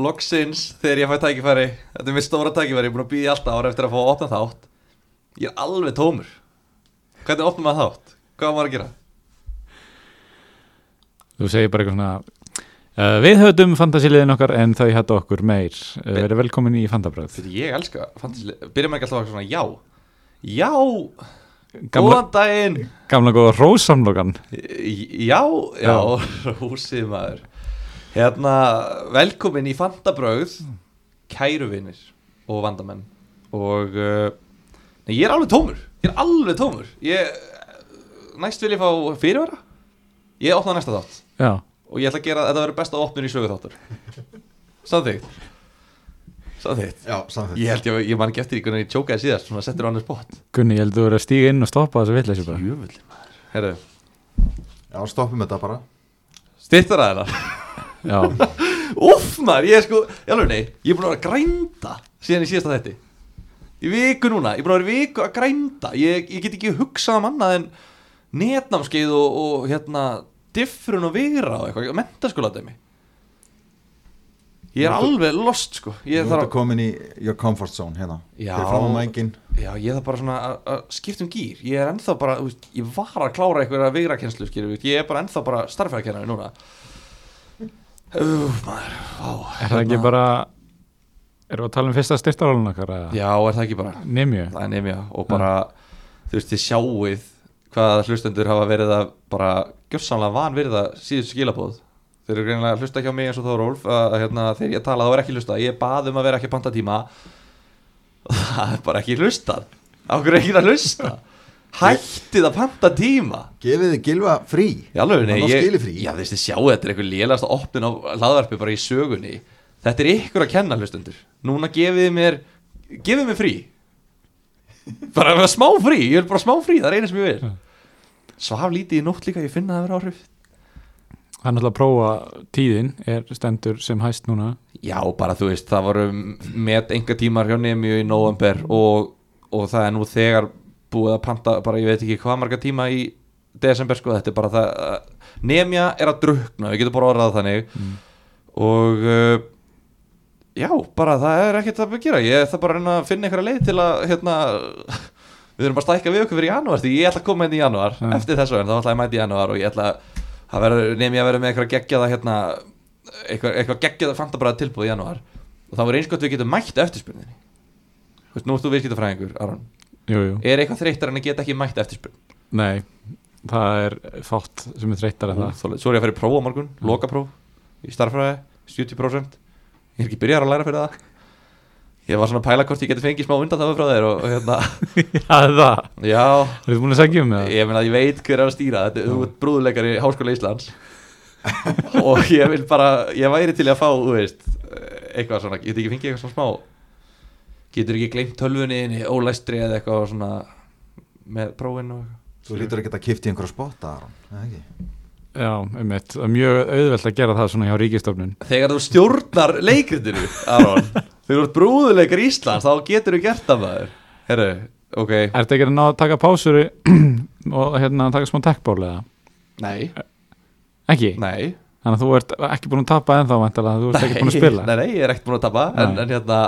[0.00, 3.34] Loksins þegar ég fæ tækifæri Þetta er mitt stóra tækifæri, ég er búin að býða
[3.34, 4.68] alltaf ára eftir að fá að opna þátt.
[5.40, 6.30] Ég er alveg tómur.
[7.26, 8.14] Hvernig opnum maður þátt?
[8.40, 8.88] Hvað maður að gera?
[11.40, 12.12] Þú segir bara eitthvað svona
[13.00, 15.76] uh, Við höfðum fantasíliðin okkar en þau hættu okkur meir.
[16.00, 19.62] Uh, Verið velkomin í fantabröð ég elska fantasy Byrjum ekki alltaf að svona já.
[20.40, 20.72] Já,
[21.70, 22.76] Gamla, góðan daginn.
[23.12, 24.32] Gamla góða rósamlokan.
[24.50, 25.42] Já,
[25.78, 25.96] já,
[26.62, 27.42] húsið maður
[28.10, 28.54] Hérna,
[29.14, 30.56] velkomin í Fantabröð
[31.30, 31.98] Kæru vinir
[32.50, 33.04] og vandamenn.
[33.54, 34.30] Og uh,
[35.06, 35.78] nei, ég er alveg tómur.
[36.02, 36.88] Ég er alveg tómur.
[37.06, 37.30] Ég,
[38.40, 38.88] Næst vil ég fá
[39.20, 39.60] fyrirvara.
[40.42, 41.20] Ég opna næsta þátt.
[41.38, 41.52] Já,
[41.90, 43.74] Og ég ætla að gera þetta verður besta opnun í sögu þáttur
[46.60, 49.88] Já, samþýtt Ég held ég, ég man ekki eftir hvernig ég tjókaði síðast Svona settur
[49.88, 52.44] á annars bótt Gunni, ég held þú verið að stíga inn og stoppa þessu vitleysi
[52.46, 52.60] bara.
[52.60, 53.38] Jöfulli maður.
[53.54, 53.72] Herru,
[54.90, 55.78] Já, stoppum þetta bara.
[56.60, 57.34] Stittar að það
[59.10, 61.94] Úff maður, ég er sko, ég alveg nei Ég er búin að vera að grænda
[62.24, 62.96] síðan í síðasta þetti
[63.80, 65.90] Í viku núna, ég er búin að vera í viku að grænda.
[65.96, 67.62] Ég, ég get ekki hugsað um annað en
[68.40, 70.02] Netnámskeið og, og hérna
[70.54, 71.96] Diffrun og vigra og eitthvað.
[71.96, 72.76] Mentaskóladæmi
[74.76, 75.96] Ég er Nú alveg lost sko.
[76.06, 78.20] Ég Þú ert að, komin í your comfort zone hérna.
[78.38, 78.52] Já.
[79.58, 82.36] Já, ég þarf bara svona að, að skipta um gýr Ég er ennþá bara,
[82.76, 84.86] ég var að klára eitthvað vigrakenslu, skilur við.
[84.92, 86.52] Ég er bara ennþá bara starfæðakennari núna
[88.10, 90.24] Úf, maður, vá er það ekki bara
[91.50, 92.66] Erum við að tala um fyrsta styrtarálun?
[93.14, 93.92] Já, er það ekki bara?
[94.02, 95.50] Nemju það er nefnja og bara
[96.30, 97.28] þú veist þið sjáuð
[97.74, 99.52] hvað hlustendur hafa verið að bara
[99.94, 101.78] gjörsamlega vanvirða síðustu skilabóð
[102.26, 104.84] þeir eru greinilega að hlusta hjá mig eins og Þórólf að, að hérna, þegar ég
[104.86, 107.00] tala þá er ekki hlusta ég bað um að vera ekki panta tíma.
[108.30, 109.66] Það er bara ekki hlustað.
[110.10, 111.14] Ákveður ekki að hlusta
[111.78, 113.40] hættið að panta tíma.
[113.62, 114.68] Gefið þið gilva frí.
[114.90, 118.74] Í alveg ég, já þið sjáu þetta er eitthvað lélast að opnun á hlaðvarpi bara
[118.74, 119.34] í sögunni.
[119.84, 121.20] Þetta er ykkur að kenna hlustendur.
[121.46, 122.40] Núna gefið þið mér
[123.06, 123.54] gefið mér frí.
[125.14, 127.54] Bara bara smá frí, ég vil bara smá frí það er eina sem ég vil.
[128.40, 130.20] Svaf lítið í nótt líka, ég finna það að vera áhrif.
[131.40, 132.08] Það er náttúrulega að prófa
[132.56, 134.54] tíðin er stendur sem hæst núna.
[134.84, 136.06] Já bara þú veist, það voru
[136.52, 139.14] með enga tímar hjá nefnju í november og,
[139.52, 140.50] og það er nú þegar
[140.90, 143.00] búið að panta bara ég veit ekki hvað marga tíma í
[143.60, 144.68] desember sko, þetta er bara það
[145.50, 147.72] nefnja er að drukna, við getum bara orðað þannig.
[147.78, 147.96] Mm.
[148.60, 149.36] og uh,
[150.58, 152.22] já, bara það er ekkert að gera.
[152.24, 154.36] Ég ætla bara að reyna að finna einhverja leið til að hérna,
[155.56, 157.62] við þurfum bara stækka við okkur fyrir janúar því ég ætla að koma inn í
[157.62, 158.12] janúar Ja.
[158.18, 161.20] eftir þessu en þá ætla ég að mæta í janúar og ég ætla að ég
[161.22, 162.36] að vera með einhverja geggjaða hérna,
[163.30, 165.20] eitthvað, eitthvað geggjaða fantabræða tilbúð í janúar.
[165.70, 167.36] Og þá verður eins gott við getum mætt eftirspurninni.
[168.30, 169.60] Þú veist, nú ert þú viðskiptafræðingur, Aron
[170.10, 172.16] Jú, jú, er eitthvað þreyttar en að geta ekki mætt eftirspurn?
[172.60, 172.82] Nei
[173.40, 173.94] Það er
[174.26, 175.52] fátt sem er þreyttar en það.
[175.80, 177.30] svo er ég að fara í próf á morgun, lokapróf
[177.88, 178.34] í starffræði,
[178.68, 179.38] 70%
[179.96, 180.98] ég er ekki byrjar að læra fyrir það.
[182.10, 184.22] Ég var svona að pæla hvort ég geti fengið smá undan það frá þér og,
[184.24, 184.56] og hérna,
[185.20, 185.82] Já, það?
[186.10, 186.24] Já.
[186.64, 187.50] Þú ert búin að segja um það?
[187.54, 188.84] Ég ég veit hver er að stýra.
[188.88, 190.70] Þetta, þú ert brúðuleikar í Háskóla Íslands.
[192.10, 194.42] Og ég vil bara ég væri til að fá, þú veist
[195.14, 196.46] eitthvað svona, getur ekki fengið eitthvað svona smá
[197.74, 200.30] getur ekki gleymt tölvunni inn í ólæstri eða eitthvað svona
[201.30, 202.08] með prófin og
[202.50, 204.86] Þú lítur ekki að kipta í einhverja spotta Aron, eða ekki?
[205.38, 209.52] Já, einmitt, það er mjög auðvelt að gera það svona hjá ríkistofnun þegar þú stjórnar
[209.62, 210.24] leikritinu
[210.56, 210.88] Aron,
[211.28, 213.92] þegar þú ert brúðuleikar Íslands þá getur þú gert það maður.
[214.30, 214.48] Herru,
[215.04, 215.12] ok.
[215.20, 216.58] Er þetta ekki að ná að taka pásur
[217.60, 219.04] og hérna taka smá tekkból eða?
[219.60, 219.90] nei,
[220.90, 221.12] Ekki?
[221.22, 221.52] nei.
[221.84, 224.36] Þannig að þú ert ekki búin að tapa ennþá væntanlega, þú ert ekki búin að
[224.40, 224.64] spila?
[224.66, 226.40] Nei, nei, ég er ekkert búin að tapa en, en hérna,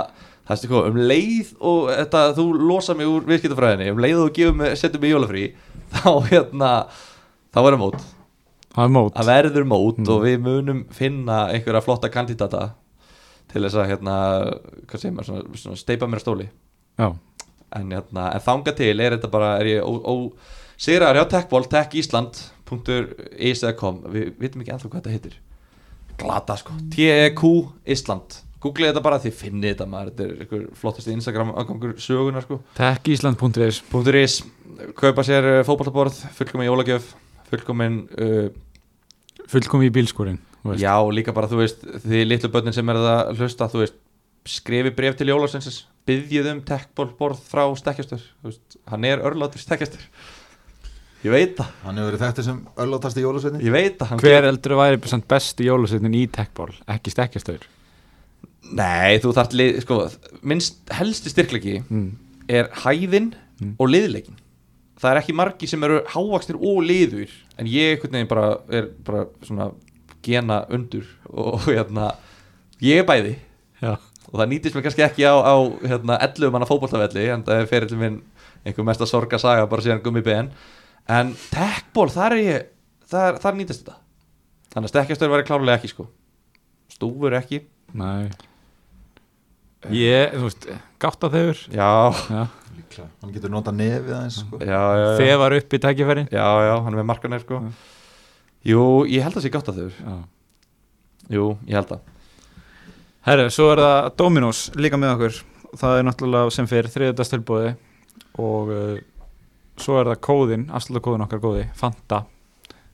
[0.47, 4.33] það er sko, um leið og þetta, þú losa mig úr viðskiptafræðinni um leið og
[4.59, 5.45] mig, setur mig í jólafrí
[5.95, 6.71] þá hérna
[7.53, 7.99] þá verður mót,
[8.73, 9.13] Það er mót.
[9.13, 10.07] Það verður mót Mm.
[10.09, 12.63] og við munum finna einhverja flotta kandidata
[13.51, 14.15] til þess að hérna,
[14.89, 16.47] hvað segir maður, svona, svona steipa mér stóli.
[16.97, 17.13] Já,
[17.77, 20.33] en, hérna, en þanga til er þetta bara er ég ó, ó,
[20.81, 25.35] sigraðar hjá techball techisland.is.com við vitum ekki ennþá hvað þetta heitir.
[26.17, 27.41] Glata sko, TEQ
[27.93, 28.29] Ísland
[28.63, 30.11] googlið þetta bara því finnið þetta maður.
[30.11, 33.81] Þetta er ykkur flottasti Instagram angangur sögunar sko tekkísland.is
[34.23, 34.39] .is,
[34.99, 37.13] kaupa sér uh, fótballtaborð fullkomin jólagjöf
[37.51, 38.47] fullkomin uh,
[39.51, 40.81] fullkomi í veist.
[40.81, 43.99] já líka bara þú veist því litlu börnin sem er að hlusta þú veist
[44.47, 48.23] skrifi bref til jólasensis byggjið um techballborð frá stekkjastur.
[48.43, 50.01] Veist, hann er örlátur stekkjastur.
[51.23, 54.47] Ég veit það, Hann hefur verið þekktur sem öllátasti jólasveitni ég veit það hann Hver
[54.49, 57.63] eldur væri besti jólasveitin í tekkból, ekki stekkjastur
[58.71, 59.99] nei þú þarft lið, sko,
[60.41, 62.11] minnst helsti styrklegi mm.
[62.47, 63.33] er hæðin
[63.63, 63.75] Mm.
[63.77, 64.37] og liðleikin
[64.99, 68.87] það er ekki margi sem eru hávaksnir og liður en ég einhvern veginn bara er
[69.05, 69.69] bara svona
[70.23, 72.13] gena undur og hérna
[72.83, 73.33] ég er bæði.
[73.83, 73.97] Já,
[74.29, 77.69] og það nýtist mér kannski ekki á, á hérna, 11 manna fótbollavelli en það er
[77.71, 78.21] fyrir til minn
[78.63, 80.53] einhver mesta sorga saga bara síðan gummi ben.
[81.11, 82.71] En techból, þar er ég
[83.11, 83.99] þar, þar nýtist þetta.
[84.73, 86.07] Þannig að stekkjastöður væri klárlega ekki sko.
[86.95, 87.65] Stúfur ekki.
[87.99, 88.31] Nei
[89.91, 90.67] Ég, þú veist,
[91.03, 91.89] gátt að þeir já,
[92.29, 92.43] Já,
[92.73, 93.07] Líklega.
[93.21, 94.59] Hann getur nota nefið aðeins sko.
[94.63, 96.29] já, já, já, þefar upp í tækifærin.
[96.31, 97.59] Já, já hann er með markanir sko.
[97.59, 97.71] Já.
[98.71, 100.15] jú, ég held að það sé gátt að þau Já.
[101.33, 101.99] Jú, ég held að
[103.23, 105.37] Herru, svo er það Dominos líka með okkur.
[105.79, 107.69] Það er náttúrulega sem fyrir þriðdagstilbóði
[108.43, 108.97] og uh,
[109.79, 112.23] svo er það kóðin, afslutakóðin okkar góði Fanta,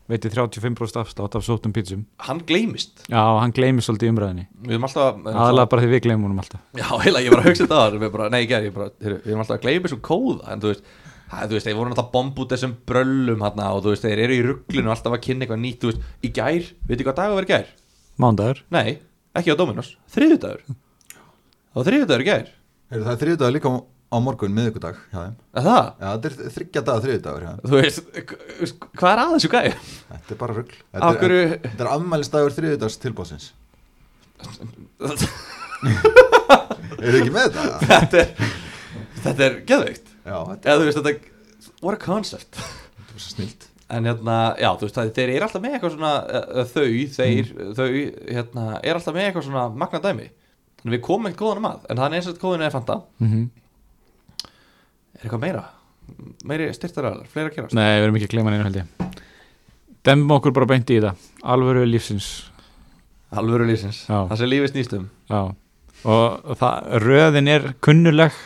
[0.10, 3.04] veitir 35% afslátt af sótum pítsum hann gleymist.
[3.12, 6.42] Já, hann gleymir svolítið í umræðinni við erum alltaf aðalega bara því við gleymum honum
[6.44, 6.64] alltaf.
[6.78, 8.90] Já, heila, ég var að hugsa þetta á það bara, Nei, ég gerði, ég bara,
[9.04, 10.90] heyrðu, við erum alltaf að gleyma þessum kóða En þú veist,
[11.30, 14.24] það, þú veist, þeir voru alltaf bomb út þessum bröllum hana, Og þú veist, þeir
[14.26, 17.36] eru í rugglinu alltaf að kynna eitthvað nýtt Þú veist, í gær, veitir hvað dag
[17.38, 17.72] var í gær?
[18.20, 18.90] Mándagur Nei,
[19.38, 20.66] ekki á Dominos, þriðjudagur
[24.10, 25.34] Var er á- morgun.
[25.54, 25.86] Er það?
[26.00, 27.62] Já, þetta er þryggja dagar þriðdagur hjá þeim.
[27.70, 28.00] Þú veist,
[28.98, 29.74] hvað er að þessu gær?
[30.10, 30.74] Þetta er bara rugl.
[30.74, 33.46] Af Þetta, er- hverju þetta er afmælistagur þriðdags tilbóðsins.
[37.00, 37.64] Er þið ekki með þetta?
[37.90, 38.30] Þetta er,
[39.24, 41.12] þetta er geðveikt Já, þetta þú veist, þetta,
[41.86, 43.68] what a concept er bara snilt.
[43.90, 47.54] En hérna, já, þú veist, það, þeir eru alltaf með eitthvað svona, uh, þau, þeir,
[47.78, 47.88] þau,
[48.30, 50.28] hérna, er alltaf með eitthvað svona magna dæmi.
[50.86, 53.00] Við komum ekkert góðanum að, en það er eins og kóðinu er fanta.
[53.20, 53.48] mm -hmm.
[55.20, 55.64] Er eitthvað meira?
[56.50, 57.76] Meiri styrtaræðar, fleira að gerast?
[57.78, 59.18] Nei, við erum ekki að gleyma neina held ég
[60.08, 61.12] Demum okkur bara beint í þetta
[61.54, 62.30] Alvöru lífsins
[63.38, 64.24] Alvöru lífsins, Já.
[64.32, 65.10] það sem lífið snýst um.
[65.30, 65.42] Já
[66.10, 68.38] Og það, röðin er kunnuleg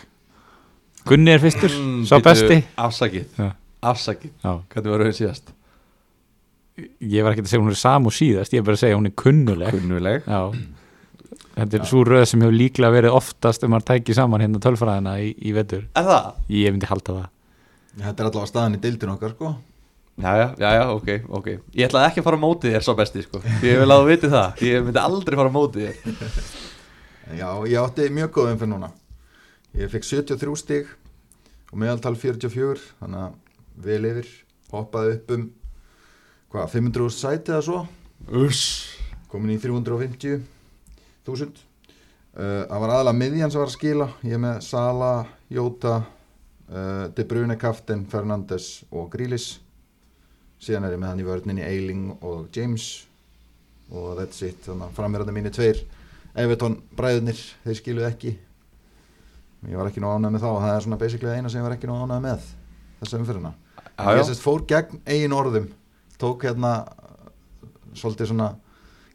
[1.08, 3.52] Gunni er fyrstur, Mm, sá besti Afsakið, Já.
[3.84, 4.32] afsakið.
[4.44, 5.54] Hvernig var rauðin síðast?
[7.06, 9.06] ég var ekki að segja hún er samú síðast Ég er bara að segja hún
[9.06, 10.24] er kunnuleg Kunnuleg.
[10.26, 10.42] Já
[11.54, 15.20] Þetta er svo röð sem hefur líklega verið oftast ef maður tæki saman hérna tölfræðina
[15.22, 16.32] í, í vetur Er það?
[16.50, 17.30] Ég myndi halda það
[17.94, 19.52] Þetta er allavega staðan í deildin okkar, sko.
[20.24, 21.48] Jæja, jæja, ok, ok.
[21.78, 23.42] Ég ætlaði ekki að fara á mótið þér svo besti, sko.
[23.62, 24.64] Ég vil að þú viti það.
[24.66, 26.48] Ég myndi aldrei fara á mótið þér.
[27.42, 28.90] Já, ég átti mjög góðum fyrir núna.
[29.78, 30.90] Ég fekk 73 stig
[31.70, 34.34] og meðaltal 44, þannig að vel yfir,
[34.74, 35.46] hoppaði upp um,
[36.54, 37.80] hvað, 500 sæti eða svo,
[38.42, 38.66] Uss.
[39.32, 40.42] komin í 350
[41.28, 41.62] þúsund.
[42.34, 45.12] Uh, það var aðalega miðjan sem var að skila, ég með Sala,
[45.54, 45.98] Jóta,
[46.70, 49.52] uh, De Bruyne, Kaftin, Fernandes og Grílis.
[50.64, 52.88] Síðan er ég með hann í vörninni Eiling og James.
[53.94, 55.84] Og that's it, þannig að framverðandi mínir tveir.
[56.40, 58.34] Everton bræðunir, þeir skiluðu ekki.
[59.70, 60.52] Ég var ekki nú ánægð með þá.
[60.64, 62.48] Það er svona basically eina sem ég var ekki nú ánægð með
[63.04, 63.54] þessa umfyrirna
[63.94, 65.68] Já, ég sérst fór gegn eigin orðum.
[66.18, 67.28] Tók hérna uh,
[67.94, 68.48] svolítið svona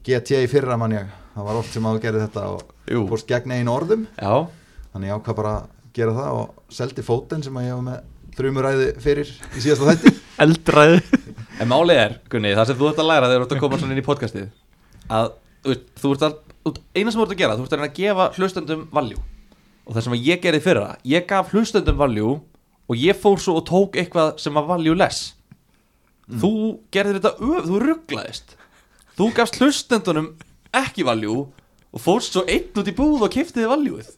[0.06, 3.02] GTA fyrra mann ég það var oft sem að gerði þetta og Jú.
[3.10, 4.06] fórst gegn eigin orðum.
[4.18, 4.32] Já,
[4.92, 5.68] þannig ég ákvað bara að
[5.98, 10.14] gera það og seldi fótinn sem að ég var með þrjumuræði fyrir í síðasta þætti.
[10.44, 11.00] Eldræði
[11.58, 13.78] En málið er, Gunni, það sem þú ert að læra þegar þú ert að koma
[13.80, 14.44] svona inn í podcastið
[15.08, 15.32] að
[15.64, 16.36] þú veist, þú ert að
[16.94, 19.18] eina sem þú ert að gera, þú ert að reyna að gefa hlustendum valjú
[19.88, 22.36] og það sem að ég gerði fyrra ég gaf hlustendum valjú
[22.88, 25.32] og ég fór svo og tók eitthvað sem var valjú less
[26.28, 26.52] þú
[26.92, 28.54] gerðir þetta öf, þú rugglaðist.
[29.18, 30.28] Þú gafst hlustendunum
[30.76, 31.34] ekki valjú
[31.88, 34.10] og fórst svo einn út í búð og kiftiði valjúið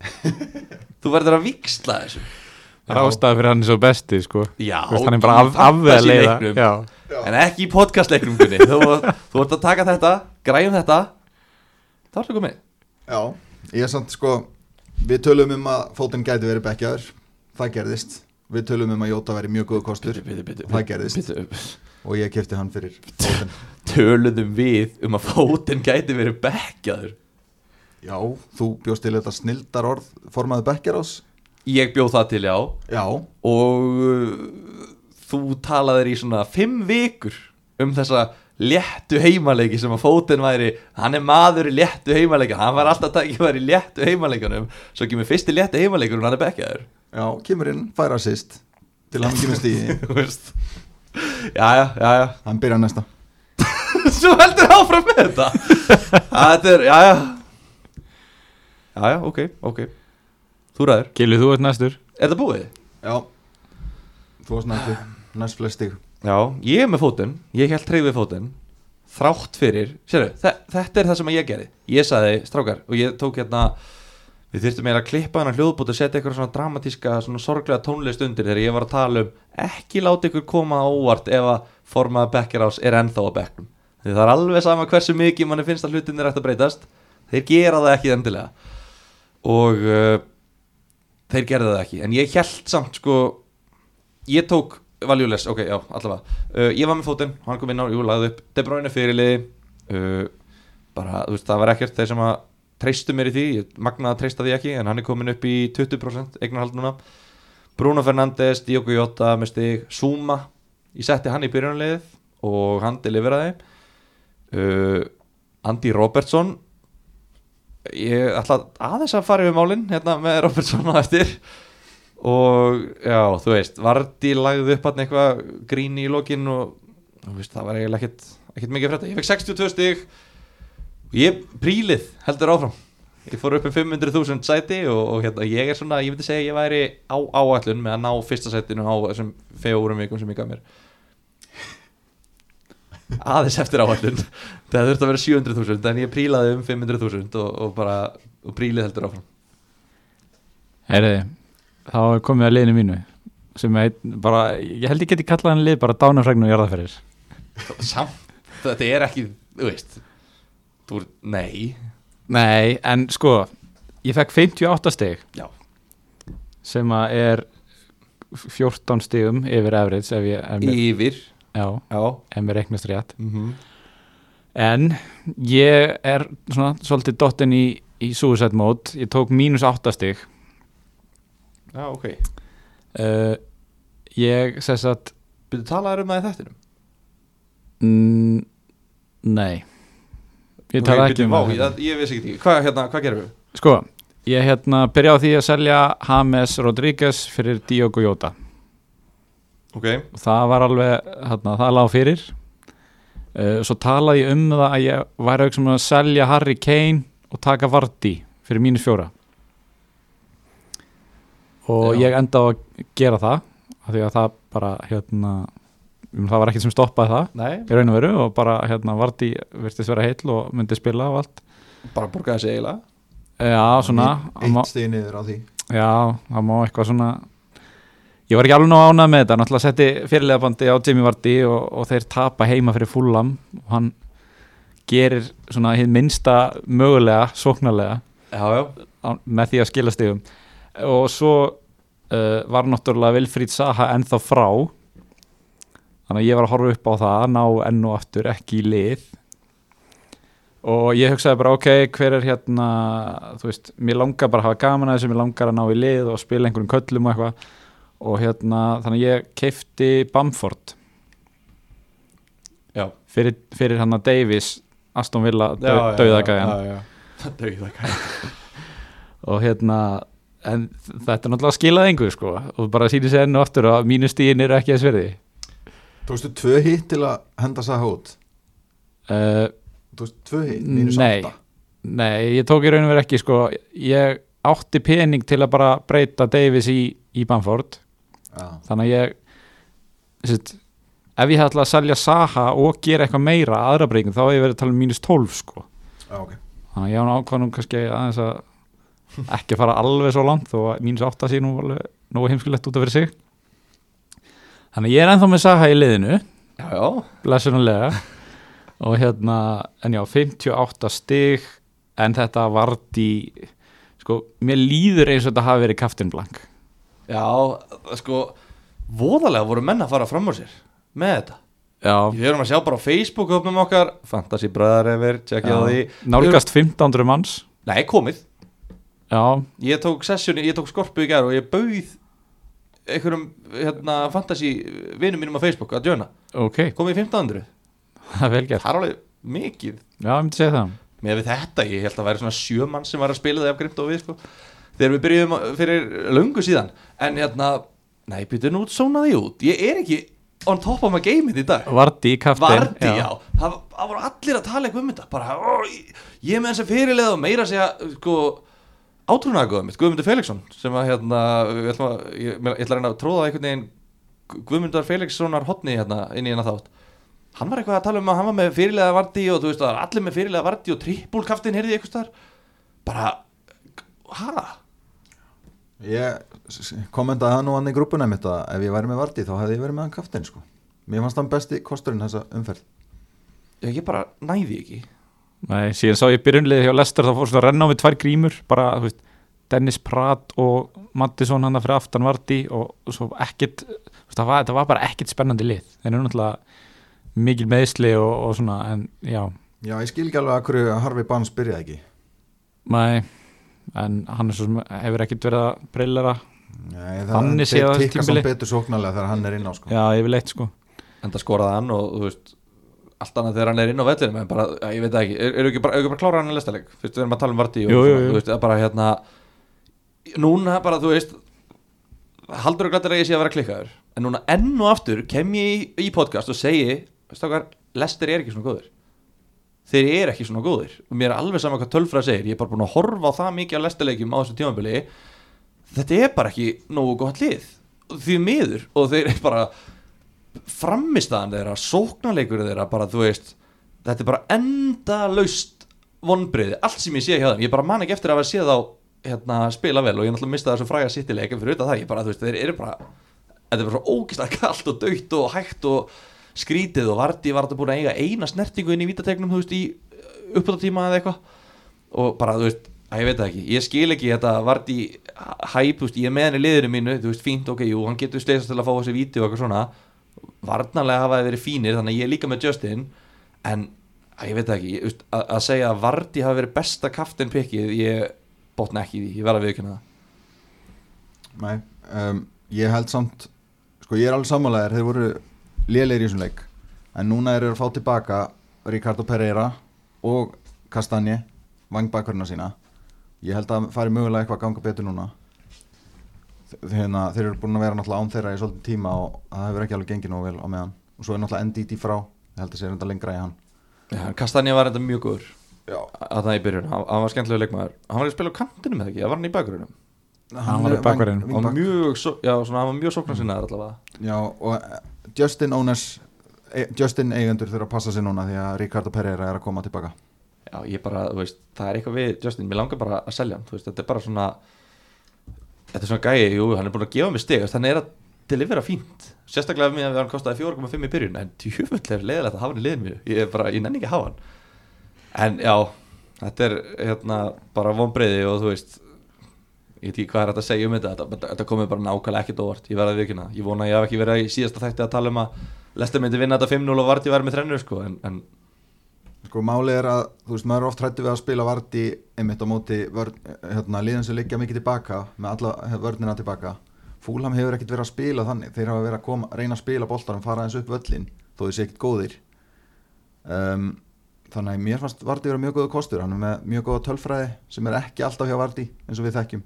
[1.02, 2.23] þú verður að viksla þessu.
[2.90, 4.40] Það er ástæða fyrir hann er svo besti sko.
[4.59, 5.59] Já, Þú veist, Hann er bara af.
[6.59, 6.71] Já,
[7.21, 8.78] en ekki í podcastleiknum þú,
[9.30, 10.11] þú ert að taka þetta,
[10.47, 10.99] græjum þetta.
[12.11, 12.57] Þá ertu komið.
[13.07, 13.21] Já,
[13.76, 14.35] ég er samt sko
[15.07, 17.07] við tölum um að fótinn gæti verið bekkjaður.
[17.61, 18.19] Það gerðist.
[18.50, 20.19] Við tölum um að Jóta væri mjög góð kostur.
[20.26, 21.21] Bitu, bitu, það gerðist.
[21.21, 21.47] bitu,
[22.04, 23.57] og ég kefti hann fyrir fótinn.
[23.90, 27.16] Töluðum við um að fótinn gæti verið bekkjaður?
[28.00, 28.16] Já,
[28.57, 31.19] þú bjóst til þetta snildar orð formaði bekkjarás
[31.69, 32.57] ég bjóð það til já.
[32.90, 33.04] Já,
[33.50, 34.85] og uh,
[35.30, 37.37] þú talaðir í svona fimm vikur
[37.80, 38.30] um þessa
[38.61, 40.75] léttu heimaleiki sem að fótinn væri.
[41.00, 42.59] Hann er maður í léttu heimaleiki.
[42.59, 46.45] Hann var alltaf væri í léttu heimaleikunum svo kemur fyrsti léttu heimaleikur og hann er
[46.45, 46.87] bekkjaður.
[47.11, 48.61] Já, kemur inn, fær assist.
[49.11, 49.99] Til hann með stíði
[51.54, 53.04] Jæja, jæja hann byrja næsta.
[54.20, 55.47] Svo heldur áfram með þetta.
[56.35, 57.14] Þetta er, jæja
[59.00, 59.38] Jæja, ok,
[59.70, 59.80] ok.
[60.76, 61.11] Þú ræður.
[61.16, 61.97] Gilvi, þú ert næstur.
[62.18, 62.66] Er þetta búið?
[63.00, 63.14] já,
[64.44, 64.97] þú varst næstu
[65.40, 65.94] næst flest stig.
[66.26, 67.37] Já, ég er með fótinn.
[67.56, 68.50] Ég held treyð við fótinn.
[69.11, 70.35] Þrátt fyrir, sérðu,
[70.70, 71.66] þetta er það sem ég gerði.
[71.90, 73.62] Ég sagði, strákar, og ég tók hérna
[74.50, 78.23] Við þurftum meira að klippa hana hljóðbútt og setja eitthvað svona dramatíska, svona sorglega tónlist
[78.26, 79.28] undir þegar ég var að tala um
[79.62, 83.69] ekki láta ykkur koma á óvart ef að formaða bekkjarás er ennþá á bekknum.
[84.02, 86.88] Því það er alveg sama hversu mikið manni finnst að hlutin er eftir að breytast.
[87.30, 88.75] Þeir gera það ekki endilega.
[89.54, 90.19] Og uh,
[91.30, 92.02] þeir gerðu það ekki.
[92.07, 93.21] En ég held samt sko
[94.30, 96.38] ég tók valjúles, ok, já, allavega.
[96.50, 98.45] Uh, ég var með fótinn, hann kom inn á, jú, lagði upp.
[98.57, 99.40] De Bruyne fyrirliði
[99.95, 100.25] uh,
[100.97, 102.35] bara, þú veist, það var ekkert þeir sem að
[102.80, 105.44] treystu mér í því, ég magnaði að treysta því ekki en hann er komin upp
[105.49, 106.94] í 20% eignarhald núna.
[107.80, 110.42] Bruno Fernandes, Diogo Jota með stig, Zuma.
[110.96, 112.08] Ég setti hann í byrjunarliðið
[112.49, 113.54] og hann deliveraði.
[114.50, 115.04] Uh,
[115.68, 116.56] Andy Robertson.
[117.96, 121.30] Ég ætla aðeins að fara yfir málin hérna með Robertson á eftir.
[122.20, 126.75] Og já, þú veist Vardi lagði upp hann eitthvað grín í lokin og
[127.37, 130.02] veist, það var eiginlega ekkert, ekkert mikið frétta, ég fekk 62 stig
[131.17, 132.76] ég prílið heldur áfram.
[133.31, 136.47] Ég fór upp um 500.000 sæti og, og hérna, ég er svona, ég myndi segja
[136.49, 140.38] ég væri á áætlun með að ná fyrsta sætinu á þessum fjórum vikum sem ég
[140.38, 140.62] gaf mér.
[143.21, 144.23] Aðeins eftir áætlun.
[144.73, 147.99] Það þurfti að vera 700.000 en ég prílaði um 500.000 og, og bara,
[148.47, 149.29] og prílið heldur áfram.
[150.90, 151.23] Heyriði,
[151.93, 153.00] þá er komið að liðinu mínu
[153.61, 156.95] sem er bara, ég held ég geti kallað hann lið bara dánafrægnu og jarðaferðir
[157.83, 158.14] samt,
[158.62, 159.26] þetta er ekki
[159.59, 159.99] þú veist
[160.90, 161.76] þú, nei,
[162.30, 163.40] Nei, en sko
[164.06, 165.23] ég fekk 58 stig.
[165.35, 165.49] Já,
[166.62, 167.42] sem að er
[168.30, 171.18] 14 stigum yfir average ef ég, ef mér, yfir.
[171.59, 173.16] Já, já, ef mér reiknast rétt.
[173.18, 173.50] Mhm.
[174.54, 174.94] En
[175.47, 178.94] ég er svona svolítið dottinn í, í suicide mode.
[178.99, 180.18] Ég tók mínus 8 stig.
[181.75, 182.06] Já, ok.
[182.99, 183.37] Uh,
[184.18, 185.12] ég sess að
[185.50, 186.56] byrju talaður um það í þettinum
[187.87, 188.40] mm,
[189.30, 189.62] nei
[190.75, 193.31] ég tala ekki um það ég, ég veist ekki, hvað hérna, hvað gerum við?
[193.59, 193.75] sko,
[194.31, 198.33] ég hérna byrja á því að selja James Rodríguez fyrir Diogo Jota.
[199.75, 202.23] Ok, og það var alveg, hérna, það lág fyrir.
[203.31, 207.05] Uh, svo talaði ég um það að ég væri auðvitað sem að selja Harry Kane
[207.31, 209.07] og taka Vardy fyrir mínus fjóra.
[211.71, 212.00] Og Já.
[212.09, 212.65] ég enda á að
[212.99, 213.37] gera það
[213.87, 215.60] af því að það bara hérna, um,
[216.11, 219.31] það var ekkert sem stoppaði það nei, í raun og veru og bara hérna Vardy
[219.62, 221.43] virtist vera heill og myndi spila og allt.
[221.95, 222.81] Bara borgaði sig eiginlega.
[223.40, 225.37] Já, svona Eitt stið niður á því.
[225.71, 225.93] Já,
[226.29, 227.11] það má eitthvað svona
[228.31, 229.37] Ég var ekki alveg nóg ánað með þetta.
[229.40, 233.88] Náttúrulega setti fyrirleðabandi á Jimmy Vardy og, og þeir tapa heima fyrir fullam og hann
[234.90, 236.37] gerir svona hið minnsta
[236.67, 237.97] mögulega sóknarlega
[238.31, 240.21] já, já, með því að skila stigum.
[240.87, 244.47] Og svo uh, var náttúrulega Vilfríð Saha ennþá frá
[246.11, 248.67] þannig að ég var að horfa upp á það ná enn og aftur ekki í
[248.67, 249.02] lið.
[250.71, 252.67] Og ég hugsaði bara ok, hver er hérna
[253.38, 255.79] þú veist, mér langar bara að hafa gaman að þessu mér langar að ná í
[255.79, 257.47] lið og spila einhverjum köllum og eitthvað.
[258.11, 260.75] Og hérna, þannig að ég keifti Bamford.
[262.75, 264.50] Já, fyrir, fyrir hann að Davis
[264.99, 266.85] Aston Villa dauðagæðan
[267.38, 268.31] dauðagæðan
[269.31, 269.81] og hérna
[270.43, 272.35] en þetta er náttúrulega skilað engu sko.
[272.59, 275.11] Og bara sýnir sér enn og aftur að mínu stíðin eru ekki að sverði
[276.09, 278.14] Tókstu tvö hitt til að henda Saha út?
[279.11, 279.47] Uh,
[279.99, 280.66] Tókstu tvö hitt,
[280.99, 281.21] Nei.
[281.80, 283.37] Nei, ég tók í raun og verið ekki sko.
[283.73, 287.78] Ég átti pening til að bara breyta Davis í, í Bamford.
[288.30, 290.52] Já, þannig að ég sett,
[291.16, 294.45] ef ég ætla að selja Saha og gera eitthvað meira aðra breyting þá hef ég
[294.45, 295.64] verið að tala um mínus 12 sko.
[296.04, 296.37] Já, ok.
[296.75, 300.85] Þannig að ég á ákvæðanum kannski aðeins að ekki fara alveg svo langt þó að
[300.87, 301.83] mínus 8 sé nú alveg
[302.14, 303.16] nógu heimskulegt út af fyrir sig
[304.75, 306.21] þannig ég er ennþá með Saha í liðinu.
[307.25, 307.91] Blessunulega
[308.87, 309.39] og hérna,
[309.85, 311.47] en já, 58 stig
[312.00, 313.11] en þetta vart í
[314.00, 316.41] sko, mér líður eins og þetta hafi verið kaftin blank
[317.11, 317.25] já,
[318.00, 318.21] sko
[318.91, 320.53] voðalega voru menn að fara fram á sér
[320.99, 321.37] með þetta.
[321.81, 325.79] Já, Við erum að sjá bara á Facebook öfnum okkar Fantasy Brother ever, tjekkja því
[326.12, 327.37] nálgast 1500 manns.
[327.69, 328.19] Nei, komið.
[329.11, 329.23] Já,
[329.65, 331.95] Ég tók sessjoni, ég tók skorpu í gær og ég bauð
[332.88, 334.54] einhverjum hérna, fantasy
[335.00, 337.46] vinum mínum á Facebook að djöna ok, komið í 1500
[338.20, 339.80] það er Það alveg mikið.
[340.00, 340.70] Já, ég myndi segja það.
[341.04, 343.58] Með þetta, ég held að væri svona sjö mann sem var að spila það af
[343.60, 344.16] grimt og við sko.
[344.78, 346.70] Þegar við byrjuðum fyrir löngu síðan.
[347.00, 347.50] En hérna,
[348.10, 349.44] nei, byrjuðu nú sónaði út.
[349.44, 350.00] Ég er ekki
[350.49, 351.68] on top of my game í dag.
[351.68, 352.46] Vardi, kaftin
[353.40, 355.08] Það, það voru allir að tala eitthvað um þetta.
[355.12, 357.68] Bara, ó, ég, ég með þess að fyrirlega og meira segja,
[357.99, 358.16] sko
[359.11, 361.21] átrúnaða Guðmund, Guðmundur Felixson sem að hérna,
[361.57, 363.67] ég ætla að, ég, ég ætla að reyna að tróða einhvern veginn
[364.49, 366.71] Guðmundar Felixsonar hotni hérna inn í hérna þátt
[367.38, 369.62] hann var eitthvað að tala um að hann var með fyrirlega Vardi og þú veist
[369.67, 372.26] að allir með fyrirlega Vardi og trippulkaftin heyrði eitthvað starf
[372.88, 373.12] bara,
[374.11, 374.33] hæ?
[375.87, 379.33] Ég kommentaði það nú hann í grúpuna mitt að ef ég væri með Vardí þá
[379.38, 380.43] hefði ég verið með hann kaftin sko.
[380.90, 382.67] Mér fannst hann besti kosturinn þessa umferð
[383.69, 384.81] ég bara næði ekki
[385.49, 387.97] Nei, síðan sá ég byrjunliði hjá Lester þá fór svona að renna á með tvær
[388.02, 388.99] grímur bara, þú veist,
[389.50, 394.44] Dennis Pratt og Mattisson hann fyrir aftan Vardí og svo ekkit þú veist, það var,
[394.47, 395.62] það var bara ekkit spennandi lið.
[395.80, 399.23] Þeir eru náttúrulega mikil meðsli og, og svona, en já.
[399.66, 401.78] Já, ég skil ekki alveg að hverju Harvey Barnes byrjaði ekki.
[402.70, 403.00] Nei,
[403.80, 406.14] en hann er svo sem hefur ekkit verið að brillera.
[406.70, 409.73] Nei, á þessu tikka samt betur sóknarlega þegar hann er inn á sko.
[409.73, 410.50] Já, ég vil eitt sko.
[411.00, 412.35] En það skoraði hann og þú veist
[413.00, 415.50] allt annað þegar hann er inn á vellinum en bara, ég veit ekki, er- eru
[415.52, 417.64] ekki bara, ekki bara klára hann í lestaleg fyrst við erum að tala um Vardí
[417.66, 418.11] og Jú, jú, svona, jú.
[418.11, 418.88] þú veist, er bara hérna
[420.25, 421.14] núna bara, þú veist
[422.45, 423.71] haldur og glættir að ég sé að vera klikkaður.
[423.99, 426.76] En núna enn og aftur kem ég í, í podcast og segi,
[427.11, 427.49] veist hvað
[427.80, 428.69] lestir er ekki svona góður
[429.71, 430.73] þeir eru ekki svona góðir.
[430.90, 432.25] Og mér er alveg sama hvað tölfræð segir.
[432.26, 434.80] Ég er bara búin að horfa á það mikið á lestarleikjum á þessu tímabili.
[435.76, 437.45] Þetta er bara ekki nógu gott lið.
[438.02, 439.45] Því miður og þeir eru bara
[440.50, 443.34] framistæðan þeirra, sóknarleikur þeirra bara þú veist,
[443.87, 445.66] þetta er bara enda laust
[446.06, 448.50] vonbriði allt sem ég sé hjá þeim, ég bara man ekki eftir að hafa séð
[448.50, 448.56] þá
[449.10, 451.90] hérna, spila vel og ég náttúrulega mista þessu fræga sittileik en fyrir auðvitað það, ég
[451.90, 452.76] bara, þú veist, þeir eru bara
[453.50, 455.94] þetta er bara svo ógislega kallt og dögt og hægt og
[456.40, 459.54] skrítið og Vardí var þetta búin að eiga eina snertingu inn í vítategnum, þú veist,
[459.54, 459.62] í
[460.38, 461.38] uppbúttatíma eða eitthvað.
[462.00, 464.78] Og bara, þú veist, að ég veit ekki, ég skil ekki þetta Vardí
[465.50, 467.99] hæp, þú veist, ég er með henni liðinu mínu, þú veist, fínt, ok, jú, hann
[467.99, 469.64] getur sleisast til að fá þessi víti og eitthvað svona
[470.47, 472.87] varnarlega hafa þeir verið fínir þannig að ég er líka með Justin
[473.47, 473.69] en
[474.21, 477.33] að ég veit það ekki, ég, að, að segja að Vardí hafi verið besta kaftin
[477.33, 478.11] pikkið ég
[478.59, 479.87] botna ekki því, ég verða að viðkynna það.
[481.41, 481.56] Nei,
[482.02, 483.28] um, ég held samt
[483.85, 485.06] sko ég er alveg sammálaðir, þeir voru
[485.71, 486.45] lélegir í þessum leik
[486.99, 488.21] en núna eru að fá tilbaka
[488.71, 489.47] Ricardo Pereira
[490.06, 490.37] og
[490.71, 491.21] Kastanje
[491.71, 492.52] vangbakkurina sína.
[493.25, 495.09] Ég held að fari mögulega eitthvað að ganga betur núna
[496.60, 499.67] Þeirna, þeir eru búin að vera náttúrulega án þeirra í svolítið tíma og það hefur
[499.67, 500.73] ekki alveg gengið nógu vel á meðan.
[500.99, 503.36] Og svo er náttúrulega NDT frá ég held að sé reynda lengra í hann.
[503.91, 505.28] Ja, Kastanja var þetta mjög góður
[505.71, 507.75] að það í byrjun, hann, hann var skemmtilega leikmaður.
[507.86, 509.73] Hann var ekki að spila á kantinum eða ekki, það var hann í bakgrunum?
[510.30, 511.32] Hann var í bakverðinum.
[511.34, 513.99] hann var mjög, so, já, svona, hann var mjög sóknarsinnaður allavega.
[514.06, 514.76] Já, og eh,
[515.19, 515.84] Justin Owners
[516.54, 519.65] e, Justin eigendur þurfa að passa sig núna því að Ricardo Pereira er að koma
[519.67, 519.91] tilbaka.
[520.47, 523.39] Já, ég bara, þú veist, það er eitthvað við Justin, mér langar bara að selja
[523.39, 524.28] hann, þú veist, þetta er bara svona
[525.71, 527.89] þetta er svona gæi, jú, hann er búin að gefa mig stig, hann er að
[528.30, 532.45] delivera fínt, sérstaklega með að hann kostaði 4,5 í byrjun, en tjúfull er leiðilegt að
[532.45, 534.21] hafa hann í liðin mér, ég er bara, ég nenni ekki að hafa hann.
[535.25, 535.56] En já,
[536.21, 537.19] þetta er hérna
[537.56, 538.78] bara vonbreiði og þú veist
[539.80, 542.25] ég veit ekki hvað er þetta að segja um þetta þetta, þetta komið bara nákvæmlega
[542.26, 544.63] ekkert óvart ég verði að vikina, ég vona að ég hef ekki verið í síðasta
[544.67, 545.41] þætti að tala um að
[545.80, 548.19] Lester myndi vinna þetta 5-0 og Vardí væri með þrennu sko, en, en
[549.28, 551.85] Sko málið er að, þú veist, maður er oft hrættu við að spila varti
[552.19, 556.54] einmitt á móti hérna, liðin sem liggja mikið tilbaka með alla vörnina tilbaka.
[557.04, 558.54] Fúlham hefur ekkert verið að spila þannig.
[558.56, 561.06] Þeir hafa verið að koma, reyna að spila boltanum fara eins upp völlin,
[561.37, 562.17] þó þeir sé ekkert góðir.
[563.25, 563.71] Um,
[564.33, 566.02] þannig mér fannst Varti vera mjög góða kostur.
[566.04, 569.17] Hann er með mjög góða tölfræði sem er ekki alltaf hjá Varti eins og við
[569.21, 569.45] þekkjum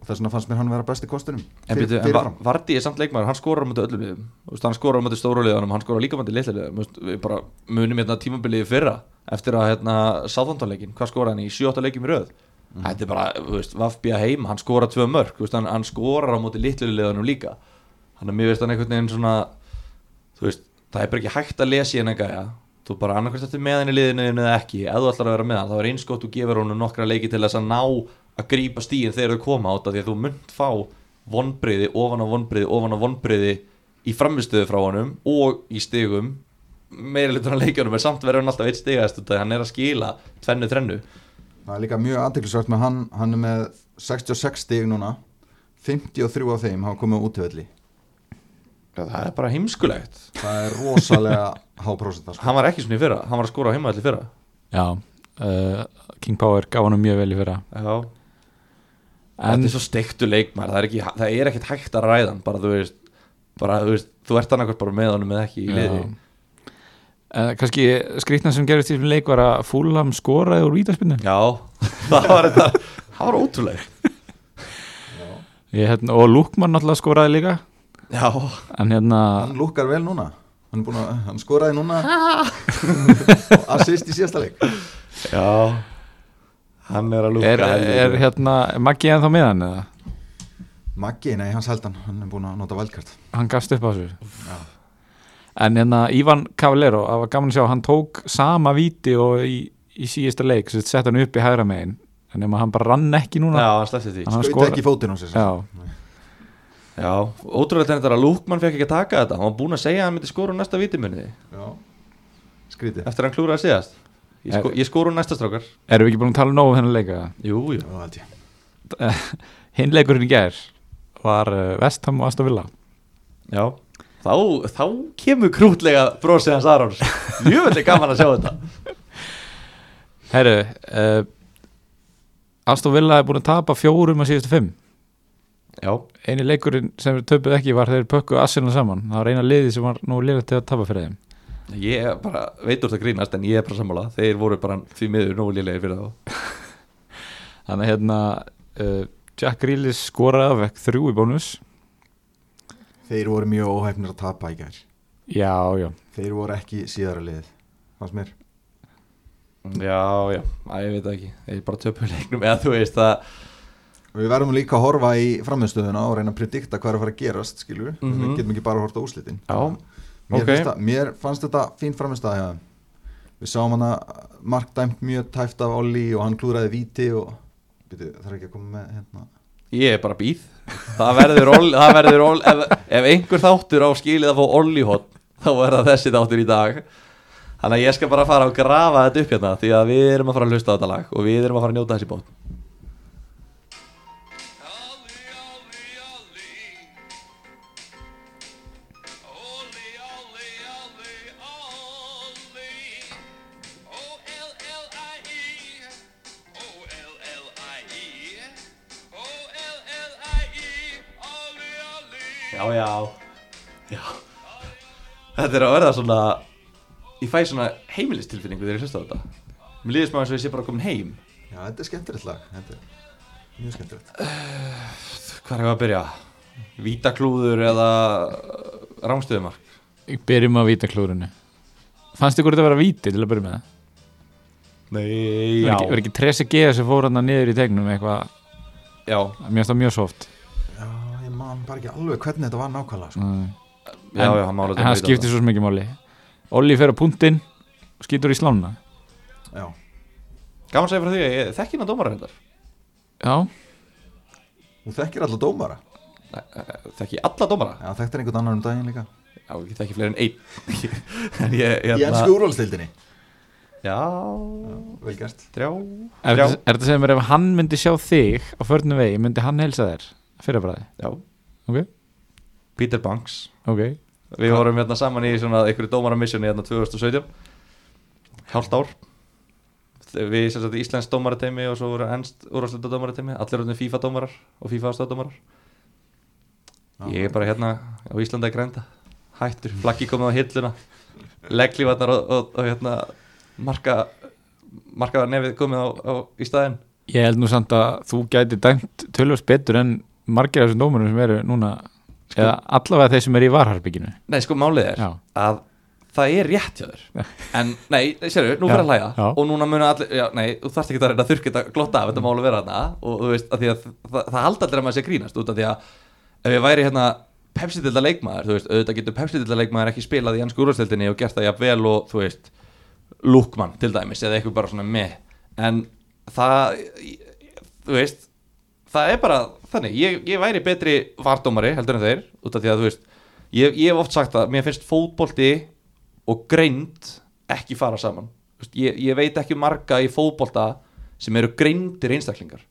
[0.00, 2.82] og þess vegna fannst mér hann vera besti kostunum En, byrju, en Va- Vardí er
[2.84, 4.24] samt leikmaður, hann skorar á mjög öllum liðum.
[4.62, 6.32] Hann skorar á mjög stóru liðunum, hann skorar líka mjög
[6.74, 8.96] Þú veist, við bara munum hérna tímabilið í fyrra
[9.32, 9.94] eftir að hérna
[10.28, 12.34] sáþóndaleikin, hvað skorar hann í 7-8 leikjum í röð?
[12.74, 13.24] Þetta er bara,
[13.78, 17.54] Vafbía heim hann skorar tvö mörg, veist, hann, hann skorar á móti litlu liðunum líka.
[18.18, 19.34] Hann er mjög veist hann einhvern veginn svona
[20.42, 22.44] veist, það er bara ekki hægt að lesa í gæja.
[22.84, 25.58] Þú bara annarkvæmst eftir með henni liðinu eða ekki, ef þú ætlar að vera með
[25.62, 27.78] hann þá er eins gott þú gefur honum nokkra leiki til þess að ná
[28.38, 30.68] að grípa stíðin þegar þau koma át af því að þú munt fá
[31.34, 33.52] vonbriði ofan á vonbriði ofan á vonbriði
[34.04, 36.34] í framistöðu frá honum og í stigum.
[36.94, 39.64] Meira litur hann leikjunum en samt verður hann alltaf eitt stigast því að hann er
[39.64, 40.10] að skila
[40.44, 40.98] tvennu þrennu.
[41.64, 43.64] Það er líka mjög aðteklisvægt með hann hann er með
[44.02, 45.16] 66 stig núna.
[45.84, 47.66] 53 af þeim hafa komið út í velli
[49.02, 50.20] það er bara heimskulegt.
[50.38, 51.46] Það er rosalega
[51.84, 52.44] háprósenta sko.
[52.46, 54.26] hann var ekki svona í fyrra, hann var að skora á heimaðalli fyrra.
[54.74, 57.56] Já, uh, King Power gaf hann mjög vel í fyrra.
[57.74, 57.94] Já,
[59.38, 62.42] þetta er svo steiktu leikmar það er, ekki, það er ekkit hægt að ræða hann
[62.44, 62.98] bara þú veist,
[63.60, 66.02] bara, þú, veist þú ert annarkvæmt bara með honum eða ekki í liði.
[67.34, 67.86] Uh, kannski
[68.22, 71.38] skrýtna sem gerist í þessum leik var að Fúlham skoraði úr vítaspinnu Já,
[72.12, 74.12] það var þetta það var ótrúlega
[75.74, 77.56] hérna, og Lúkmann náttúrulega skoraði líka.
[78.14, 78.30] Já,
[78.78, 80.28] en hérna hann lukkar vel núna.
[80.70, 81.98] Hann, er búinn að, hann skoraði núna
[83.74, 84.62] assist í síðasta leik.
[85.32, 85.74] Já
[86.90, 87.62] hann er að lúka er,
[88.04, 89.82] er hérna Maggi ennþá með hann eða?
[90.94, 92.20] Maggi, nei, hans heldan, hann.
[92.22, 94.30] Er búinn að nota vældkart hann gafst upp á þessu.
[94.46, 94.58] Já.
[95.66, 99.56] en hérna Ívan Cavallero það var gaman að sjá, hann tók sama víti og í,
[99.96, 101.96] í síðasta leik svo sett hann upp í hægra megin.
[102.34, 103.60] En nema hann bara rann ekki núna.
[103.62, 104.24] Já, hann sleppti því.
[104.48, 105.64] Skora- ekki fótinn á sér Já,
[106.94, 107.10] Já,
[107.42, 109.38] ótrúlega þetta er að Lúkmann fekk ekki að taka þetta.
[109.38, 111.24] Hann var búinn að segja að hann myndi skora á næsta vítimunni.
[111.50, 111.64] Já.
[112.74, 113.06] skrítið.
[113.06, 113.96] Eftir að hann klúraði síðast
[114.44, 115.64] Ég, sko, ég skóru næsta strákar.
[115.88, 117.20] Erum við ekki búin að tala nógu um þennan leika?
[117.40, 117.80] Jú, jú.
[117.80, 119.14] Já, held ég.
[119.78, 120.58] Hinn leikurinn í gær
[121.24, 121.48] var
[121.80, 122.66] Vestham og Aston Villa.
[123.48, 123.70] Já.
[124.24, 124.34] Þá,
[124.68, 124.84] þá
[125.20, 127.00] kemur krútlega brósið hans Arons.
[127.48, 128.52] Mjög gaman að sjá þetta.
[130.34, 131.24] Herru uh,
[132.68, 134.72] Aston Villa er búin að tapa fjórum að síðustu fimm.
[135.80, 135.96] Já,
[136.28, 139.06] Einu leikurinn sem við töpuð ekki var þeir pökkuð Arsenal saman.
[139.08, 141.16] Það var eina liði sem var nú liðið til að tapa fyrir þeim
[141.72, 144.06] ég bara veit úr það grínast en ég er bara sammála.
[144.16, 146.34] Þeir voru bara því miður nógu lélegir fyrir þá.
[147.68, 148.18] Þannig að hérna
[148.84, 149.04] uh,
[149.40, 151.48] Jack Grealish skoraði vekk þrjú í bónus.
[153.08, 154.76] Þeir voru mjög óhæfnir að tapa í gær.
[155.32, 155.88] Já, já.
[156.16, 157.50] Þeir voru ekki síðara liðið
[157.98, 158.30] Fannst mér.
[159.80, 161.28] Já, já, að ég veit ekki.
[161.46, 162.42] Þeir bara töpu leiknum.
[162.44, 163.34] Eða þú veist að
[164.14, 167.12] Við verðum líka að horfa í frammeðstöðuna og reyna að predikta hvað er að fara
[167.14, 168.20] að gerast skilur við, Mhm.
[168.20, 169.58] við getum ekki bara að horfa á úslitin Já,
[170.28, 170.48] mér, ok.
[170.48, 172.50] finnst það, mér fannst þetta fín frammeðstöða ja.
[173.42, 173.90] Við sáum hana
[174.40, 177.32] Mark dæmt mjög tæft af Olli og hann klúraði víti og
[177.94, 179.26] það er ekki að koma með hérna
[179.74, 180.42] ég er bara býð
[180.96, 182.60] Það verður, ol, það verður ol, ef,
[182.98, 185.08] ef einhver þáttur á skilið að fá ollihot
[185.44, 186.78] þá er það þessi þáttur í dag
[187.64, 190.30] Þannig að ég skal bara fara og grafa þetta upp hérna því að við erum
[190.30, 192.08] að fara að hlusta á þetta lag og við erum að fara að njóta þessi
[192.10, 192.53] bót
[212.74, 212.88] Já,
[213.92, 213.98] já.
[213.98, 214.02] Já
[215.34, 216.18] Þetta er að verða svona
[217.22, 219.18] Ég fæ svona heimilistilfinningu þegar ég hlusta á þetta.
[219.84, 221.12] Mér líður smá eins og ég sé bara komin heim.
[221.50, 224.10] Já, þetta er skemmtilegt lag Þetta er mjög skemmtilegt.
[225.44, 226.02] Hvað er ég að byrja?
[226.84, 227.88] Vítaklúður eða
[229.04, 229.72] rángstöðumark?
[230.28, 231.30] Byrjum að víta klúrinu
[232.18, 233.70] Fannst ykkur þetta að vera víti til að byrja með það?
[234.94, 238.28] Nei, Var ekki, var ekki Tresi G sem fór hann niður í tegnum eitthvað?
[239.08, 240.26] Já, það mjög soft.
[240.28, 240.33] Já,
[241.68, 243.20] bara ekki alveg hvernig þetta var nákvæmlega sko.
[243.20, 243.46] mm.
[244.14, 245.86] já, En- já, hann mála En það skiptir svo mikið máli.
[246.54, 247.40] Olli fer á punktinn
[248.00, 248.74] og skýtur í slána
[249.54, 249.66] Já,
[250.72, 252.32] Gaman að segja frá því að ég þekki hann að dómara hendar
[253.24, 253.34] Já,
[254.84, 255.76] þú þekkir alla dómara?
[256.98, 257.74] Þekki alla dómara?
[257.80, 259.04] Já, þekktir einhvern annar um daginn líka.
[259.44, 260.34] Já, ég þekki fleiri en einn.
[261.44, 262.88] En ég, hérna ennsku úrvalstildinni
[263.84, 263.96] Já,
[265.04, 265.42] Vel gert.
[265.54, 265.68] Er
[266.24, 269.60] þetta er þetta sem er ef hann myndi sjá þig á förnum vegi, myndi hann
[269.60, 270.06] heilsa þér?
[270.44, 271.08] Fyrir bræði, já
[271.70, 271.84] ok,
[272.78, 273.48] Peter Banks.
[273.70, 273.82] Ok.
[274.34, 277.22] Við vorum hérna saman í svona einhverju dómaramissioni hérna 2017
[278.50, 278.88] Hálft ár.
[280.14, 284.34] Við sem sagt Íslands dómarateimi og svo voru ennst úrvarsleita dómarateimi Allir orðin FIFA dómarar
[284.62, 285.38] og FIFA aðstofdómarar
[287.10, 287.70] Ég er bara hérna
[288.06, 288.84] á Íslanda að grænda.
[289.40, 290.70] Hættur, flaggi komið á hilluna.
[291.50, 292.92] Legglífarnar og, og, og hérna
[293.58, 293.96] marka
[294.94, 296.76] markaðar nefið komið á, á í staðinn.
[297.10, 299.96] Ég held nú samt að þú gæti dæmt tölvast betur en
[300.26, 301.74] margir af þessum dómurum sem eru núna
[302.34, 305.08] eða allavega þeir sem eru í varharbygginu Nei, sko málið er Já.
[305.44, 305.60] að
[306.14, 307.02] það er rétt hjá þér.
[307.58, 309.08] En nei, sérðu, nú fyrir að hlæja.
[309.18, 309.26] já.
[309.34, 312.02] Og núna muna allir, já, nei, þú þarft ekki að reyna að þurrka þetta glotta
[312.02, 312.82] af þetta málu vera þarna.
[313.02, 315.58] Og þú veist, að að það, það halda allir að maður sé grínast Út af
[315.58, 315.88] því að
[316.44, 317.06] ef ég væri hérna
[317.54, 321.36] Pepsi-dilda leikmaður, þú veist, auðvitað getur Pepsi-dilda leikmaður ekki spilað í ennsku úrvarsdeildinni og gert
[321.36, 322.50] það jafnvel og, þú veist,
[323.24, 325.12] Lúkmann til dæmis eða eitthvað bara svona með
[325.62, 325.84] En
[326.34, 326.80] það,
[327.86, 328.26] þú veist,
[328.90, 329.38] það er bara
[329.74, 333.02] þannig, ég, ég væri betri vardómari heldur en þeir, út af því að þú veist
[333.54, 335.50] ég, ég hef oft sagt að mér finnst fótbolti
[336.30, 337.10] og greind
[337.52, 338.30] ekki fara saman.
[338.60, 340.70] Veist, ég, ég veit ekki marga í fótbolta
[341.20, 342.62] sem eru greindir einstaklingar.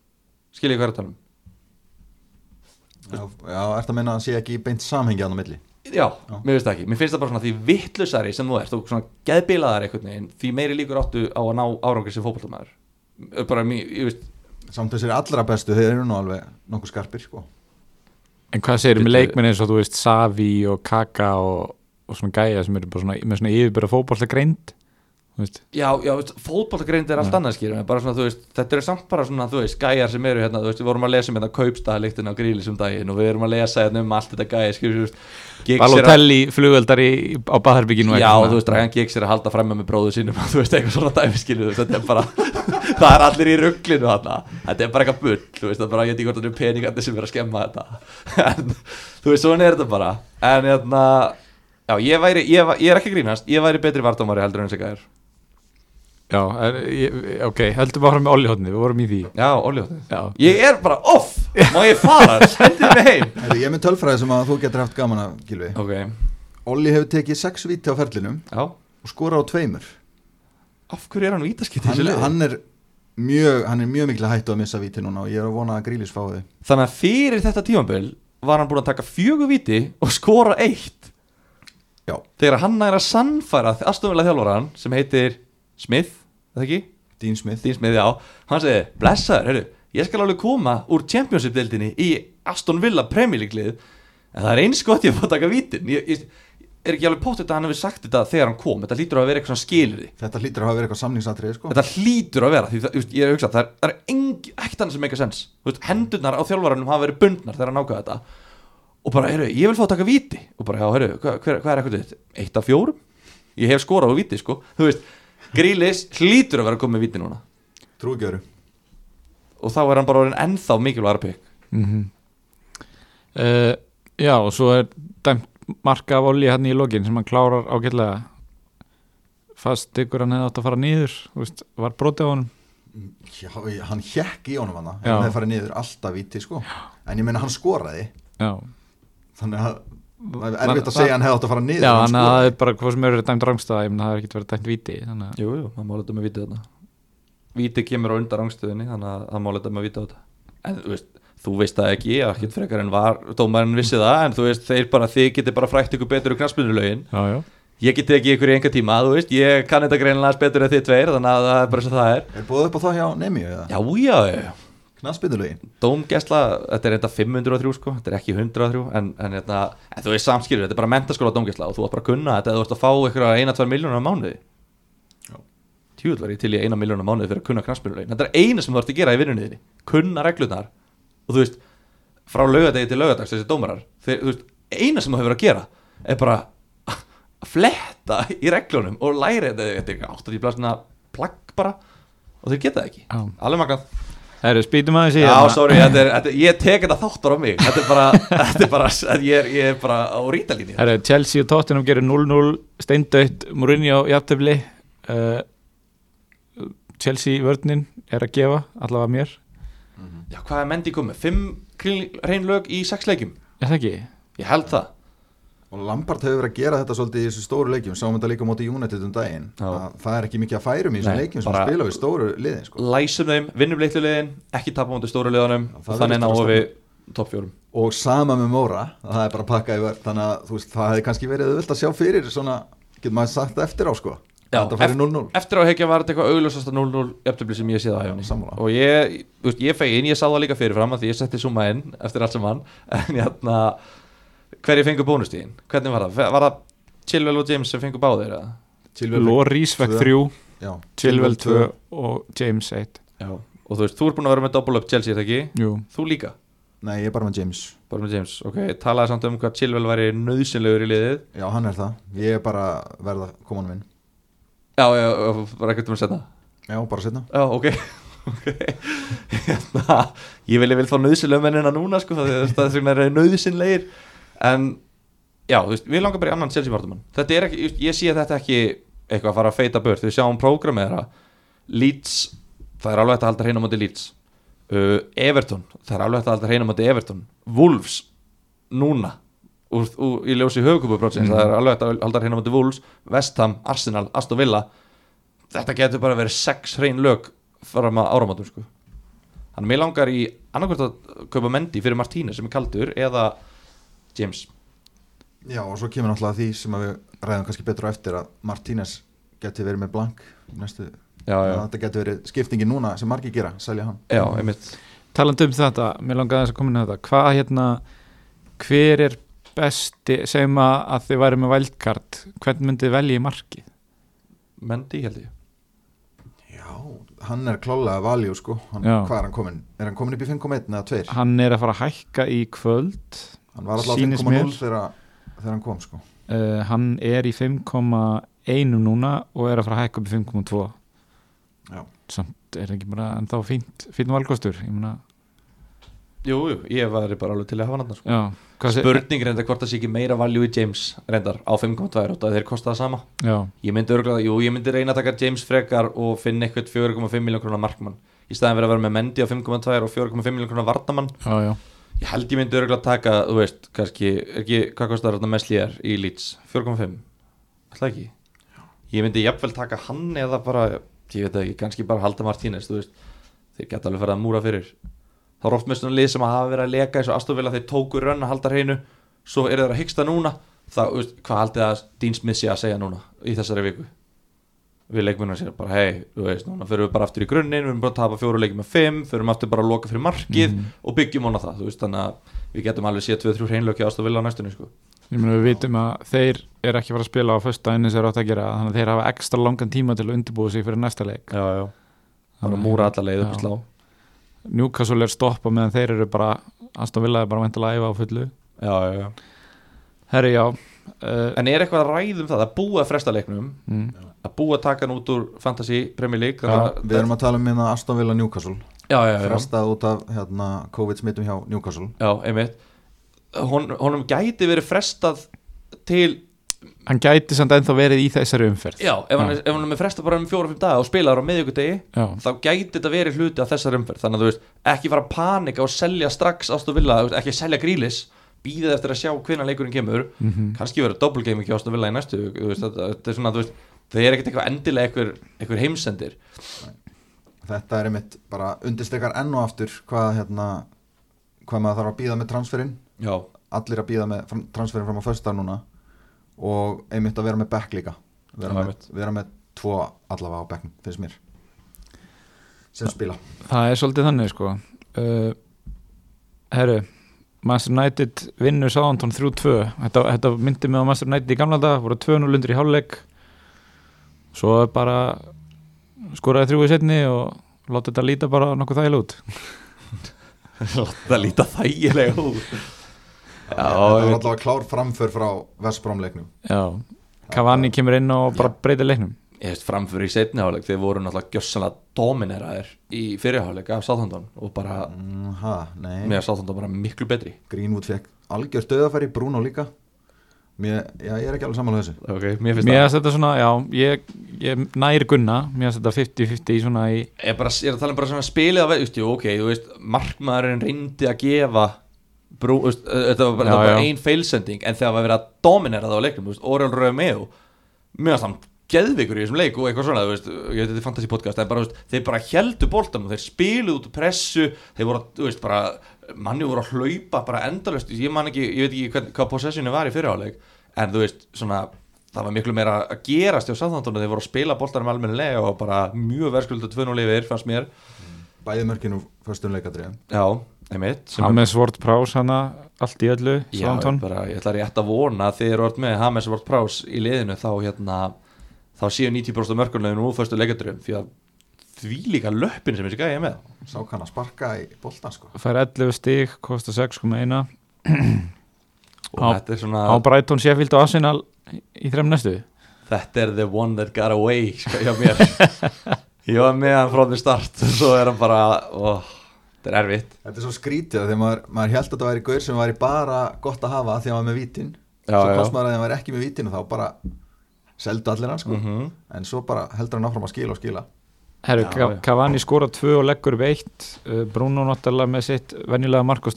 [0.54, 1.20] Skiljið hvað er að tala um?
[3.14, 5.60] Já, já ert að meina að sé ekki beint samhengi á milli?
[5.84, 6.38] Já, Já.
[6.40, 8.78] mér finnst það ekki, mér finnst það bara svona því vittlusari sem þú ert.
[8.78, 12.72] Og svona geðbilaðar veginn því meiri líkur áttu á að ná árangur sem fótboltamæður
[13.48, 14.24] bara ég veist
[14.74, 17.44] Samt þessir allra bestu, þeir eru nú alveg nokkuð skarpir sko.
[18.54, 19.18] En hvað segir með Bíddu.
[19.18, 21.76] leikmenn eins og þú veist Savi og Kaka og,
[22.10, 24.80] og svona gæja sem eru bara svona, með svona yfirbyrða fótbolta greind veist?
[25.74, 26.14] Já, já,
[26.46, 29.64] fótboltagreind er allt annað skýrum bara svona, þú veist, þetta eru samt bara svona, þú
[29.64, 32.34] veist, gæjar sem eru hérna, þú veist, við vorum að lesa um hérna kaupstaðaliktin á
[32.38, 35.08] grílis um daginn og við erum að lesa hérna um allt þetta gæja, skýrum,
[35.66, 37.10] er Balotelli flugöldar í,
[37.50, 40.58] á Baðherbygginu Já, þú veist, Ryan Giggs er að halda fram með bróðu sínum þú
[40.62, 41.50] veist, eitthvað svona dæmi, veist,
[41.82, 42.24] þetta er bara
[43.02, 44.36] það er allir í rugglinu þarna
[44.68, 46.06] þetta er bara eitthvað bull, þú veist, það er bara,
[53.50, 53.74] ég
[54.54, 55.13] veit
[56.34, 59.02] en, já, ég er að en ég, ok, höldum bara með Olli hodni, við vorum
[59.04, 59.22] í því.
[59.38, 59.50] Já,
[60.10, 61.34] Já, Ég er bara off,
[61.74, 63.26] má ég fara, sendið mig heim.
[63.44, 65.94] Heyrðu, Ég er með tölfræði sem að þú getur haft gaman að Gilvi Ok,
[66.74, 69.86] Olli hefur tekið sex víti á ferlinum já, og skora á tveimur.
[70.94, 72.58] Af hverju er hann vítaskitt hann, hann er
[73.20, 75.78] mjög hann er mjög mikil hættu að missa víti núna og ég er að vona
[75.78, 76.44] að Grílis fái þau.
[76.66, 78.06] Þannig að fyrir þetta tímambil
[78.44, 81.12] var hann búin að taka fjögur víti og skora eitt.
[82.04, 85.38] Já, þegar hann er að sannfæra aðstofnilega þjálfaran sem heitir
[85.80, 86.12] Smith,
[86.54, 86.80] eða ekki?
[87.24, 87.64] Dean Smith.
[87.64, 88.06] Dean Smith, já,
[88.52, 89.66] hann segi blessaður, heyrðu,
[90.00, 92.10] ég skal alveg koma úr Championship-deildinni í
[92.50, 93.76] Aston Villa Premier League lið
[94.34, 95.92] en það er eins gott ég að fá að taka vítin.
[95.94, 96.26] Ég, ég
[96.84, 99.30] er ekki alveg pótt að hann hefur sagt þetta þegar hann kom, þetta hlýtur að
[99.30, 101.70] vera eitthvað skilri þetta hlýtur að verið eitthvað samningsatrið sko.
[101.72, 104.56] þetta hlýtur að vera, því það, ég er að hugsa það er, það er engi,
[104.58, 108.02] ekkert annað sem meika sens veist, hendurnar á þjálfaranum hafa verið bundnar þegar hann ákvaða
[108.02, 108.42] þetta.
[109.04, 110.40] Og bara, heyrðu, ég vil fá að taka víti.
[110.60, 112.14] Og bara, já, heyrðu, hvað, hvað er eitthvað?
[112.40, 113.00] Eitt af fjórum?
[113.60, 114.62] Ég hef skorað á víti, sko.
[114.78, 115.10] Þú veist,
[115.54, 117.40] Grílis hlýtur að vera að koma með víti núna.
[118.02, 118.42] Trú ekki öru
[119.64, 122.04] og þá er hann bara orðin ennþá mikilvægur pikk mm
[123.40, 123.74] uh,
[124.22, 124.90] Já, og svo er
[125.26, 125.48] dæmt
[125.84, 128.20] marka af olí hann í lokin sem hann klárar ágætlega.
[129.58, 132.50] Fast ykkur hann hefði átt að fara nýður veist, var brotið á honum.
[133.40, 133.50] Já,
[133.90, 136.62] hann hjekk í honum hann hann hefði farið niður alltaf víti sko.
[137.08, 138.06] en ég meina hann skoraði.
[138.38, 138.52] Já,
[139.42, 139.82] þannig að
[140.34, 142.02] það er erfitt að segja að hann hefði átt að fara niður Já en hann
[142.04, 142.44] hann skoraði.
[142.44, 144.96] hafði bara hvað sem eru dæmt rángstæða ég menn það hefði ekkert verið dæmt víti
[145.04, 146.60] þannig að Jú, jú, það má leta með víti þarna
[147.54, 150.18] Víti kemur á undan rangstöðinni þannig að það má leta með víti á þetta.
[150.64, 151.10] En þú veist,
[151.44, 154.88] þú veist það ekki, ekkert frekar en var dómarinn vissi það, en þú veist, þeir
[154.90, 157.38] bara þið getið bara frækt ykkur betur úr knarspinulögin Já, já.
[157.84, 160.72] Ég geti ekki ykkur í enga tíma, þú veist, ég kann þetta greinilega betur en
[160.72, 161.46] þið tveir, þannig að
[165.04, 166.40] knaspindulögin dómgæsla,
[166.72, 170.30] þetta er enda 503 sko, þetta er ekki 103 en, en, en, en þú veist
[170.30, 172.76] samskilur, þetta er bara mentaskóla dómgæsla og þú átt bara að kunna þetta þú ert
[172.76, 172.90] að fá
[173.36, 174.38] eina, tvær miljónar á mánuði.
[176.04, 178.64] Var ég til í eina miljónar á mánuði fyrir að kunna knarspinnulegin þetta er eina
[178.64, 180.68] sem þú ert að gera í vinnunniðinni kunna reglurnar.
[181.28, 181.60] Og þú veist,
[182.28, 185.64] frá laugadegi til laugadags þessi dómarar, þeir, þú veist, eina sem þú hefur að gera
[186.04, 186.36] er bara
[186.92, 190.12] að fletta í reglunum og læra þetta, þetta er ekki.
[190.20, 190.72] 80 blasna
[194.44, 195.52] það Herru, spýtum aðeins í Já, hérna.
[195.56, 198.06] sorry, þetta er, þetta, ég tek þetta þáttur á mig Þetta er bara,
[198.52, 198.90] þetta er bara
[199.24, 202.52] ég, er, ég er bara á rítalínu Herru, Chelsea og Tottenham gerir 0-0
[202.84, 205.40] steindautt, Mourinho jafntefli uh,
[207.00, 209.32] Chelsea vörninn er að gefa allavega mér,
[210.34, 211.18] Já, hvað er Mendy komið?
[211.22, 211.42] Fimm
[212.26, 213.36] reynlög í sex leikjum?
[213.62, 213.94] er það ekki?
[214.42, 214.88] Ég held það
[215.74, 218.46] og Lampard hefur verið að gera þetta svolítið í þessu stóru leikjum sáum þetta líka
[218.46, 219.50] móti United um daginn.
[219.58, 222.30] Að það er ekki mikið að færum í þessum Nei, leikjum sem spila við stóru
[222.38, 222.86] liðin sko.
[222.94, 226.64] Læsum þeim, vinnum leiklu liðin Ekki tapa mútið stóru liðanum þannig vera við
[227.18, 227.50] topp fjórum.
[227.74, 230.70] Og sama með Móra að það er bara að pakka í vörð þannig að veist,
[230.74, 232.60] það hefði kannski verið auðvöld að sjá fyrir svona,
[233.00, 234.14] getur maður sagt eftir á sko?
[234.54, 237.82] Já, þetta færi 0-0 Eftir á hekja var þetta eitthvað augljósasta 0-0 Eftirbli sem ég
[237.82, 238.50] sé það á henni.
[238.62, 239.16] Og ég,
[239.66, 242.36] ég fegin, ég sá það líka fyrirfram af Því ég setti suma inn eftir allt
[242.38, 242.62] saman
[243.00, 243.58] En hérna,
[244.62, 245.52] hverju fengur bónustíðin?
[245.72, 246.32] Hvernig var það?
[246.36, 246.60] Var það
[247.10, 248.32] Chilwell og James sem fengur báðir?
[248.38, 248.52] eða?
[248.96, 250.00] Chilwell- Loris fekk tvö.
[250.00, 250.32] 3
[250.64, 251.72] Já, Chilwell 2 tvö.
[251.92, 254.88] og James 1 Já Og þú veist, þú ert búin að vera með double up
[254.92, 255.62] Chelsea, er það ekki?
[255.64, 256.34] Jú, Þú líka?
[256.84, 259.88] Nei, ég er bara með James Bara með James, ok, talaði samt um hvað Chilwell
[259.88, 262.66] væri nöðsynlegur í liðið Já, hann er það, ég er bara
[263.00, 263.84] verða koman minn
[264.78, 266.20] Já, já, já, bara ekkert um að setna
[266.70, 267.66] Já, bara setna Já, ok,
[268.34, 268.46] ok
[269.48, 269.98] hérna,
[270.48, 273.86] Ég vil, ég vil fá nöðsynlega mennina núna sko, það er það sem er nöðsynlegir
[274.44, 274.66] En,
[275.48, 278.12] já, þú veist, við langar bara í annan Chelsea vartumann Þetta er ekki, ég- sé
[278.16, 278.58] þetta ekki
[279.08, 280.04] eitthvað að fara að feita burt.
[280.04, 281.06] Við sjáum prógramið þeirra.
[281.70, 282.14] Leeds,
[282.82, 284.06] það er alveg hægt að halda hreina á móti Leeds.
[284.74, 287.20] Uh, Everton, það er alveg hægt að halda hreina á móti Everton.
[287.60, 287.98] Wolves,
[288.74, 289.12] núna
[289.74, 292.82] úr, úr, í ljósi höfukupubrótsins það er alveg hægt að halda hreina á móti Wolves.
[293.12, 294.64] West Ham, Arsenal, Aston Villa.
[295.54, 297.30] Þetta getur bara verið sex hrein lög
[297.64, 298.64] fram að áramótum sko.
[299.54, 300.22] þannig að mér langar í
[300.58, 303.28] annarkvært að kaupa Mendy fyrir Martínez sem er kaldur eða
[304.18, 304.46] James
[305.50, 306.94] Já, og svo kemur náttúrulega því sem að við
[307.28, 308.94] ræðum kannski betur á eftir að Martínez
[309.44, 310.24] geti verið með blank
[310.60, 310.88] næstu,
[311.26, 314.72] já, já, að þetta geti verið skiptingin núna sem margir gera, selja hann já, einmitt
[315.14, 317.68] talandi um þetta, mér langaði þess að koma inn á þetta hvað hérna,
[318.64, 319.20] hver er
[319.54, 323.70] besti, segjum að, þið væri með vældkart, hvern myndið þið velja í markið?
[324.64, 325.32] Mendy held ég
[326.54, 326.70] Já,
[327.28, 328.86] hann er klálega valjú sko hann.
[328.88, 329.62] Hvað er hann komin?
[329.78, 331.02] Er hann komin upp í 5,1 eða 2?
[331.14, 333.20] Hann er að fara að hækka í kvöld
[333.54, 334.52] Hann var alltaf sýnist 5,0 mér.
[334.58, 335.00] þegar,
[335.38, 336.02] þegar hann kom sko.
[336.32, 340.62] Uh, hann er í 5,1 núna og er að fara að hækka upp í 5,2
[341.74, 341.82] Já.
[342.12, 344.98] samt er ekki bara ennþá fínt, fínt valkostur ég meina,
[346.24, 348.72] Jú, jú, ég var bara alveg til að hafa hann sko.
[348.72, 352.38] Spurning reynda hvort það sé ekki meira value í James reyndar á 5.2 og það
[352.38, 353.00] þeir kosta það sama.
[353.20, 353.36] Já,
[353.68, 357.20] Ég myndi örgulega, jú, ég myndi reyna að taka James frekar og finna eitthvað 4,5
[357.20, 358.00] miljón krónar markmann
[358.32, 361.36] í staðin fyrir að vera með Mendy á 5.2 og 4,5 miljón krónar vardamann já,
[361.50, 361.54] já
[362.04, 365.80] Ég held ég myndi örgulega taka, þú veist, kannski, ekki, hvað kostar þetta með slíðar
[365.88, 366.34] í Leeds?
[366.52, 367.00] 4,5?
[367.74, 368.10] Ætla ekki?
[368.94, 370.66] ég myndi jafnvel taka hann eða bara,
[371.14, 373.06] ég veit það ekki, kannski bara halda Martínez, þú veist
[373.58, 374.70] þeir geta alveg farið að múra fyrir
[375.42, 377.54] þá er oft með svona lið sem að hafa verið að leka eins og Astovilla
[377.54, 378.78] þeir tóku rönn að halda hreinu
[379.26, 380.36] svo eru þeir að hyggsta núna
[380.70, 383.88] þá, þú veist, hvað haldið að Dean Smith sé að segja núna í þessari viku
[384.94, 387.72] við leikmunum sér bara, hei, þú veist, núna fyrir við bara aftur í grunninn, við
[387.72, 390.52] erum bara að tapa fjóru leikið með fimm fyrir aftur bara að loka fyrir markið
[390.84, 392.14] og byggjum hona það, þú veist, þannig að
[392.54, 394.66] við getum alveg séð 2-3 hreinlöki Astovilla á næstunni, sko.
[395.12, 398.00] Ég meina við vitum að þeir eru ekki fara að spila á fösta einu sem
[398.00, 400.64] er átt að gera þannig að þeir hafa ekstra langan tíma til að undirbúa sig
[400.66, 401.26] fyrir næsta leik.
[401.30, 401.66] Já, já,
[402.40, 403.54] það að múra alla leið upp í slá.
[404.44, 406.32] Newcastle er stoppa meðan þeir eru bara
[411.04, 411.24] Er já, já, já.
[411.24, 413.54] Já uh, En er eitthvað að ræðum það að búa fresta leiknum?
[413.68, 413.88] Mm,
[414.24, 416.40] að búa að taka hann út úr Fantasy Premier League?
[416.42, 418.58] Já, þannig að- við erum að tala um hérna Aston Villa Newcastle.
[418.90, 421.90] Já, já, já, frestað út af hérna, COVID-smittum hjá Newcastle.
[422.00, 422.56] Já, einmitt.
[423.34, 425.28] Hon, honum gæti verið frestað
[425.86, 426.22] til,
[426.88, 428.80] Hann gæti samt ennþá verið í þessari umferð.
[428.80, 429.40] Já, ef hann, Já.
[429.40, 432.40] ef hann er með frestað bara um fjóra-fimm daga og spilaður á miðjögudegi Já, þá
[432.40, 434.00] gæti þetta verið hluti af þessar umferð.
[434.00, 437.60] Þannig að þú veist, ekki fara að panika og selja strax Aston Villa, ekki selja
[437.60, 438.06] grílis
[438.44, 440.08] býðið eftir að sjá hvenær leikurinn kemur.
[440.20, 440.54] Mhm.
[440.58, 443.54] kannski verið double gaming hjá Aston Villa í næstu veist, þetta, er svona, þú veist
[443.94, 446.16] það er ekkert eitthvað endilega einhver, einhver heimsendir.
[447.48, 450.48] Þetta er einmitt bara undirstekar enn og aftur hvað, hérna,
[451.46, 452.74] hvað maður þarf að býða með transferinn.
[453.04, 453.16] Já,
[453.52, 455.60] allir að býða með transferinn fram á fösta núna
[456.38, 457.96] og einmitt að vera með back líka.
[458.34, 459.76] Vera, Já, með, vera með tvo
[460.10, 461.20] allavega á backnum, finnst mér
[462.74, 463.14] sem spila.
[463.52, 464.56] Það er svolítið þannig sko.
[464.98, 465.34] Uh,
[466.54, 466.80] Herru
[467.44, 471.82] Master United vinnur Sáðantón 3-2 þetta, þetta myndi mig á Master United í gamla dag
[471.84, 473.00] voru 2-0 undir í hálfleik.
[474.34, 475.18] Svo bara
[476.18, 477.36] skoraði þrjú í setni og
[477.70, 479.18] láta þetta líta bara nokkuð þægilega út.
[481.10, 482.56] Það líta þægilega út.
[483.54, 485.28] Þetta var allavega klár framför frá
[485.62, 486.80] Vestbrómleiknum Já,
[487.34, 489.14] Cavani kemur inn og bara breytir leiknum
[489.68, 494.86] framfyrir í setni háleik þeir voru náttúrulega gjössanlega domineraðir í fyrirháleik af Southampton og bara,
[494.88, 497.36] mm, ha, nei, mér að Southampton bara miklu betri.
[497.52, 499.68] Greenwood fekk algjör stöðafæri, Bruno líka.
[500.64, 501.96] Mér, já, ég er ekki alveg sammála þessu.
[502.14, 502.96] Ok, mér finnst Mér það.
[502.96, 504.10] þetta svona, já, ég,
[504.44, 505.38] ég nær gunna.
[505.52, 508.12] Mér finnst þetta 50-50 svona í ég er, bara, ég er að tala um bara
[508.12, 511.66] svona spilið að veist, jú, ok, þú veist, markmaðurinn reyndi að gefa
[512.40, 513.84] brú, þú veist, þetta var bara, bara já.
[513.84, 517.28] ein feilsending en þegar var verið að dominera það á leiknum þú veist, Oriol Romeo
[517.98, 518.38] mér finnst hann
[518.74, 521.42] geðvikur í þessum leik og eitthvað svona þú veist, ég veit þetta er fantasy podcast
[521.44, 525.02] en bara, þú veist, þeir bara heldu boltanum, þeir spiluðu út úr pressu, þeir voru,
[525.02, 525.62] að, þú veist, bara
[526.28, 529.74] manni voru að hlaupa bara endalust ég man ekki, ég veit ekki hvern, hvað possessionu
[529.74, 530.40] var í fyrirháleik
[530.84, 531.64] en þú veist, svona
[532.14, 535.56] það var miklu meira að gerast hjá Southampton þeir voru að spila boltanum almennilega og
[535.62, 537.70] bara mjög verðskuldu 2-0 yfir, fannst mér.
[538.44, 540.26] Bæði mörkinu förstum leikadriðum Já,
[540.74, 542.40] einmitt sem Hames Ward Prowse hana
[542.84, 543.70] allt í öllu Já,
[544.02, 547.00] bara, ég ætla rétt að vona að þið eru orð með Hames Vort Prás í
[547.04, 548.00] liðinu þá hérna
[548.84, 551.10] þá séu 90% af mörkunleginu úr fyrstu leikaturum því að
[551.84, 553.40] því líka löppin sem þessi gæði með.
[553.68, 555.32] Sá kann að sparka í boltan sko.
[555.42, 557.34] Fær 11 stig, kostar 6,1
[559.14, 561.18] og Á- þetta er svona Á Brighton, Sheffield og Arsenal
[561.54, 562.38] í þrem næstu?
[562.90, 565.20] Þetta er the one that got away sko, hjá mér.
[566.30, 568.40] Ég var með hann frá því start og svo er hann bara
[568.72, 569.02] ó,
[569.60, 570.16] þetta er erfitt.
[570.24, 573.20] Þetta er svo skrítið að maður, maður held að þetta væri gaur sem væri bara
[573.44, 574.72] gott að hafa því að hann var með vítin.
[575.04, 576.88] Já, svo komst maður að hann væri ekki með vítin og þá bara
[577.84, 578.58] seldu allir hann sko.
[578.58, 580.86] Mm en svo bara heldur hann áfram að skila og skila.
[581.44, 581.66] Herru.
[582.02, 583.68] Cavani skora 2 og leggur upp 1
[584.08, 586.34] uh, Bruno náttúrulega með sitt venjulega mark og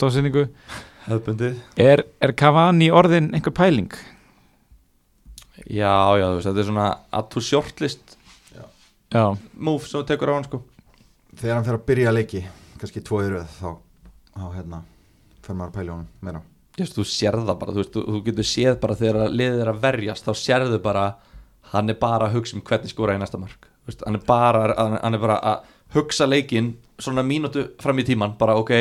[1.07, 1.59] hefðbundið.
[1.79, 3.95] Er, er Cavani orðin einhver pæling?
[5.67, 8.17] já, já, þú veist, þetta er svona að to shortlist
[9.07, 9.23] Já,
[9.55, 10.59] move sem þú tekur á hann sko.
[11.39, 12.41] Þegar hann fer að byrja leiki
[12.81, 13.69] kannski tvo í röð þá,
[14.35, 14.81] þá hérna
[15.47, 16.43] fer maður að pæla honum meira.
[16.77, 19.71] Just, þú sérð það bara, þú, veist, þú, þú getur séð bara þegar liðið er
[19.71, 21.05] að verjast, þá sérðu bara
[21.73, 24.23] hann er bara að hugsa um hvernig skora í næsta mark, Þú veist, hann er
[24.27, 24.63] bara
[25.03, 28.73] hann er bara að hugsa leikinn svona mínútu fram í tíman, bara ok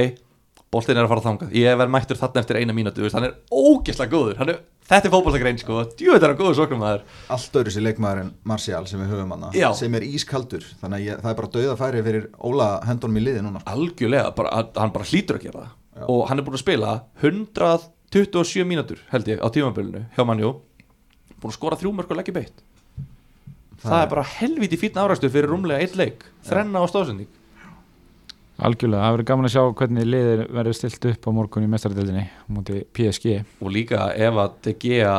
[0.73, 4.11] boltinn er að fara þangað, ég verð mættur þarna eftir eina mínútu, hann er ógeðslega
[4.11, 4.41] góður.
[4.43, 4.57] Er,
[4.89, 8.31] þetta er fótballtagrein sko, djúveit er hann góður soknum maður, allt öðru sér leikmaður en
[8.43, 10.65] Martial sem við höfum hann sem er ískaldur.
[10.81, 13.71] Þannig að ég, það er bara dauða færi fyrir Óla hendunum í liði núna sko.
[13.77, 15.71] algjörlega bara, hann- bara hlýtur að gera það.
[15.95, 16.03] Já.
[16.11, 16.89] og hann er búin að spila
[17.23, 20.49] 127 mínútur held ég á tímabilinu hjá mannjú
[21.39, 22.59] búin að skora þrjú mörg og leggja beitt
[23.83, 26.27] það, er bara helviti fínn áræstu fyrir rúmlega eitt leik.
[26.47, 27.31] Þrenna á stóðsending
[28.55, 32.23] algjörlega, það verður gaman að sjá hvernig liðir verður stilt upp á morgun í mestaradildinni
[32.55, 35.15] múti PSG og líka ef að Gea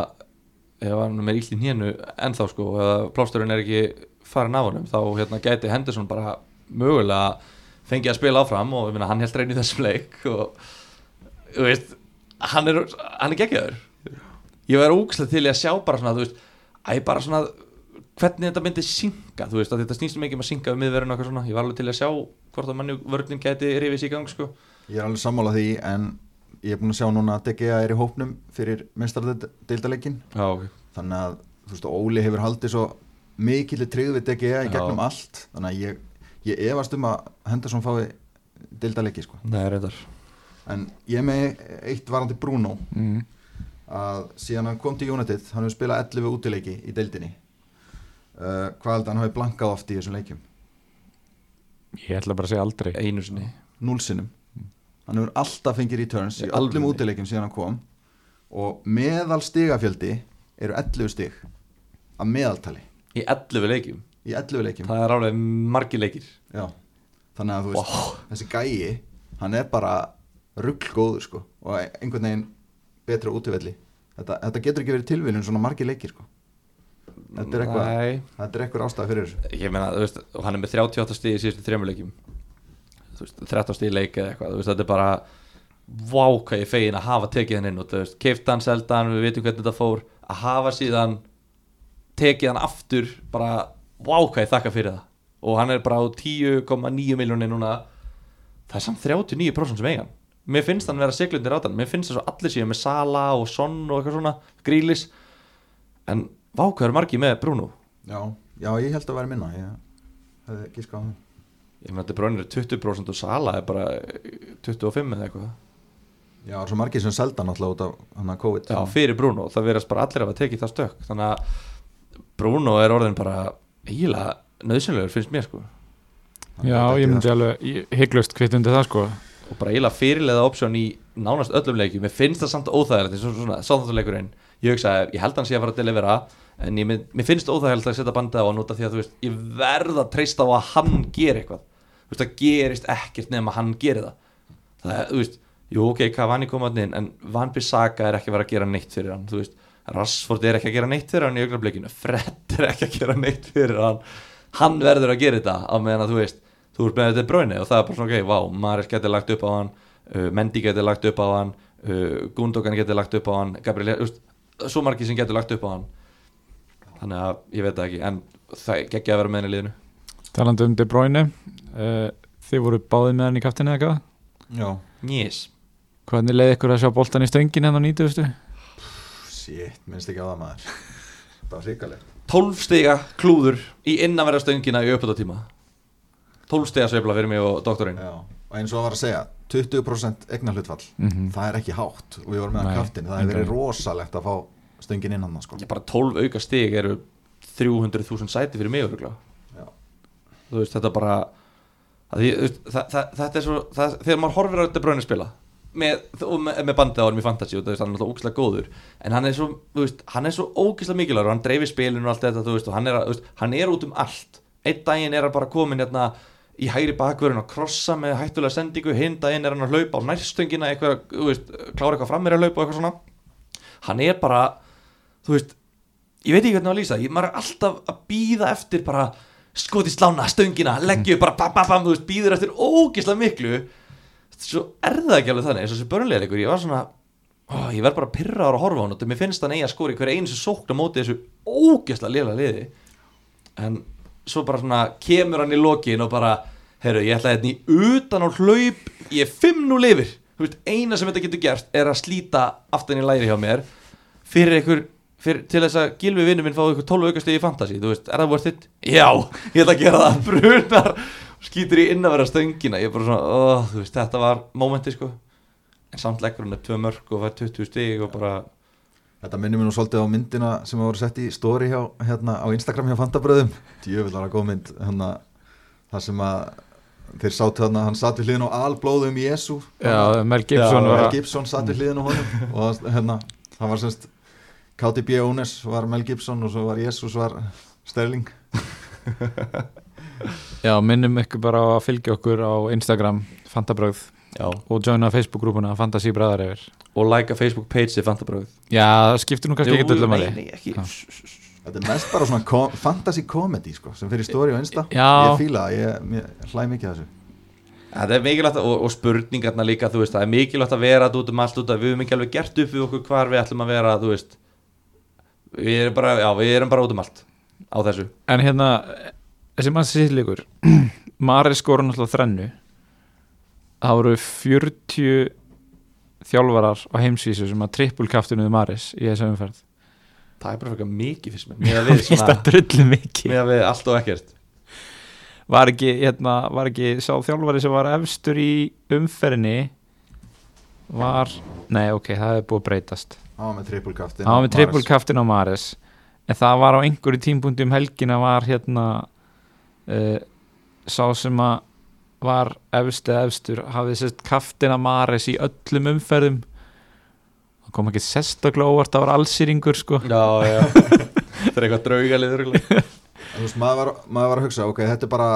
[0.81, 1.91] ef hann er með illt í hnénu
[2.27, 3.83] ennþá sko eða plásturinn er ekki
[4.27, 6.39] farin af honum þá hérna gæti Henderson bara
[6.69, 7.37] mögulega
[7.87, 10.57] fengið að spila áfram og meina, hann held reyni í þessum leik og
[11.57, 11.95] veist
[12.53, 13.77] hann er, er geggjaður.
[14.67, 16.41] Ég verður ógæslega til að sjá bara svona þú veist,
[16.85, 17.45] æ bara svona
[18.17, 21.13] hvernig þetta myndi synka þú veist að þetta snýst mikið um að synka við miðverðinu
[21.13, 21.47] og eitthvað svona.
[21.49, 22.09] Ég var alveg til að sjá
[22.57, 24.49] hvort að manni vörnin gæti rifis í gang sko.
[24.89, 26.07] Ég er alveg sammála því en
[26.63, 30.65] ég er búin að sjá núna að DGA er í hópnum fyrir mestardeildaleikin já, ok.
[30.97, 31.37] Þannig að
[31.67, 32.85] þú veist Óli hefur haldið svo
[33.37, 34.73] mikillir tryggð við DGA í Já.
[34.79, 35.47] gegnum allt.
[35.53, 36.05] Þannig að ég,
[36.49, 38.07] ég efast um að Henderson fái
[38.81, 39.39] deildaleiki sko.
[39.45, 39.97] Nei, reyndar.
[40.73, 42.79] En ég með eitt varandi Bruno.
[42.97, 43.25] Mm.
[43.87, 47.29] að síðan hann kom til United hann hefur spilað 11 útileiki í deildinni
[48.37, 50.41] uh, hvað held að hann hafi blankað oft í þessum leikjum?
[52.07, 52.93] Ég ætla bara að segja aldrei.
[53.01, 53.47] Einu sinni.
[53.85, 54.33] Núlsinnum
[55.07, 56.81] hann hefur alltaf fengið returns í Í alvörunni?
[56.81, 57.77] öllum útileikim síðan hann kom.
[58.51, 60.13] Og meðal stigafjöldi
[60.59, 61.37] eru 11 stig
[62.19, 62.83] að meðaltali.
[63.15, 64.01] Í 11 leikjum?
[64.27, 64.89] Í 11 leikjum.
[64.91, 65.39] Það er alveg
[65.77, 66.27] margir leikir.
[66.51, 66.67] Já.
[67.37, 69.01] þannig að þú veist þessi gæi,
[69.43, 69.93] hann er bara
[70.57, 71.43] ruggl sko.
[71.63, 72.47] Og einhvern veginn
[73.07, 73.77] betra útivelli.
[74.17, 76.25] Þetta, þetta getur ekki verið tilviljun svona margir leikir sko
[77.35, 77.89] þetta er eitthvað
[78.37, 79.51] þetta er eitthvað ástæða fyrir þessu.
[79.61, 81.65] Ég meina, þú veist, hann er með 38 stíð í síðustu
[83.17, 85.09] veist, 13 stíð leik eða eitthvað, þú veist, þetta er bara
[85.87, 88.65] vá hvað ég er fegin að hafa tekið hann inn og þú veist, keift hann,
[88.65, 90.03] selda hann, við vitum hvernig þetta fór.
[90.27, 91.17] Að hafa síðan
[92.21, 93.51] tekið hann aftur, bara
[94.05, 95.03] vá hvað ég þakka fyrir það.
[95.47, 97.73] Og hann er bara á 10,9 miljónir núna.
[98.67, 100.13] Það er samt 39% sem eigan
[100.47, 103.25] mér finnst hann vera siglundir á þann mér finnst þess að allir séu með Sala
[103.35, 104.35] og Son og eitthvað svona,
[104.67, 105.07] Grílis
[106.11, 107.69] en vá hvað eru margir með Bruno?
[108.07, 108.19] Já,
[108.63, 109.71] já, ég held að vera minna ég
[110.49, 111.15] hefði á það.
[111.87, 113.85] Ég meina þetta brunir er 20% og Sala er bara
[114.67, 115.47] 25 eða eitthvað.
[116.47, 118.69] Já, það er svo margir sem selda náttúrulega út af hann að COVID.
[118.71, 121.63] Já, fyrir Bruno, það verðast bara allir að hafa tekið það stök Þannig að
[122.39, 123.37] Bruno er orðin bara
[123.87, 124.37] eiginlega
[124.67, 125.63] nöðsynlegur finnst mér sko.
[126.57, 129.07] Hann Já, ég ekki myndi alveg hygglust kvitt undir það sko.
[129.51, 130.87] Og bara eiginlega fyrirlega option í
[131.19, 132.07] nánast öllum leikjum.
[132.07, 134.31] Mér finnst það samt óþægilegt eins og svona sáþáttuleikurinn
[134.65, 136.19] Ég hugsa, ég held að hann sé að fara að delivera
[136.67, 139.01] en ég, mér finnst óþægilegt að setja bandið á hann út af því að þú
[139.03, 141.67] veist, ég verð að treysta á að hann geri eitthvað.
[142.07, 144.17] Þú veist, það gerist ekkert nema hann geri það.
[144.87, 145.39] Það er, þú veist,
[145.77, 148.71] jú ok, Cavani kom að inn en Van Bissaka er ekki að vera að gera
[148.71, 149.57] neitt fyrir hann Þú veist,
[149.97, 151.93] Rashford er ekki að gera neitt fyrir hann í augnablikinu.
[151.93, 154.01] Fred er ekki að gera neitt fyrir hann.
[154.57, 156.41] Hann verður að gera þetta á meðan að þú veist,
[156.77, 159.45] þú með þetta bráinu og það er bara svona, ok, vá, Maris getur lagt upp
[159.45, 161.53] á hann uh, Mendy getur lagt upp á hann
[161.87, 164.21] uh, Gundogan getur lagt upp á hann Gabriel, þú veist,
[164.65, 165.85] svo margir sem getur lagt upp á hann.
[167.01, 168.23] Þannig að ég veit það ekki en
[168.57, 169.75] það geggja að vera með henni í liðinu.
[170.37, 172.09] Talandi um De Bruyne uh,
[172.47, 174.69] Þið voru báðið með hann í kaftinu eða eitthvað Já,
[175.11, 175.39] Yes.
[176.07, 178.35] Hvernig leiði ykkur að sjá boltan í stöngin hérna á 90
[179.47, 180.77] shit, minnst ekki á það maður.
[181.51, 182.07] Bara hrikaleg.
[182.31, 185.37] 12 stiga klúður í innanverða stöngina í uppöldatíma
[186.51, 187.99] 12 stiga sveifla fyrir mig og doktorinn.
[187.99, 191.31] Já, og eins og að var að segja 20% egna hlutfall Mhm.
[191.35, 192.19] það er ekki hátt.
[192.27, 194.35] Og við vorum með að kaftin það hefur verið rosalegt að fá
[194.81, 195.57] stöngin inn hann sko.
[195.57, 196.99] ég bara 12 auka stig eru
[197.57, 198.85] 300.000 sæti fyrir mig
[200.51, 201.17] veist þetta bara
[202.15, 202.29] því,
[202.71, 205.27] það, það, þetta er svo það, þegar maður horfir á þetta bröðinu spila
[205.77, 208.69] með, með, með bandið á hann í fantasy og það er náttúrulega ógislega góður
[209.05, 212.13] en hann er svo, veist, hann er svo ógislega mikilvægur og hann dreifir spilinu og
[212.15, 213.01] allt þetta veist, og hann, er,
[213.43, 214.41] hann er út um allt.
[214.67, 216.07] Einn daginn er hann bara komin hérna
[216.57, 220.07] í hægri bakverðin og krossa með hættulega sendingu hinn daginn er hann að hlaupa á
[220.09, 222.93] nærstöngina eitthvað, þú veist, klára eitthvað fram meira að hlaupa og eitthvað svona.
[223.87, 224.43] Hann er bara
[225.27, 225.57] þú veist,
[226.25, 229.09] ég veit ekki hvernig að lýsa ég maður er alltaf að býða eftir bara
[229.57, 233.63] skoti slána, stöngina, leggju bara bam, bam, bam, þú veist, býður eftir ógislega miklu.
[234.37, 236.83] Svo er það ekki alveg þannig eins og þessi börnleirikur, ég var svona
[237.47, 239.73] ó, ég verð bara pyrraður að horfa á hann og mér finnst hann eigi að
[239.73, 240.11] skori hver
[244.27, 246.37] svo bara svona kemur hann í lokin og bara,
[246.85, 250.15] heyrðu, ég ætla hérna í utan á hlaup, ég er 5-0 yfir.
[250.37, 252.43] Veist, eina sem þetta getur gert er að slíta
[252.75, 253.63] aftan í læri hjá mér
[254.27, 254.83] fyrir einhver
[255.25, 258.21] til þess að Gilvi vinnu minn fá einhver 12 aukastegi í fantasy, þú veist, er
[258.21, 258.67] það worth it?
[258.85, 259.09] Já,
[259.55, 260.91] ég ætla að gera það, brunar
[261.47, 262.81] skýtur í innavera stöngina.
[262.83, 265.09] Ég er bara svona, ó, þú veist, þetta var momenti sko,
[265.95, 268.35] en samt leggur hann upp tvö mörg og fær 20 stig og bara
[269.25, 272.47] Þetta minnir mér nú svolítið á myndina sem voru sett í story hjá, hérna, á
[272.53, 273.51] Instagram hjá Fantabröðum.
[273.87, 275.09] Að góð mynd hérna,
[275.93, 276.41] það sem að
[277.23, 281.01] þeir sátu þarna, hann satt við hliðin á alblóðum Jésu Já, Mel Gibson Já, var
[281.01, 283.19] Mel Gibson satt við hliðin á honum og hérna,
[283.57, 284.09] það var semst
[284.77, 287.39] KTB Ones var Mel Gibson og svo var Jesus var
[287.87, 288.27] Sterling.
[290.67, 294.01] Já, minnum ykkur bara að fylgja okkur á Instagram Fantabröð
[294.37, 298.87] já, og joina Facebook-grúpuna Fantasí Bræðar yfir og like a Facebook page til Fantabröð Já,
[299.13, 300.77] það skiptir nú kannski ekki öllum að nei, nei, ekki.
[300.77, 301.43] Já.
[301.67, 304.85] Þetta er mest bara svona kom, fantasy comedy sko, sem fyrir story á Insta.
[304.95, 305.33] Já.
[305.33, 307.07] Ég fíla, það, ég, ég hlæ mikið þessu.
[307.97, 311.33] Það er mikilvægt og, og spurningarna líka þú veist, það er mikilvægt að vera út
[311.33, 311.81] um allt út af.
[311.83, 314.39] Við höfum ekki alveg gert upp við okkur hvar við ætlum að vera þú veist.
[315.57, 317.25] Við erum bara, já, við erum bara út um allt
[317.67, 318.07] á þessu.
[318.31, 318.69] En hérna,
[319.59, 320.45] þessi mann sýðleikur
[321.27, 322.49] Mari skora náttúrulega þrennu
[323.85, 325.29] Það voru 40
[326.27, 329.61] þjálfarar á heimsvísu sem að trippulkaftunuðu Maris í þessu umferð.
[330.43, 331.59] Það er bara fyrir mikið fyrst mér.
[331.61, 333.31] Með að við, Mér finnst það svona, drullu mikið.
[333.33, 334.33] með að við allt og ekkert.
[335.57, 338.51] Var ekki, hérna, var ekki sá þjálfari sem var efstur í
[338.97, 339.57] umferðinni
[340.97, 341.31] var,
[341.73, 343.17] nei ok, það er búið að breytast.
[343.37, 345.65] Hann var með trippulkaftin það var með trippulkaftin á Maris
[346.27, 348.85] en það var á einhverju tímpunkti um helgina var hérna
[349.87, 350.19] uh,
[350.89, 351.66] sá sem að
[352.27, 356.41] var efst eða efstur hafði sérst kaftin á Maris í öllum umferðum.
[357.67, 360.01] Það kom ekki sérstaklega óvart það var allsýringur sko.
[360.07, 360.61] Já, já.
[361.47, 362.83] Það er eitthvað draugalið örugglega.
[363.37, 365.29] þú veist, maður var, maður var að hugsa, ok, þetta er bara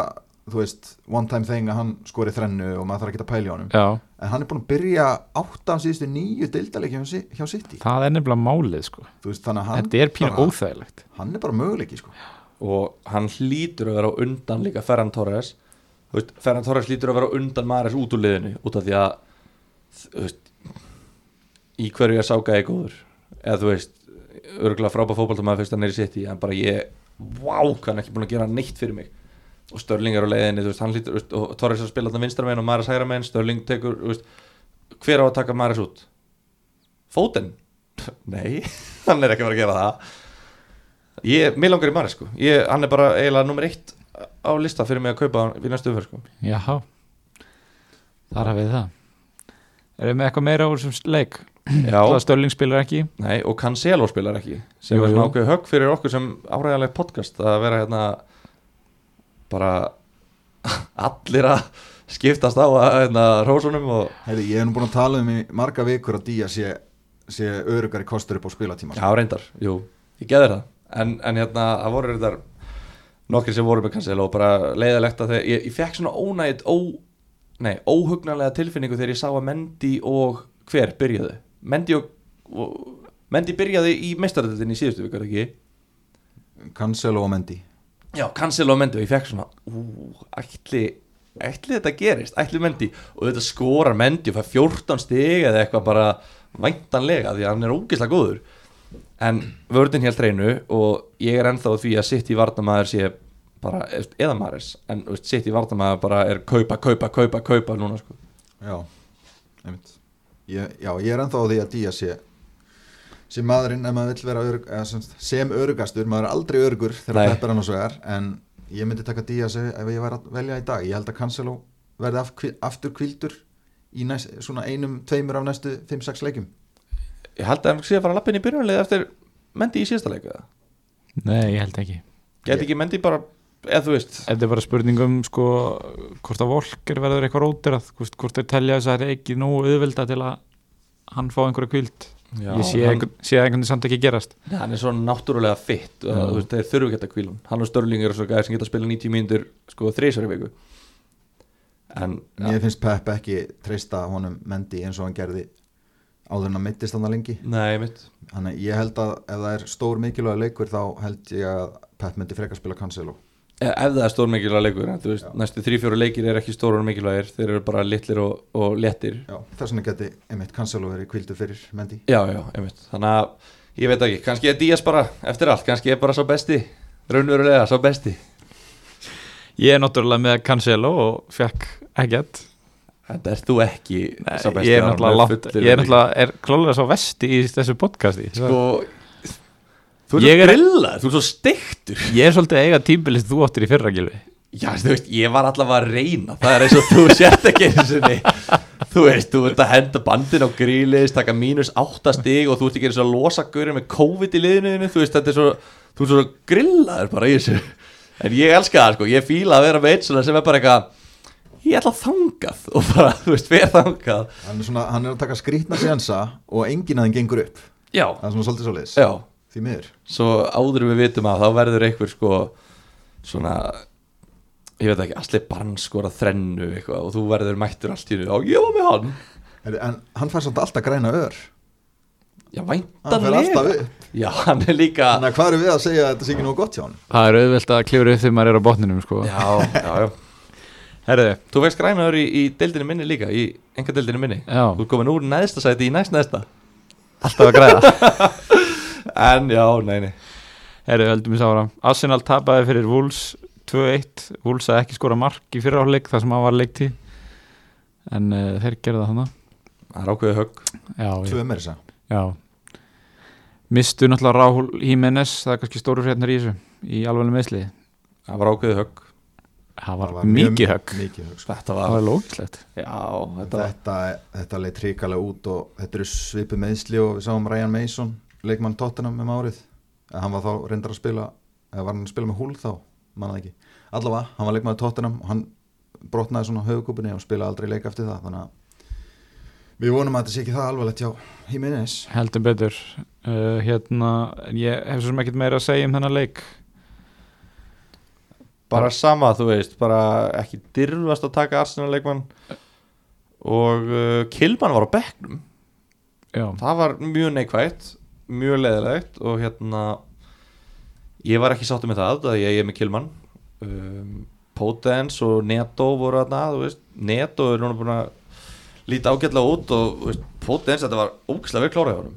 [0.50, 3.44] þú veist, one time thing að hann skori þrennu og maður þarf ekki að pæla
[3.46, 3.68] í honum.
[3.74, 3.84] Já,
[4.24, 5.06] en hann er búin að byrja
[5.42, 7.80] átta af síðustu nýju deildalegi hjá, hjá City.
[7.82, 9.06] Það er nefnilega málið sko.
[9.22, 11.04] Þú veist, hann, þetta er pínu bara, óþægilegt.
[11.20, 12.14] hann er bara möguleiki sko.
[12.60, 15.54] og hann hlýtur að vera á undan líka Ferran Torres
[16.10, 19.10] Ferran Torres hlýtur að vera undan Maris út úr liðinu út af því að
[20.16, 20.50] veist,
[21.78, 22.96] í hverju ég sáka ég góður?
[23.40, 23.92] Eða þú veist,
[24.58, 26.90] örgulega frábæð fótboltamaður fyrst hann er í sitt í, en bara ég
[27.20, 29.10] hvað hann er ekki búin að gera neitt fyrir mig.
[29.70, 32.22] Og Störling er á leiðinni, þú veist, þú veist, og Torres er að spila þetta
[32.24, 34.00] vinstra megin og Maris hægra megin Störling tekur,
[35.04, 36.02] hver á að taka Maris út?
[37.14, 37.52] Fóten?
[38.34, 38.64] Nei,
[39.06, 40.10] hann er ekki að fara að gera það.
[41.28, 42.26] Ég, mér langar í Maris sko.
[42.40, 43.94] Ég, hann er bara eiginlega nummer eitt
[44.26, 46.22] á lista fyrir mig að kaupa hann við næstu umferð sko.
[46.44, 46.80] Jáhá
[48.30, 48.90] Þar hafið það.
[50.00, 51.40] Erum við eitthvað meira úr þessum leik?
[51.70, 53.00] Já, Það Störling spilar ekki?
[53.20, 56.94] Nei, og Cancelo spilar ekki sem Jú, er svona ákveð högg fyrir okkur sem áræðanlegt
[56.96, 58.00] podcast að vera hérna
[59.52, 59.72] bara
[61.08, 61.66] allir að
[62.10, 62.66] skiptast á
[63.04, 66.26] hérna rósunum og Heyri, ég hef nú búin að tala um í marga vikur að
[66.30, 66.72] Díaz sé,
[67.30, 69.76] sé örugari kostur upp á spilatíma já, reyndar, jú,
[70.22, 70.64] ég geði það.
[70.90, 72.40] En, en hérna, það voru reyndar
[73.30, 76.64] nokkri sem voru með Cancelo og bara leiðilegt að þeir, ég, ég fekk svona ónægit
[76.66, 76.76] ó,
[77.64, 81.36] nei, óhugnarlega tilfinningu þegar ég sá að Mendy og hver byrjaðu?
[81.70, 82.08] Mendy og,
[82.50, 82.72] og
[83.30, 85.50] Mendy byrjaði í meistaratöldinni í síðustu vikar ekki?
[86.76, 87.60] Cancelo og Mendy.
[88.18, 89.84] Já, Cancelo og Mendy og ég fekk svona ú,
[90.40, 90.84] ætli,
[91.38, 92.38] ætli þetta gerist?
[92.40, 92.90] Ætli Mendy?
[93.16, 96.08] Og þetta skorar Mendy og fær 14 stig eða eitthvað bara
[96.58, 98.40] væntanlega því að hann er ógeðslega góður
[99.20, 99.42] en
[99.72, 103.10] vördin helt reynu og ég er ennþá því að sitt í varnamæður sé
[103.60, 103.84] bara,
[104.16, 108.16] eða Maris en veist, sitt í varnamæður bara er kaupa, kaupa, kaupa, kaupa núna sko.
[108.64, 108.76] Já,
[109.64, 109.96] einmitt.
[110.50, 112.16] Ég, Já, ég er ennþá því að Díaz sé
[113.30, 117.34] sem maðurinn ef maður vill vera eða, sem, sem örugastur, maður er aldrei örugur þegar.
[117.34, 118.32] Pepp er hann og svo er en
[118.74, 120.86] ég myndi taka Díaz ef ég væri að velja í dag.
[120.88, 121.60] Ég held að Cancelo
[122.00, 122.32] verði af,
[122.66, 123.36] aftur kvildur
[123.92, 126.48] í næst, svona einum, tveimur af næstu 5-6 leikjum
[127.38, 129.04] Ég held að hann sé að fara að lappa inn í byrjunarlið eftir
[129.60, 130.40] Mendy í síðasta leika
[131.26, 131.96] Nei, ég held ekki.
[132.46, 133.18] Geti ekki Mendy bara,
[133.66, 134.20] eða þú veist?
[134.28, 135.46] Þetta er bara spurningum sko
[136.22, 139.64] hvort að Volker verður eitthvað rótirað hvort, þeir telja þess að það er ekki nógu
[139.66, 140.38] auðvelda til að
[141.16, 142.08] hann fá einhverja kvild
[142.38, 144.36] Já, Ég sé, hann- að einhvern veginn samt ekki gerast.
[144.46, 147.66] Nei, hann er svo náttúrulega fitt þú veist, þeir þurfu ekki að kvíla hann og
[147.66, 150.50] Störling eru svo gæði sem geta að spila 90 mínútur sko þrísar í viku.
[151.98, 155.48] En Mér finnst Pepp ekki treysta honum Mendy eins og hann gerði
[156.30, 157.36] áður en að mittist hann lengi.
[157.42, 161.50] Nei, mitt Þannig ég held að ef það er stór mikilvæg leikur þá held ég
[161.50, 161.66] að
[162.00, 163.16] Pepp myndi frekar spila Cancelo.
[163.60, 166.86] Ef, ef það er stór mikilvæg leikur veist, næstu þrý-fjóru leikir er ekki stórar og
[166.86, 169.18] mikilvægir þeir eru bara litlir og, og léttir.
[169.26, 172.00] Já, þess vegna geti einmitt Cancelo verið kvildu fyrir Mendy.
[172.08, 172.86] Já, já, einmitt.
[172.92, 173.50] Þannig að
[173.82, 176.62] ég veit ekki, kannski er Díaz bara eftir allt, kannski er bara svo besti
[177.10, 178.14] raunverulega, svo besti.
[179.60, 181.66] Ég er náttúrulega með Cancelo og fekk
[181.98, 182.44] ekkert
[183.10, 188.30] þetta er þú ekki Nei, Ég er náttúrulega er klálega svo vesti í þessu podcasti.
[188.36, 188.64] Sko
[190.10, 192.02] þú ert er- svo grillað, þú ert svo steiktur.
[192.16, 194.18] Ég er svolítið eiga tímbilist þú áttir í fyrra gilvi
[194.50, 196.34] Já, þú veist, ég var allavega að reyna.
[196.40, 198.08] Það er eins og þú sért ekki eins og
[198.90, 202.66] Þú veist, þú ert að henda bandin á grílis Taka mínus átta stig Og þú
[202.70, 205.36] ert ekki eins og að losa gaurið með COVID í liðinu Þú veist, þetta er
[205.36, 205.46] svo
[205.94, 207.60] Þú ert svo grillaður bara í þessu.
[208.20, 210.88] En ég elska það, sko, ég fíla að vera með svona sem er bara eitthvað
[211.66, 214.30] Ég ætla að þangað Og bara, þú veist, fyrir þangað.
[214.46, 217.60] Hann er, svona, hann er að taka skrítna sénsa og enginn að þeim gengur upp.
[217.90, 218.96] Já, það er svona svolítið svoleiðis.
[218.96, 219.10] Já.
[219.50, 219.86] Því miður.
[220.06, 222.34] Svo áður við vitum að þá verður einhver sko
[223.26, 223.54] Svona
[224.80, 228.30] Ég veit ekki, allir barn skora þrennu eitthvað og þú verður mættur allt í hennu
[228.32, 229.10] og ég var með hann.
[229.68, 231.36] En hann fær samt alltaf græna ör.
[232.50, 232.70] Já, hann
[233.04, 233.74] væntanlega.
[234.16, 236.46] Já, hann er líka þannig að hvað eru við að segja að þetta sé ekki
[236.46, 239.04] nú gott hjá hann Það er auðvelt að klifra upp þegar maður er á botninum
[239.04, 239.20] sko.
[239.28, 239.44] Já,
[239.76, 240.08] já, já
[241.10, 243.44] Herðu, Þú veist grænaður í, í deildinu minni líka Í
[243.80, 244.40] enga deildinu minni.
[244.46, 246.44] Já, Þú er komin úr neðsta sæti í næst neðsta
[247.20, 248.28] alltaf að græða.
[249.30, 250.10] En já, nei, nei.
[250.86, 253.20] Herðu, heldum við sára Arsenal tapaði fyrir Wolves
[253.70, 256.88] 2-1 Wolves að ekki skora mark í fyrra áleik þar sem hann var leikti
[258.16, 259.26] en uh, þeir gerðu það hana
[259.90, 260.60] Það er ákveðið högg.
[261.26, 262.22] Tvö meira þess að já.
[263.74, 266.54] Mistu náttúrulega Ráhul Jiménez það er kannski stóru frétnar í þessu
[266.86, 267.62] í alveg meðsli
[268.26, 269.02] Það var ákveðið högg
[269.80, 270.94] það var, mjög- mikið högg.
[271.40, 271.52] sko.
[271.54, 273.96] Þetta var var lókislegt þetta var Þetta,
[274.36, 278.14] þetta leit hrikalega út og þetta eru svipu meðsli og við sáum Ryan Mason
[278.44, 279.58] leikmann Tottenham um árið.
[280.12, 281.30] Hann var þá reyndar að spila
[281.72, 282.70] eða var hann að spila með húl þá,
[283.16, 283.52] manna það ekki.
[283.92, 285.42] Allavega, hann var leikmann Tottenham og hann
[286.10, 288.56] brotnaði svona höfukúpunni og spilaði aldrei leik eftir það þannig að
[289.80, 291.10] við vonum að þetta sé ekki það alvarlegt hjá
[291.50, 291.94] Jiménez.
[292.12, 292.76] Heldur betur.
[293.24, 294.10] Uh, hérna,
[294.48, 296.42] en ég hef svo sem ekkert meira að segja um þennan leik
[298.70, 300.00] bara sama, þú veist bara
[300.40, 302.24] ekki dyrfast að taka Arsenal leikmann.
[303.40, 305.40] Og uh, Kilman var á bekknum.
[306.30, 307.94] Já, það var mjög neikvægt
[308.30, 309.80] mjög leðilegt og hérna
[311.26, 313.10] ég var ekki sáttu með það að ég er með Kilman.
[313.64, 314.22] Um,
[314.56, 316.80] Potens og Neto voru þarna, þú veist.
[316.94, 318.10] Neto er núna búin að
[318.90, 322.16] líta ágætlega út og þú veist, Potens, þetta var ógislega vel klárað á honum.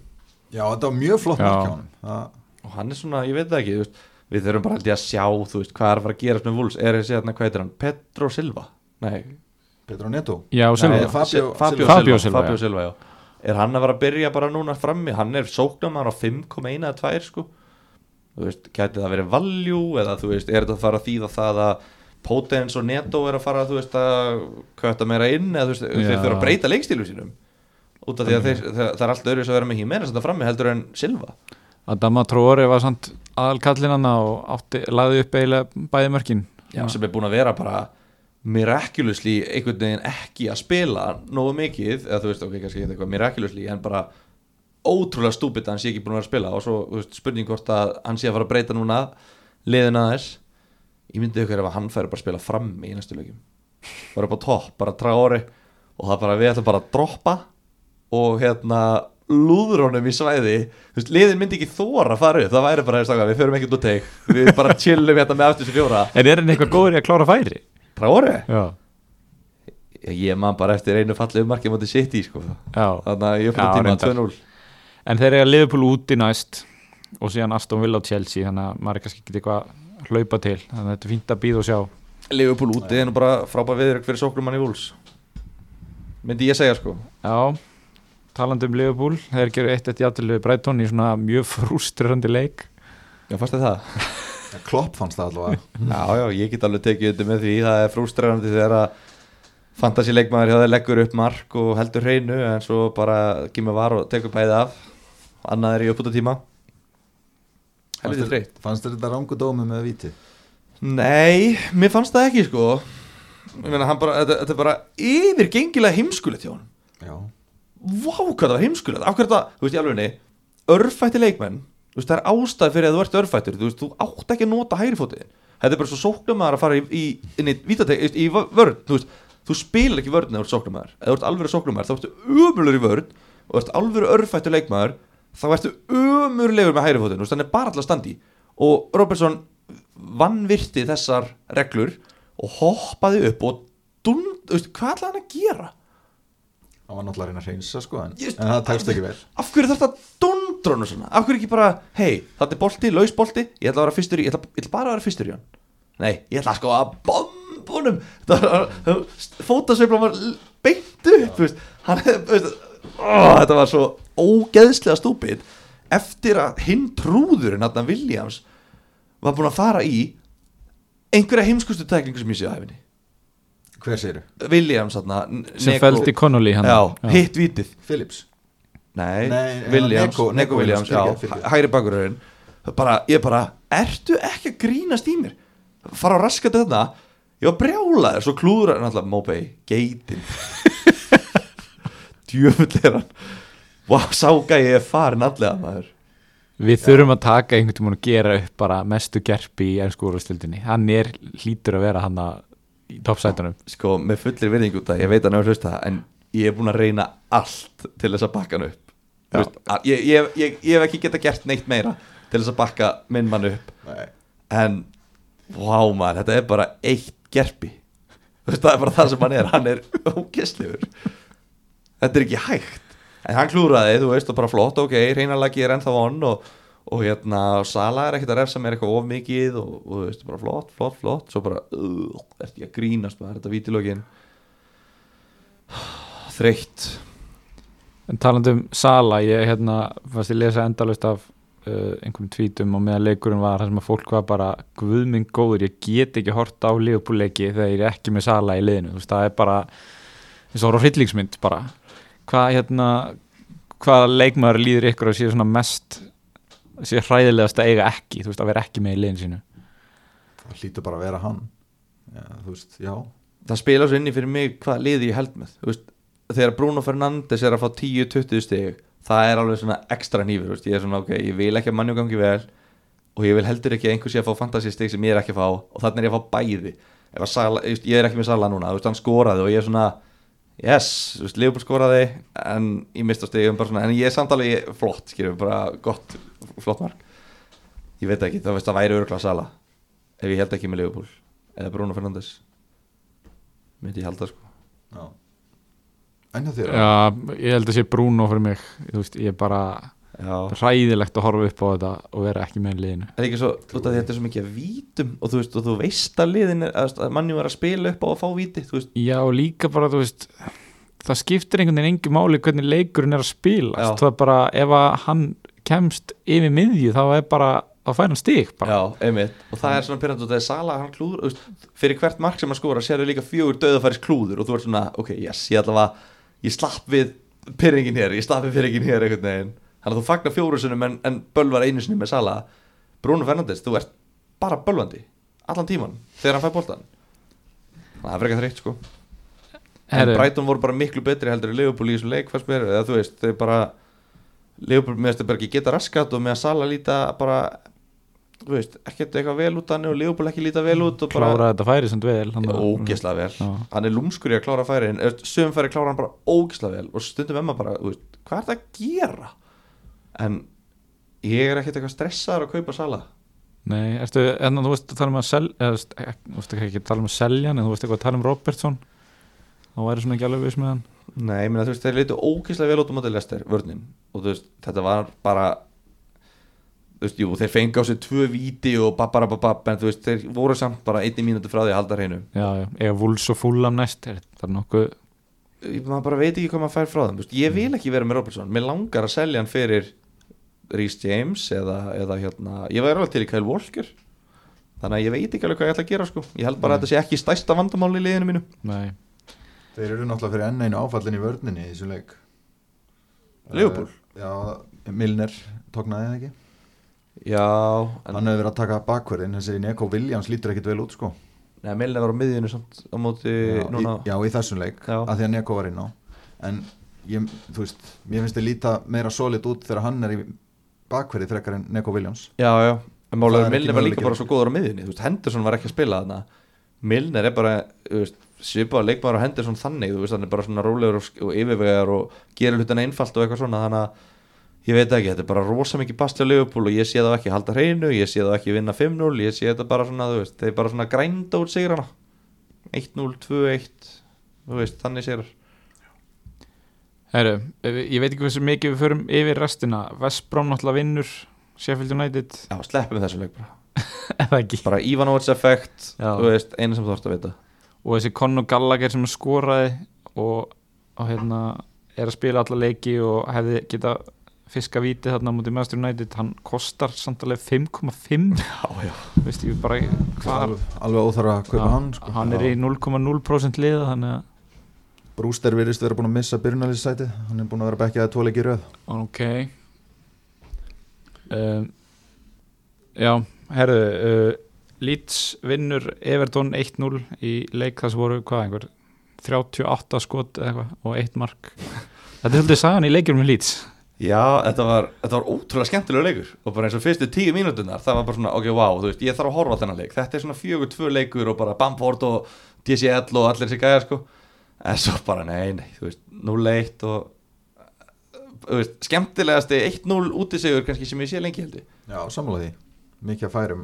[0.53, 1.45] Já, þetta var mjög flott Já.
[1.49, 4.01] mark hjá það, og hann er svona, ég veit það ekki þú veist,
[4.33, 5.23] við þurfum bara ég að sjá,
[5.53, 7.63] þú veist, hvað er að fara að gerast með Wolves, er þessi hérna, hvað heitir
[7.63, 8.63] hann, Petro Silva?
[9.05, 9.17] Nei,
[9.89, 10.37] Petro Neto?
[10.53, 11.09] Já, Nei, Silva.
[11.13, 12.61] Fabio- Fabio, Fabio Silva, Silva, Fabio já.
[12.65, 12.93] Silva, já.
[13.43, 15.11] er hann að vera að byrja bara núna frammi?
[15.17, 17.45] Hann er sóknum, hann á 5,1 eða 2 sko.
[18.33, 21.29] Þú veist, gæti það verið value eða þú veist, er þetta að fara að þýða
[21.35, 21.89] það að
[22.23, 24.39] Potens og Neto er að fara þú veist, að
[24.79, 26.21] kötta meira inn eða þú veist, þeir Já.
[26.23, 27.33] þurfa að breyta leikstílu sínum?
[28.07, 30.23] Út af því að þeir, það, það er allt öðru sem vera með Jimenez þetta
[30.23, 31.35] frammi heldur en Silva.
[31.93, 36.43] Adama Traore var samt aðal kallinn hann og átti, laði upp eiginlega bæði mörkin.
[36.73, 37.85] Já, sem er búin að vera bara
[38.43, 43.69] miraculously einhvern veginn ekki að spila nógu mikið, eða þú veist, ok, kannski eitthvað miraculously,
[43.71, 44.03] en bara
[44.83, 46.53] ótrúlega stúpid að hann sé ekki búin að vera að spila.
[46.57, 48.99] Og svo veist, spurning hvort að hann sé að fara að breyta núna
[49.69, 50.29] liðin aðeins.
[51.13, 53.41] Ég myndi ykkur ef að hann færi bara að spila frammi í næstu leikum
[54.13, 55.41] bara upp á topp, bara traga
[55.93, 57.33] og það bara, við ætlum bara að droppa
[58.13, 58.79] og hérna
[59.31, 60.55] lúður honum í svæði.
[60.97, 62.51] Veist, liðin myndi ekki þóra að fara upp.
[62.53, 65.69] Það væri bara, okkar, við förum ekkert út teik við bara chillum hérna með aftur
[65.69, 66.05] sem fjóra.
[66.13, 67.61] En er hann eitthvað góður í að klára færi?
[67.95, 68.33] traga
[70.03, 72.41] Já, ég man bara eftir einu fallegu marki á móti City sko.
[72.75, 72.87] já.
[73.05, 74.15] Þannig að ég fyrir tíma reyndar.
[74.17, 74.33] 2-0
[75.05, 76.63] En þeir eiga Liverpool úti næst
[77.19, 80.39] og síðan Aston Villa og Chelsea þannig að maður er kannski ekki eitthvað að hlaupa
[80.43, 80.57] til.
[80.67, 81.79] Þannig að þetta er fínt að býða og sjá.
[82.33, 84.85] Liverpool úti nú bara frábær viðrökk fyrir sóknumann í Wolves.
[86.23, 86.95] Myndi ég segja sko.
[87.23, 87.55] Já,
[88.37, 92.67] talandi um Liverpool þeir geru eitt eitt játtil við Brighton í svona mjög frústrandi leik.
[93.31, 93.97] Já fannst þið það?
[94.67, 95.61] Klopp fannst það allavega.
[95.89, 97.57] Já já ég get alveg tekið undir með því.
[97.65, 99.03] Það er frústrarandi þegar að
[99.81, 103.19] fantasy leikmaður hjá þeir leggur upp mark og heldur hreinu en svo bara
[103.53, 104.75] kemur var og tekur bæði af.
[105.53, 106.37] Annað er í uppbúta tíma
[108.03, 108.57] helviti þreytt.
[108.63, 110.11] Fannst þér þetta rángu dómi með víti?
[110.83, 112.65] Nei, mér fannst það ekki sko.
[113.53, 116.63] Ég meina, hann bara, þetta, þetta er bara yfirgengilega heimskulegt hjá hann
[117.03, 117.15] Já
[117.83, 119.03] Vá, hvað það var heimskulegt.
[119.03, 120.07] Af hverju þetta, þú veist, í alvegni
[120.73, 121.57] Örfætti leikmenn,
[121.91, 124.47] þú veist, það er ástæð fyrir að þú ert örfættur Þú veist, þú átt ekki
[124.47, 125.25] að nota hægri fótið
[125.63, 127.03] Þetta er bara svo sóknumæður að fara í, í,
[127.43, 131.17] í, í vörn Þú veist, þú spilar ekki vörn eða þú ert sóknumæður Eða þú
[131.17, 133.11] ert alvöru sóknumæður, þá ertu umurlegur í vörn
[133.51, 134.95] Og ert alvöru örfættur leikmaður
[135.35, 138.15] Þá ertu umurlegur með hægri fótið Þú veist, hann er bara alltaf standi
[138.63, 139.41] Og Robertson
[140.23, 141.93] vannvirti þessar reglur
[142.43, 143.61] og hoppaði upp og
[144.05, 145.69] dund, þú veist, hvað ætlaði hann að gera?
[146.83, 149.13] Það var náttúrulega að reyna að reynsa sko en, Just- en það tekst ekki vel.
[149.39, 151.07] Af hverju þarf dundrun og svona?
[151.15, 154.41] Af hverju ekki bara, hei, þetta er bolti, laus bolti Ég ætla í, ég ætla,
[154.51, 155.45] ég ætla bara að vera fyrstur í hann.
[156.03, 158.01] Nei, ég ætla sko að bombunum
[159.47, 160.17] Fótasveiflan var
[160.65, 161.41] beint upp,
[161.87, 162.51] Hann, veist,
[162.99, 163.83] ó, þetta var svo
[164.19, 165.43] ógeðslega stúpid.
[165.93, 168.41] Eftir að hinn trúðurinn, þarna Williams
[169.23, 170.03] Var búin að fara í
[171.13, 172.79] Einhverja heimskustu tæklingu sem ég sé á hæfinni
[173.83, 174.21] Hver þú?
[174.51, 175.17] Williams þarna
[175.59, 178.21] sem fældi Connolly hann Já, hitt vítið Phillips.
[178.95, 182.15] Nei, Nei, Williams, Neko- Neko, Neko Williams, Williams, já, hægri bakurinn.
[182.77, 183.41] Bara, ég bara,
[183.73, 185.33] ertu ekki að grínast í mér?
[185.91, 186.83] Fara að raska þetta
[187.43, 190.21] ég var brjálaður, svo klúður hann alltaf Mobay, geitin
[192.31, 193.09] djöfull er hann.
[193.89, 195.89] Wow, sáka ég er farin allega maður.
[196.63, 200.61] Við þurfum að taka einhvern tímann og gera upp bara mestu gerpi í ennsku úrvastildinni
[200.63, 201.09] hann er
[201.41, 202.21] hlýtur að vera hann
[202.93, 203.55] í toppsætunum.
[203.73, 206.01] Sko, með fullir virðing út að ég veit að náður hlusta en
[206.37, 208.93] ég er búin að reyna allt til þess að bakka hann upp.
[209.33, 211.95] Þú veist, að- ég, ég, ég, ég hef ekki geta gert neitt meira
[212.31, 213.71] til þess að bakka minn mann upp.
[213.89, 214.05] Nei.
[214.53, 214.79] En
[215.53, 217.71] vá maður, þetta er bara eitt gerpi.
[218.43, 219.81] Þú veist, það er bara það sem hann er hann er
[220.13, 220.87] ógæslegur
[222.03, 222.79] þetta er ekki hægt.
[223.23, 226.49] En hann klúraði, þú veist, og bara flott ok, reynalagi er ennþá on og,
[226.93, 230.25] og hérna Sala er ekkert að refsa mér eitthvað of mikið og, og þú veist,
[230.27, 231.31] bara flott, flott, flott.
[231.33, 234.03] Svo bara, uh, ertu ég að grínast maður, þetta vítilógin
[236.37, 236.87] þreytt.
[238.11, 239.77] En talandi um Sala, ég hérna
[240.13, 241.25] fannst ég lesa endalust af
[241.67, 245.67] uh, einhverjum tvítum og meðan leikurinn var þar sem að fólk var bara guðminn góður,
[245.67, 249.01] ég get ekki horta á leifbúleiki þegar ég er ekki með Sala í liðinu, þú
[249.01, 249.59] veist, það er bara
[250.53, 251.63] eins og hryllingsmynd bara.
[252.29, 252.87] Hvað hérna
[253.83, 255.99] hvaða leikmaður líður ykkur að sé svona mest
[256.89, 259.41] sé hræðilegast að eiga ekki, þú veist, að vera ekki með í liðinu sínu.
[260.43, 261.43] Það hlýtur bara að vera hann.
[262.13, 262.93] Já, þú veist, já.
[263.47, 265.85] Það spila svo inni fyrir mig hvað liði ég held með þú veist,
[266.33, 270.55] þegar Bruno Fernandes er að fá 10-20 stig það er alveg svona ekstra nýfur þú
[270.55, 272.39] veist, ég er svona ok, ég vil ekki að mannjú gangi vel
[273.13, 275.19] og ég vil heldur ekki að einhver sé að fá fantasy stig sem ég er
[275.19, 276.73] ekki að fá og þannig er ég að fá bæði.
[277.13, 279.51] Ef að Sala, veist, ég er ekki með Sala núna þú veist, hann skoraði og
[279.51, 279.85] ég er svona
[280.63, 280.87] yes,
[281.19, 282.03] þú veist, Leopold skoraði
[282.45, 286.15] en ég mista stigum bara svona en ég er samtalið flott, skilur, bara gott
[286.63, 287.03] flott mark.
[288.03, 289.47] Ég veit ekki, þá veist, það væri öruglega Sala
[290.23, 291.11] ef ég held ekki með Leopold
[291.59, 292.29] eða Bruno Fernandes.
[293.83, 294.53] Myndi ég halda sko.
[294.93, 295.03] Já.
[296.33, 296.71] En hjá þér?
[296.73, 296.87] Já,
[297.37, 299.59] ég held að sé Bruno fyrir mig, þú veist, ég er bara
[300.13, 303.07] Já, hræðilegt að horfa upp á þetta og vera ekki með liðinu.
[303.17, 305.55] Er ekki svo, af því að þetta er svo mikið að vítum og þú veist,
[305.57, 308.19] og þú veist að liðin er, að, að mannjú er að spila upp á að
[308.21, 310.27] fá víti þú veist, Já, og líka bara, þú veist
[311.03, 314.75] það skiptir einhvern veginn engu máli hvernig leikurinn er að spila það er bara, ef
[314.77, 315.25] að hann
[315.67, 317.49] kemst yfir miðju, þá er bara
[317.83, 318.77] að fæna stig bara.
[318.77, 319.41] já, einmitt.
[319.51, 321.41] Og það er svona pyrrand og það er Sala, hann klúður veist,
[321.79, 324.85] fyrir hvert mark sem hann skora, sérðu líka fjögur döðafæris klúður og þú ert svona,
[324.99, 325.91] ok, yes, ég allavega
[326.47, 327.13] ég slapp við
[327.59, 329.53] pyrringin hér ég slapp við pyrringin hér einhvern veginn.
[329.83, 332.37] Þannig að þú fagnar fjóru sinum en, en bölvar einu sinni með Sala
[333.03, 333.91] Bruno Fernandes, þú ert
[334.39, 335.03] bara bölvandi
[335.51, 336.85] allan tíman þegar hann fær boltan
[338.03, 338.73] það er frekar þreytt sko.
[339.93, 342.85] En Brighton voru bara miklu betri heldur í Liverpool í þessum leik fannst mér, eða
[342.87, 343.57] þú veist, þeir bara
[344.67, 347.37] Liverpool með þetta bara ekki geta raskat og með að Sala líta bara
[348.47, 351.89] veist, ekkert eitthvað vel út hann og Liverpool ekki líta vel út klára þetta færi
[351.91, 353.29] sem vel hann- ógislega vel.
[353.39, 353.49] Já.
[353.71, 356.89] hann er lúmskur í að klára færi en sögum færi klára hann bara ógislega vel
[356.93, 359.29] og stundum emma bara, veist, hvað er það að gera?
[360.19, 360.39] En
[361.23, 363.01] ég er ekkert eitthvað stressaður að kaupa Sala
[363.63, 366.99] Nei, ertu, en þú veist að tala um að selja þú veist, ekki að tala
[366.99, 368.75] um að selja en þú veist eitthvað að tala um Robertson.
[369.73, 370.81] Þá væri svona ekki alveg viss með hann.
[371.15, 373.79] Nei, ég meina þú veist, þeir leitu ógeðslega vel út á móti Lester, vörnin
[374.13, 375.45] og þú veist, þetta var bara
[376.99, 380.27] þú veist, jú, þeir fengi á sig tvö víti og babbarababab, en þú veist, þeir
[380.33, 382.19] voru samt bara einni mínúti frá því að halda hreinu.
[382.37, 384.07] Já, já, eða Wools og Fulham næst?
[384.07, 384.85] Er það er nokkuð
[385.63, 387.91] Ég- maður bara veit ekki hvað maður fær frá þeim þú veist, ég vil ekki
[387.91, 389.91] vera með Robertson, mér langar að selja hann fyrir
[390.73, 393.87] Rhys James eða, eða hérna, ég væri alveg til í Kyle Walker.
[394.83, 396.75] Þannig að ég veit ekki alveg hvað ég ætla að gera sko, ég held bara
[396.75, 398.41] að þetta sé ekki stærsta vandamál í liðinu mínu.
[398.67, 398.91] Nei,
[399.75, 402.11] Þeir eru náttúrulega fyrir enn einu áfallin í vörninni í þessum leik.
[403.53, 403.87] Liverpool?
[404.19, 404.31] Já,
[404.93, 405.31] Milner
[405.73, 406.31] tóknaði það ekki?
[407.29, 407.43] Já,
[408.09, 411.11] Hann hefur verið að taka bakverðin þessi Neko Williams lítur ekkit vel út sko.
[411.63, 413.97] Neða, Milner var á miðjunu samt á móti já, núna.
[414.03, 414.97] í, já, í þessum leik Já.
[415.05, 415.85] að því að Neko var inn á.
[416.49, 416.57] En
[417.07, 420.19] ég, þú veist, mér finnst þið líta meira solid út þegar hann er í
[420.91, 422.25] bakverði frekar en Neko Williams.
[422.41, 422.73] Já, já,
[423.13, 424.89] en málega er Milner var líka bara svo góður á miðjunni.
[424.99, 426.19] Henderson var ekki að spila þarna.
[426.83, 427.53] Milner er bara,
[427.87, 431.11] þú veist, svipaða leikmaður á Henderson þannig, þú veist, hann er bara svona rólegur og,
[431.23, 434.09] og yfirvegar og gerir hlutina einfalt og eitthvað svona, þannig að
[434.69, 437.33] ég veit ekki, þetta er bara rosa mikið á Liverpool og ég sé það ekki
[437.33, 440.35] halda hreinu, ég sé það ekki vinna 5-0, ég sé þetta bara svona, þú veist,
[440.39, 441.87] þeir bara svona grænda út sigrana.
[442.73, 443.89] 1-0, 2-1
[444.47, 445.31] þú veist, þannig sigrar
[447.13, 449.83] herru, ég veit ekki hversu mikið við förum yfir restina.
[450.01, 451.11] West Brom náttúrulega vinnur
[451.61, 452.33] Sheffield United.
[452.49, 457.09] Já, sleppum við þessu leik bara, bara Ivanovic effekt, þú veist, einu sem þú þarfst
[457.09, 457.33] að vita
[457.83, 459.71] og þessi Conor Gallagher sem skoraði
[460.15, 460.51] og,
[460.97, 461.39] og hérna
[461.97, 463.97] er að spila alla leiki og hefði geta
[464.53, 468.93] fiska víti þarna mútið Master United hann kostar samtalið 5,5 Já, já.
[469.25, 469.79] Veist ég bara
[470.21, 472.13] hvað alveg, alveg óþarf að kaupa hann sko.
[472.17, 474.29] hann er í 0,0% liða þannig að
[475.13, 478.41] Brúster virðist vera búin að missa byrjunarlýssætið hann er búin að vera bekkjaði tvo leiki
[478.41, 478.63] í röð.
[478.89, 479.19] Ok.
[481.33, 481.67] Um,
[482.97, 483.11] já
[483.53, 484.31] herru uh,
[484.83, 488.69] Leeds vinnur Everton 1-0 í leik þess voru hvað einhver
[489.23, 491.53] 38 skot eða eitthvað og 1 mark.
[492.23, 493.53] Þetta er svolítið sagan í leikjum með Leeds.
[494.03, 497.83] Já, þetta var, þetta var ótrúlega skemmtilega leikur og bara eins og fyrstu tíu mínútunar
[497.83, 499.93] það var bara svona, ok, wow, þú veist, ég þarf að horfa á þennan leik.
[499.95, 502.33] Þetta er svona fjögur, tvö leikur og bara Bamford og
[502.67, 503.99] DCL og allir þessi gæjar sko.
[504.63, 507.13] En svo bara, nei, nei, þú veist 0-1 og
[508.47, 512.51] þú veist, skemmtilegasti 1-0 útisigur kannski sem ég sé lengi heldur Já, sammála því.
[513.07, 513.63] Mikið að færum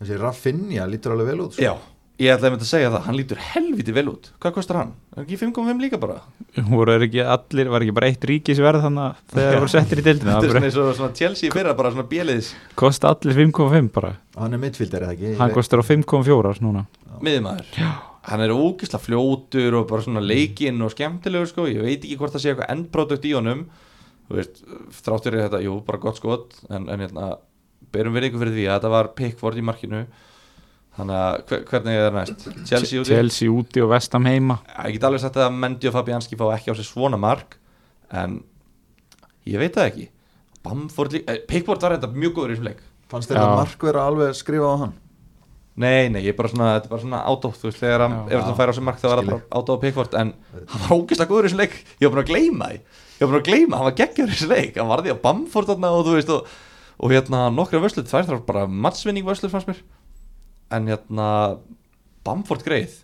[0.00, 1.64] Þessi Raffinja lítur alveg vel út sko.
[1.64, 1.74] Já,
[2.20, 4.26] Ég ætlaði með að segja það, hann lítur helviti vel út.
[4.44, 4.90] Hvað kostar hann?
[5.16, 6.18] Er ekki 5.5 líka bara?
[6.68, 10.04] voru ekki allir, var ekki bara eitt ríkisverð þannig að þegar þeir voru settir í
[10.04, 10.34] deildina?
[10.34, 12.50] Þetta er það svona eins og svona Chelsea fyrir bara svona bjeliðis
[12.82, 14.12] kosta allir 5,5 bara.
[14.36, 15.32] Hann er midfielder eða ekki?
[15.40, 16.84] Hann kostar á 5,4 núna.
[17.24, 17.80] Miðmaður
[18.28, 21.64] Hann er ógislega fljótur og bara svona leikinn og skemmtilegur sko.
[21.72, 23.62] Ég veit ekki hvort það sé eitthvað endprodukt í honum.
[24.28, 24.60] Þú veist,
[25.00, 27.30] þráttur er þetta, jú, bara gott skot En, en hérna,
[27.94, 30.04] berum við ykkur fyrir því að þetta var Pickford í markinu
[31.00, 32.46] Þannig að hver, hvernig er það næst?
[32.68, 33.12] Chelsea úti?
[33.14, 36.72] Chelsea úti og Vestam heima Ég get alveg sagt að Mendy og Fabianski fá ekki
[36.72, 37.54] á sig svona mark
[38.10, 38.40] En
[39.48, 40.08] ég veit það ekki
[40.66, 43.40] Bamford líka, eh, Pickford var þetta mjög góður í þessum leik Fannst Já.
[43.56, 44.92] mark vera alveg skrifað á hann?
[45.80, 48.56] Nei, nei, ég er bara svona, þetta er bara svona átó Þú veist, þegar það
[48.58, 49.38] fær á sig mark þá var það Skilji.
[49.38, 50.32] bara átó á Pickford En
[50.74, 53.30] hann var ógeðslega góður í þessum leik Ég var búin að gleyma því Ég var
[53.30, 56.04] búin að gleyma, hann var geggjör í þessum leik Hann varði á Bamford þarna og
[56.10, 56.58] þú veist Og,
[57.00, 59.80] og hérna nokkra vöslur, tvær þar bara mattsvinning vöslur fannst mér.
[60.70, 61.28] En hérna
[62.26, 63.00] Bamford greið.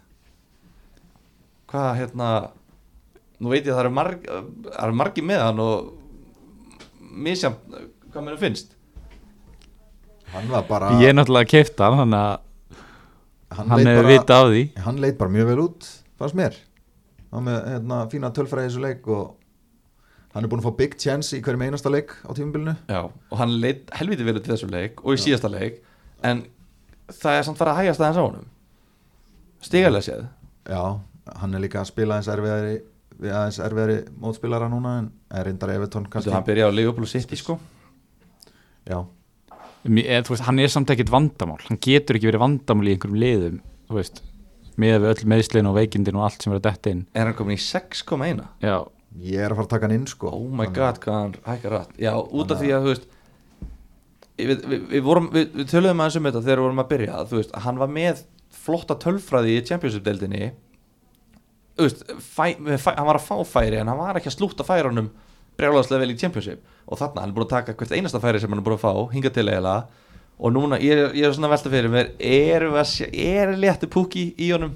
[1.71, 2.31] Hvað hérna
[3.37, 4.23] Nú veit ég að það eru, marg,
[4.81, 5.91] eru margi með hann og
[7.27, 7.59] misjant
[8.15, 8.71] hvað mér finnst.
[10.33, 12.31] Hann var bara ég er náttúrulega hann að
[13.57, 14.63] Hann, hann leit hefur bara, vita á því.
[14.83, 15.85] hann leit bara mjög vel út
[16.19, 16.57] fannst mér.
[17.31, 19.37] Hann með hérna, fína tölfræði í þessu leik og
[20.37, 22.75] hann er búin að fá big chance í hverjum einasta leik á tímabilinu.
[22.93, 25.81] Já, og hann leit helviti vel út í þessu leik og í síðasta leik
[26.29, 26.45] en
[27.09, 28.47] það er samt fara að hægast aðeins á honum.
[29.65, 30.27] Stigalega séð.
[30.69, 30.83] Já,
[31.41, 32.77] hann er líka að spila aðeins erfiðari
[33.17, 36.29] við aðeins erfiðari mótspilara núna en er reyndar Evertón Þú kannski.
[36.29, 37.57] veist, hann byrjaði á Liverpool City sko.
[38.87, 38.99] Já,
[39.87, 41.63] þú veist, hann er samt ekkit vandamál.
[41.71, 43.63] Hann getur ekki verið vandamál í einhverjum liðum
[44.77, 47.07] með öll meðslinn og veikindin og allt sem verður að detta inn.
[47.17, 48.75] Er hann komin í 6,1 já,
[49.23, 50.29] ég er að fara að taka hann inn sko.
[50.35, 53.07] Oh my god, hvað hann hækkar rætt Já, út af því að þú veist
[54.37, 57.39] Við, við, við, vorum, við, töluðum aðeins um þetta þegar við vorum að byrja þú
[57.39, 58.19] veist, hann var með
[58.53, 60.51] flotta tölfræði í Championship-deldinni
[61.77, 62.45] þú veist, fæ,
[62.77, 65.09] fæ, hann var að fá færi en hann var ekki að slúta færunum
[65.57, 66.61] brjálaðslega vel í Championship.
[66.85, 68.83] Og þarna hann er búin að taka hvert einasta færi sem hann er búin að
[68.85, 69.87] fá hinga til eiginlega.
[70.37, 72.67] Og núna, ég, er- ég er svona velta fyrir mér er,
[73.17, 74.75] er léttu púki í honum?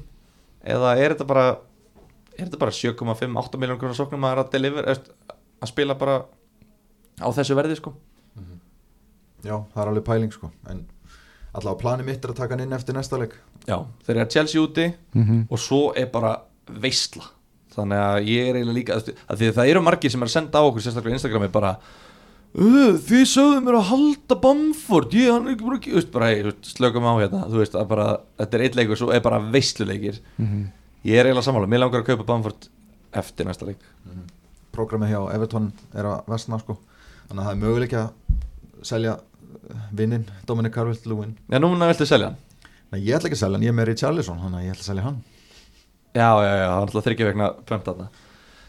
[0.64, 1.44] Eða er þetta bara
[2.40, 6.18] er þetta bara 7,5-8 miljón krónar sóknum að, er deliver, að spila bara
[7.20, 7.92] á þessu verði sko.
[9.44, 10.82] Já, það er alveg pæling sko en
[11.56, 13.32] allavega plani mitt er að taka hann inn eftir næsta leik.
[13.66, 16.34] Já, þeir eru að Chelsea úti mm og svo er bara
[16.70, 17.24] veistla
[17.74, 20.34] þannig að ég er eiginlega líka að því að það eru margir sem er að
[20.36, 21.72] senda á okkur sérstaklega á Instagrami bara
[22.50, 27.14] "Uh, þið sögðu mér að halda Bamford ég hann er ekki bara, hey, slökum á
[27.22, 28.06] hérna þú veist að bara,
[28.38, 30.18] þetta er eitt leikur svo er bara veistluleikir
[31.06, 32.68] ég er eiginlega sammála, mér langar að kaupa Bamford
[33.20, 33.82] eftir næsta leik.
[34.74, 36.78] Prógramið hjá Evertón er að vestna sko.
[37.28, 39.16] Þannig að það er möguleik að selja
[39.96, 41.36] vinnin Dominic Calvert-Lewin.
[41.50, 42.38] Já, núna viltu selja hann?
[42.90, 44.84] Nei, ég ætla ekki að selja hann, ég er með Richarlison þannig að ég ætla
[44.84, 45.20] að selja hann.
[46.10, 48.08] Já, já, já, hann ætla þryggja vegna pönt þarna.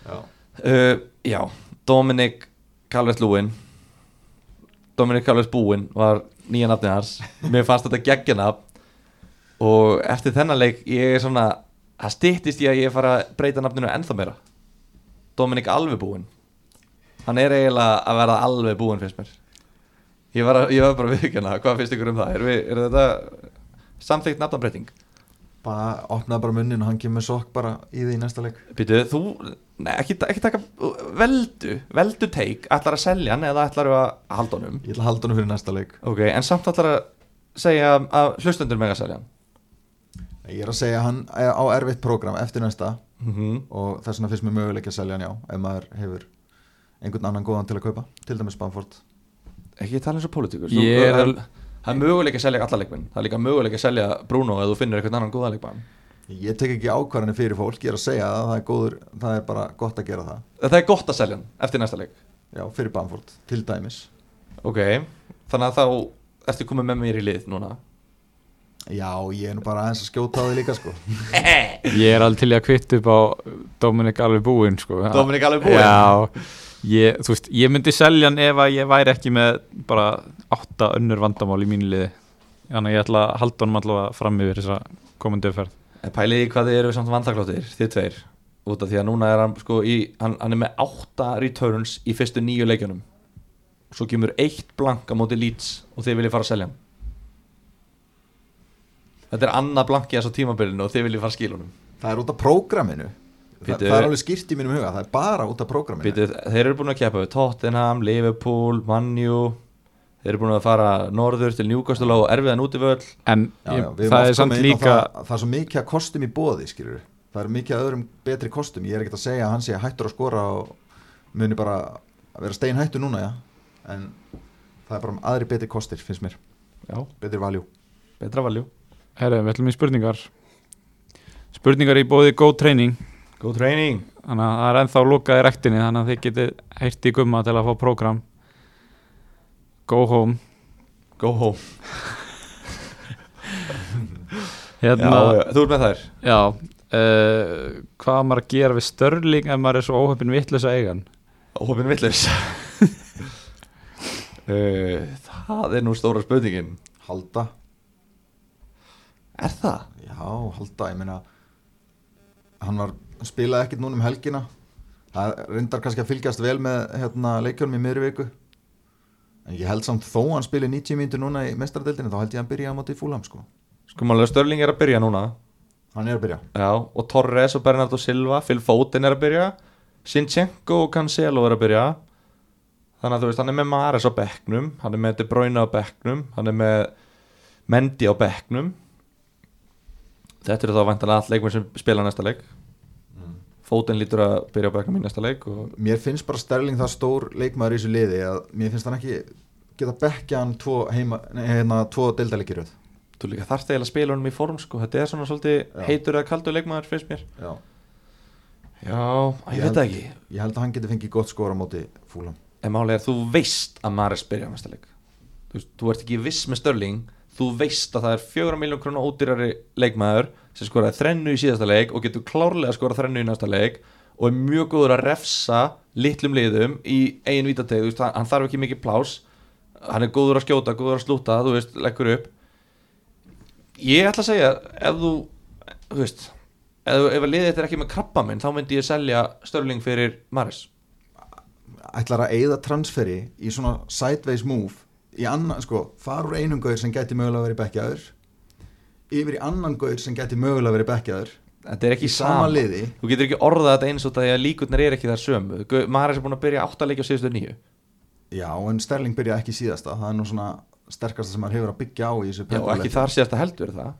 [0.05, 0.15] Já,
[0.61, 1.41] uh, Já,
[1.87, 2.47] Dominic
[2.89, 3.51] Calvert-Lewin.
[4.97, 7.19] Dominic Calvert-Búin var nýja nafni hans.
[7.53, 8.51] Mér fannst þetta geggjana
[9.61, 11.45] og eftir þennan leik ég er svona,
[12.01, 14.37] það styttist ég að ég fara að breyta nafninu ennþá meira.
[15.37, 16.25] Dominic alveg búin
[17.27, 19.31] hann er eiginlega að verða alveg búin fyrst mér.
[20.37, 22.35] Ég var, að, ég var bara viðkjöna, hvað finnst ykkur um það?
[22.35, 24.91] Er, við, er þetta samþykkt nafnabreiting
[25.61, 28.57] bara opnaði bara munnin og hann kemur sokk bara í því næsta leik.
[28.77, 29.19] Býtu, þú,
[29.83, 30.61] nei, ekki, ekki taka
[31.19, 32.65] veldu, veldu teik.
[32.73, 34.07] Ætlar að selja hann eða ætlar að
[34.39, 34.79] halda honum?
[34.87, 35.93] Ég ætla að halda hann fyrir næsta leik.
[36.01, 36.97] Ok, en samt ætlar að
[37.61, 39.29] segja að hlustendur mega selja hann
[40.49, 43.61] Ég er að segja að hann er á erfitt prógram eftir næsta mm -hmm.
[43.69, 46.25] og þess vegna finnst mér möguleik að selja hann já ef maður hefur
[47.01, 48.95] einhvern annan góðan til að kaupa til dæmis Bamford.
[49.79, 51.41] Ekki tala eins og pólitíkur Ég er það,
[51.87, 53.07] er möguleik að selja alla leikmenn.
[53.13, 55.81] Það er líka möguleik að selja Bruno eða þú finnir einhvern annan góða leikmann.
[56.29, 59.35] Ég tek ekki ákvarðanir fyrir fólk, ég er að segja að það er góður það
[59.35, 60.41] er bara gott að gera það.
[60.61, 62.13] Það er gott að selja hann eftir næsta leik.
[62.55, 64.09] Já, fyrir Bamford, til dæmis.
[64.63, 64.79] Ok,
[65.49, 65.85] þannig að þá
[66.51, 67.77] ertu komið með mér í lið núna
[68.89, 70.91] Já, ég er nú bara aðeins að skjóta á því líka sko.
[72.01, 73.19] Ég er alveg til í að kvitt upp á
[73.83, 75.03] Dominic alveg búinn sko.
[75.13, 75.77] Dominic alveg búinn?
[75.77, 76.41] já,
[76.89, 80.07] ég, þú veist, ég myndi selja hann ef að ég væri ekki með bara
[80.51, 82.09] átta önnur vandamál í mínu liði.
[82.71, 84.81] Þannig að ég ætla að halda honum allavega fram yfir þessa
[85.21, 85.77] komandi uppferð
[86.09, 88.15] pæliði hvað þið eru samt vandakláttir, þið tveir
[88.71, 91.99] út af því að núna er hann sko í, hann, hann er með átta returns
[92.09, 93.01] í fyrstu nýju leikjunum.
[93.91, 96.77] Og svo kemur eitt blank á móti Leeds og þið viljið fara að selja hann
[99.31, 101.73] Þetta er annað blank í þessu tímabilinu og þið viljið fara að skila honum.
[102.01, 103.09] Það er út af prógraminu.
[103.61, 103.75] Þa.
[103.77, 106.07] Það er alveg skýrt í mínum huga, það er bara út af prógraminu.
[106.07, 109.41] Býtu, Þeir eru búin að keppa við Tottenham, Liverpool, Manju
[110.21, 113.05] Þeir eru búin að fara norður til Newcastle á erfiðan útivöll.
[113.29, 115.87] En Já, ég, já, við það er samt líka það, það er svo mikið að
[115.89, 116.99] kostum í bóði skilur
[117.31, 118.85] það er mikið að öðrum betri kostum.
[118.85, 120.75] Ég er ekkert að segja að hann sé hættur að skora og
[121.33, 121.77] muni bara
[122.35, 123.29] að vera stein hættur núna já.
[123.89, 124.09] en
[124.87, 126.37] það er bara um aðri betri kostir finnst mér,
[126.89, 127.65] Já, betri valjú
[128.19, 128.65] betra valjú
[129.19, 130.17] Herra, við ætlum í spurningar.
[131.55, 132.95] Spurningar í bóði góð treyning
[133.41, 137.07] Góð treyning Þannig að það er ennþá lukað í rektinni Þannig að þið getið heyrt
[137.09, 138.19] í gumma til að fá prógram.
[139.91, 140.37] Go home.
[141.19, 141.59] Go home.
[144.81, 145.99] Hérna, já, Þú ert með þær.
[146.25, 147.65] Já uh,
[148.01, 151.01] Hvað maður að gera við störling ef maður er svo óhöfn vitlaus að eigan
[151.59, 152.23] Hópin villis
[154.47, 155.01] uh,
[155.51, 156.77] Það er nú stóra spurningin.
[157.09, 157.43] Halda,
[159.41, 159.87] Er það?
[160.05, 160.17] já
[160.57, 161.21] halda ég meina
[162.61, 162.91] hann var
[163.25, 164.43] spilaði ekkert núna um helgina.
[165.11, 168.27] Það reyndar kannski að fylgjast vel með hérna, leikjörnum í miðri viku.
[169.49, 172.37] En ég held samt þó hann spili 90 mínútur núna í mestradeldinu þá held ég
[172.37, 173.41] að hann byrja á móti í fúlam sko.
[173.89, 175.23] Sko málega Störling er að byrja núna.
[175.97, 176.37] Hann er að byrja.
[176.55, 179.49] Já, og Torres og Bernardo Silva Phil Foden er að byrja.
[180.07, 181.83] Sinchenko og Cancelo er að byrja.
[183.01, 185.57] Þannig að þú veist, hann er með Mares á bekknum Hann er með De Bruyne
[185.57, 186.81] á bekknum Hann er með
[187.73, 188.67] Mendy á bekknum
[190.47, 192.41] Þetta eru þá vantanlega all leikmenn sem spila næsta leik.
[193.71, 196.91] Foden lítur að byrja á bekknum í næsta leik og Mér finnst bara Sterling það
[196.91, 199.19] stór leikmaður í þessu liði að mér finnst hann ekki
[199.79, 202.73] geta bekkja hann tvo, hérna, tvo deildaleikiröð
[203.21, 204.81] þú líka þarft eiginlega að spila honum í form sko.
[204.81, 207.23] Þetta er svona svolítið heitur eða kaldur leikmaður finnst mér.
[207.39, 207.51] Já.
[208.81, 209.01] Já,
[209.53, 210.05] ég veit það ekki.
[210.33, 212.33] Ég held að hann geti fengið gott skor á móti fúlam
[212.65, 214.87] En málega þú veist að Mares byrja næsta leik.
[215.51, 216.99] Þú, veist, þú ert ekki viss með Störling
[217.31, 221.67] Þú veist að það er fjögra miljón krónu ódýrari leikmaður sem skoraði þrennu í síðasta
[221.69, 223.79] leik og getur klárlega að skora þrennu í næsta leik
[224.17, 225.61] og er mjög góður að refsa
[225.95, 229.15] litlum liðum í eigin vítateg veist, hann, þarf ekki mikið plás
[229.87, 232.27] hann er góður að skjóta, góður að slúta þú veist, leggur upp.
[233.81, 235.13] Ég ætla að segja ef þú,
[235.87, 236.27] þú veist
[236.85, 240.19] ef, ef liðið þetta er ekki með krabba minn þá myndi ég selja Störling fyrir
[240.35, 240.67] Mares
[241.97, 244.83] Ætlar að eigða transferi í svona sideways move
[245.19, 248.03] í annan, sko, far úr einum gauður sem geti mögulega verið bekkjaður
[249.11, 251.31] yfir í annan gauður sem geti mögulega verið bekkjaður.
[251.61, 252.79] Þetta er ekki í sama liði.
[253.01, 255.19] Þú getur ekki orðað þetta eins og það að líkurnar er ekki þar
[255.69, 257.51] Gu- Maris er búin að byrja áttaleiki á síðustu nýju
[258.31, 259.93] Já, en Sterling byrja ekki síðasta.
[259.99, 260.47] Það er nú svona
[260.91, 263.69] sterkasta sem hann hefur að byggja á í þessu Já, og ekki þar síðasta heldur
[263.75, 263.93] er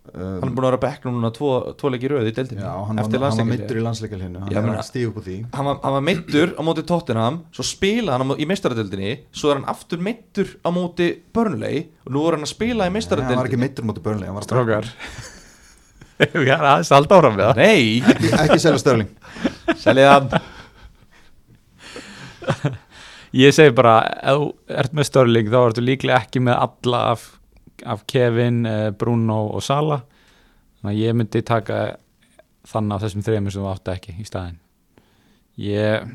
[0.00, 1.48] það Hann er um, búin að vera á bekknum núna tvo,
[1.78, 3.58] tvo leiki röð í deildinni Já, hann var, eftir hann var landsleikjahlé.
[3.60, 5.36] mittur í landsleikalinu hann að stíða upp úr því.
[5.54, 9.52] hann var, hann var meittur á móti Tottenham Svo spilaði hann á, í meistaradildinni Svo
[9.52, 13.02] er hann aftur meittur á móti Burnley Og nú er hann að spila í Nei,
[13.06, 14.88] hann var ekki mittur móti börnlega hann var Strákar.
[16.20, 17.60] Ég er aðeins að halda áfram við það.
[17.60, 19.12] Nei, ekki, ekki selja Sterling.
[19.80, 20.28] Seljið hann.
[23.40, 23.94] Ég segi bara,
[24.26, 24.48] ef þú
[24.82, 27.26] ert með Störling þá ertu líklega ekki með alla af,
[27.86, 30.02] af Kevin, eh, Bruno og Sala.
[30.80, 31.78] Þannig að ég myndi taka
[32.70, 34.58] þannig af þessum þreymur sem þú átti ekki í staðinn.
[35.60, 36.10] Ég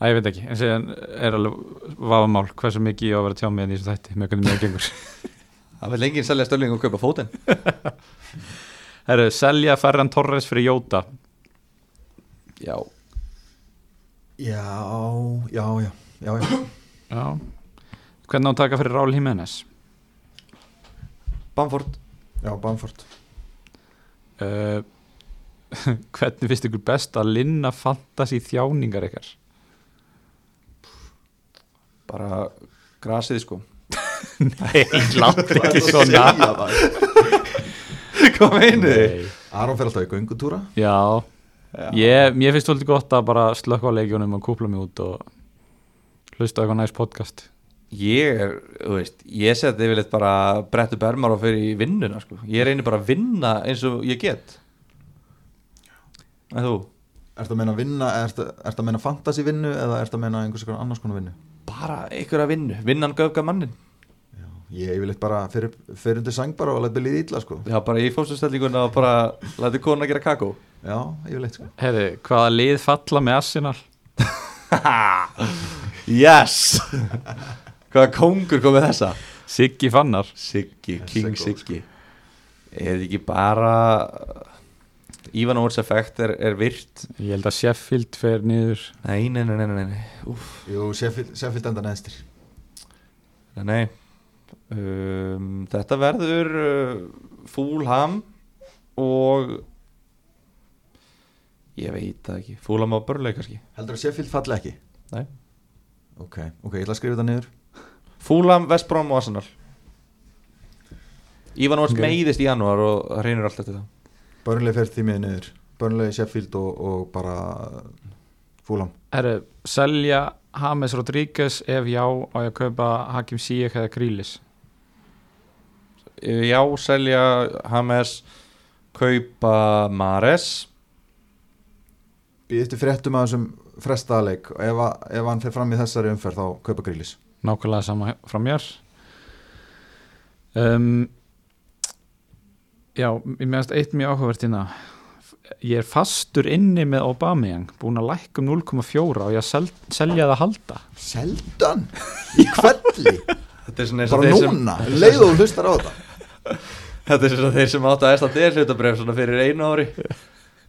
[0.00, 0.86] að ég veit ekki, en séðan
[1.20, 4.16] er alveg vafamál hversu mikið ég á að vera að tjá með því sem þætti
[4.16, 4.90] með hvernig mér gengur.
[5.80, 7.30] Það vil enginn selja störling og kaupa fótinn
[9.08, 11.04] Herru, selja Ferran Torres fyrir Jóta
[12.60, 12.76] Já,
[14.36, 14.60] já,
[15.48, 15.90] já, já,
[16.20, 16.58] já, já.
[17.08, 17.24] Já.
[18.28, 19.54] Hvernig á að taka fyrir Rál Jiménez?
[21.60, 21.98] Bamford.
[22.40, 23.04] Já Bamford.
[24.40, 24.80] Uh,
[26.16, 29.28] hvernig finnst ykkur best að linna fantasy þjáningar ykkar?
[32.10, 32.46] Bara
[33.04, 33.60] grasið sko.
[34.50, 34.86] Nei,
[35.20, 36.30] látt ekki svona.
[38.36, 39.28] Hvað meinu þið?
[39.60, 40.60] Aron fer alltaf í göngutúra.
[40.78, 40.96] Já,
[41.96, 46.38] ég, mér finnst svolítið gott að bara slökka á leikjunum og kúpla mig út og
[46.38, 47.50] hlusta á eitthvað næst podcast
[47.90, 48.52] Ég er,
[48.84, 50.32] þú veist, ég seti yfirleitt bara
[50.70, 52.36] brettu bermar og fyrir í vinnuna sko.
[52.46, 54.56] Ég reynir bara að vinna eins og ég get
[56.54, 56.74] En þú?
[57.40, 60.64] Ertu að meina vinna, ertu, ertu að meina fantasy vinnu eða ertu að meina einhvers
[60.66, 61.34] konar annars konar vinnu
[61.70, 63.70] Bara einhverja vinnu, vinnan göfga mannin
[64.34, 64.46] já.
[64.82, 68.02] Ég yfirleitt bara fyrir, fyrir undir sang bara og læt byrja illa sko Já, bara
[68.02, 69.14] í fórstöðstellinguna og bara
[69.62, 70.98] læti kona gera kakó Já,
[71.30, 73.78] yfirleitt sko Herri, hvaða lið falla með Arsenal?
[76.10, 76.78] Yes
[77.90, 79.10] Hvaða kóngur kom með þessa?
[79.50, 80.28] Siggi Fannar.
[80.38, 81.80] Siggi, King Siggi.
[82.70, 83.72] Er þetta ekki bara
[85.34, 87.04] Ívanovic effekt er, er virt?
[87.18, 88.84] Ég held að Sheffield fer niður.
[89.08, 90.04] Nei, nei, nei, nei, nei,
[90.70, 92.20] Jú, Sheffield, Sheffield enda neðstir
[93.58, 93.82] nei, nei.
[94.70, 97.04] Um, Þetta verður uh,
[97.50, 98.20] Fúlham
[99.00, 99.56] og
[101.80, 102.58] ég veit það ekki.
[102.62, 103.58] Fúlham á börnleik kannski.
[103.78, 104.74] Heldur að Sheffield falli ekki?
[105.14, 105.24] Nei.
[106.20, 107.50] Ok, ok, ég ætla að skrifa þetta niður
[108.20, 109.46] Fúlam, Vestbrom og Arsenal.
[111.56, 112.02] Ívanovic Ok.
[112.04, 113.86] meiðist í janúar og reynir allt eftir það.
[114.46, 115.48] Börnlega fer því miður niður.
[115.80, 117.34] Börnlega Sheffield og, og bara
[118.66, 120.18] Fúlam Herru, selja
[120.60, 124.34] James Rodríguez ef já á ég að kaupa Hakim Ziyech eða Grílis
[126.20, 127.22] Já, selja
[127.72, 128.22] Hames
[128.92, 130.66] Kaupa Mares
[132.50, 133.48] Býð eftir fréttum að þessum
[133.80, 137.16] frestaðaleik og ef, að- ef hann fer fram í þessari umferð þá kaupa grílis
[137.46, 138.66] nákvæmlega sama frá mér.
[140.58, 141.08] Um,
[142.98, 144.64] Já, ég meðast eitt mjög áhugavert hérna.
[145.62, 150.26] Ég er fastur inni með Aubameyang búin að lækka um 0,4 og ég sel, selja
[150.26, 150.80] það að halda.
[150.98, 151.84] Seldan?
[152.38, 153.14] Í kvelli?
[153.66, 156.58] Þetta er svona eins og bara þeir sem núna, leið og þú hlustar á þetta?
[157.10, 159.86] Þetta er svona þeir sem áttu að eftir að hlutabréf svona fyrir einu ári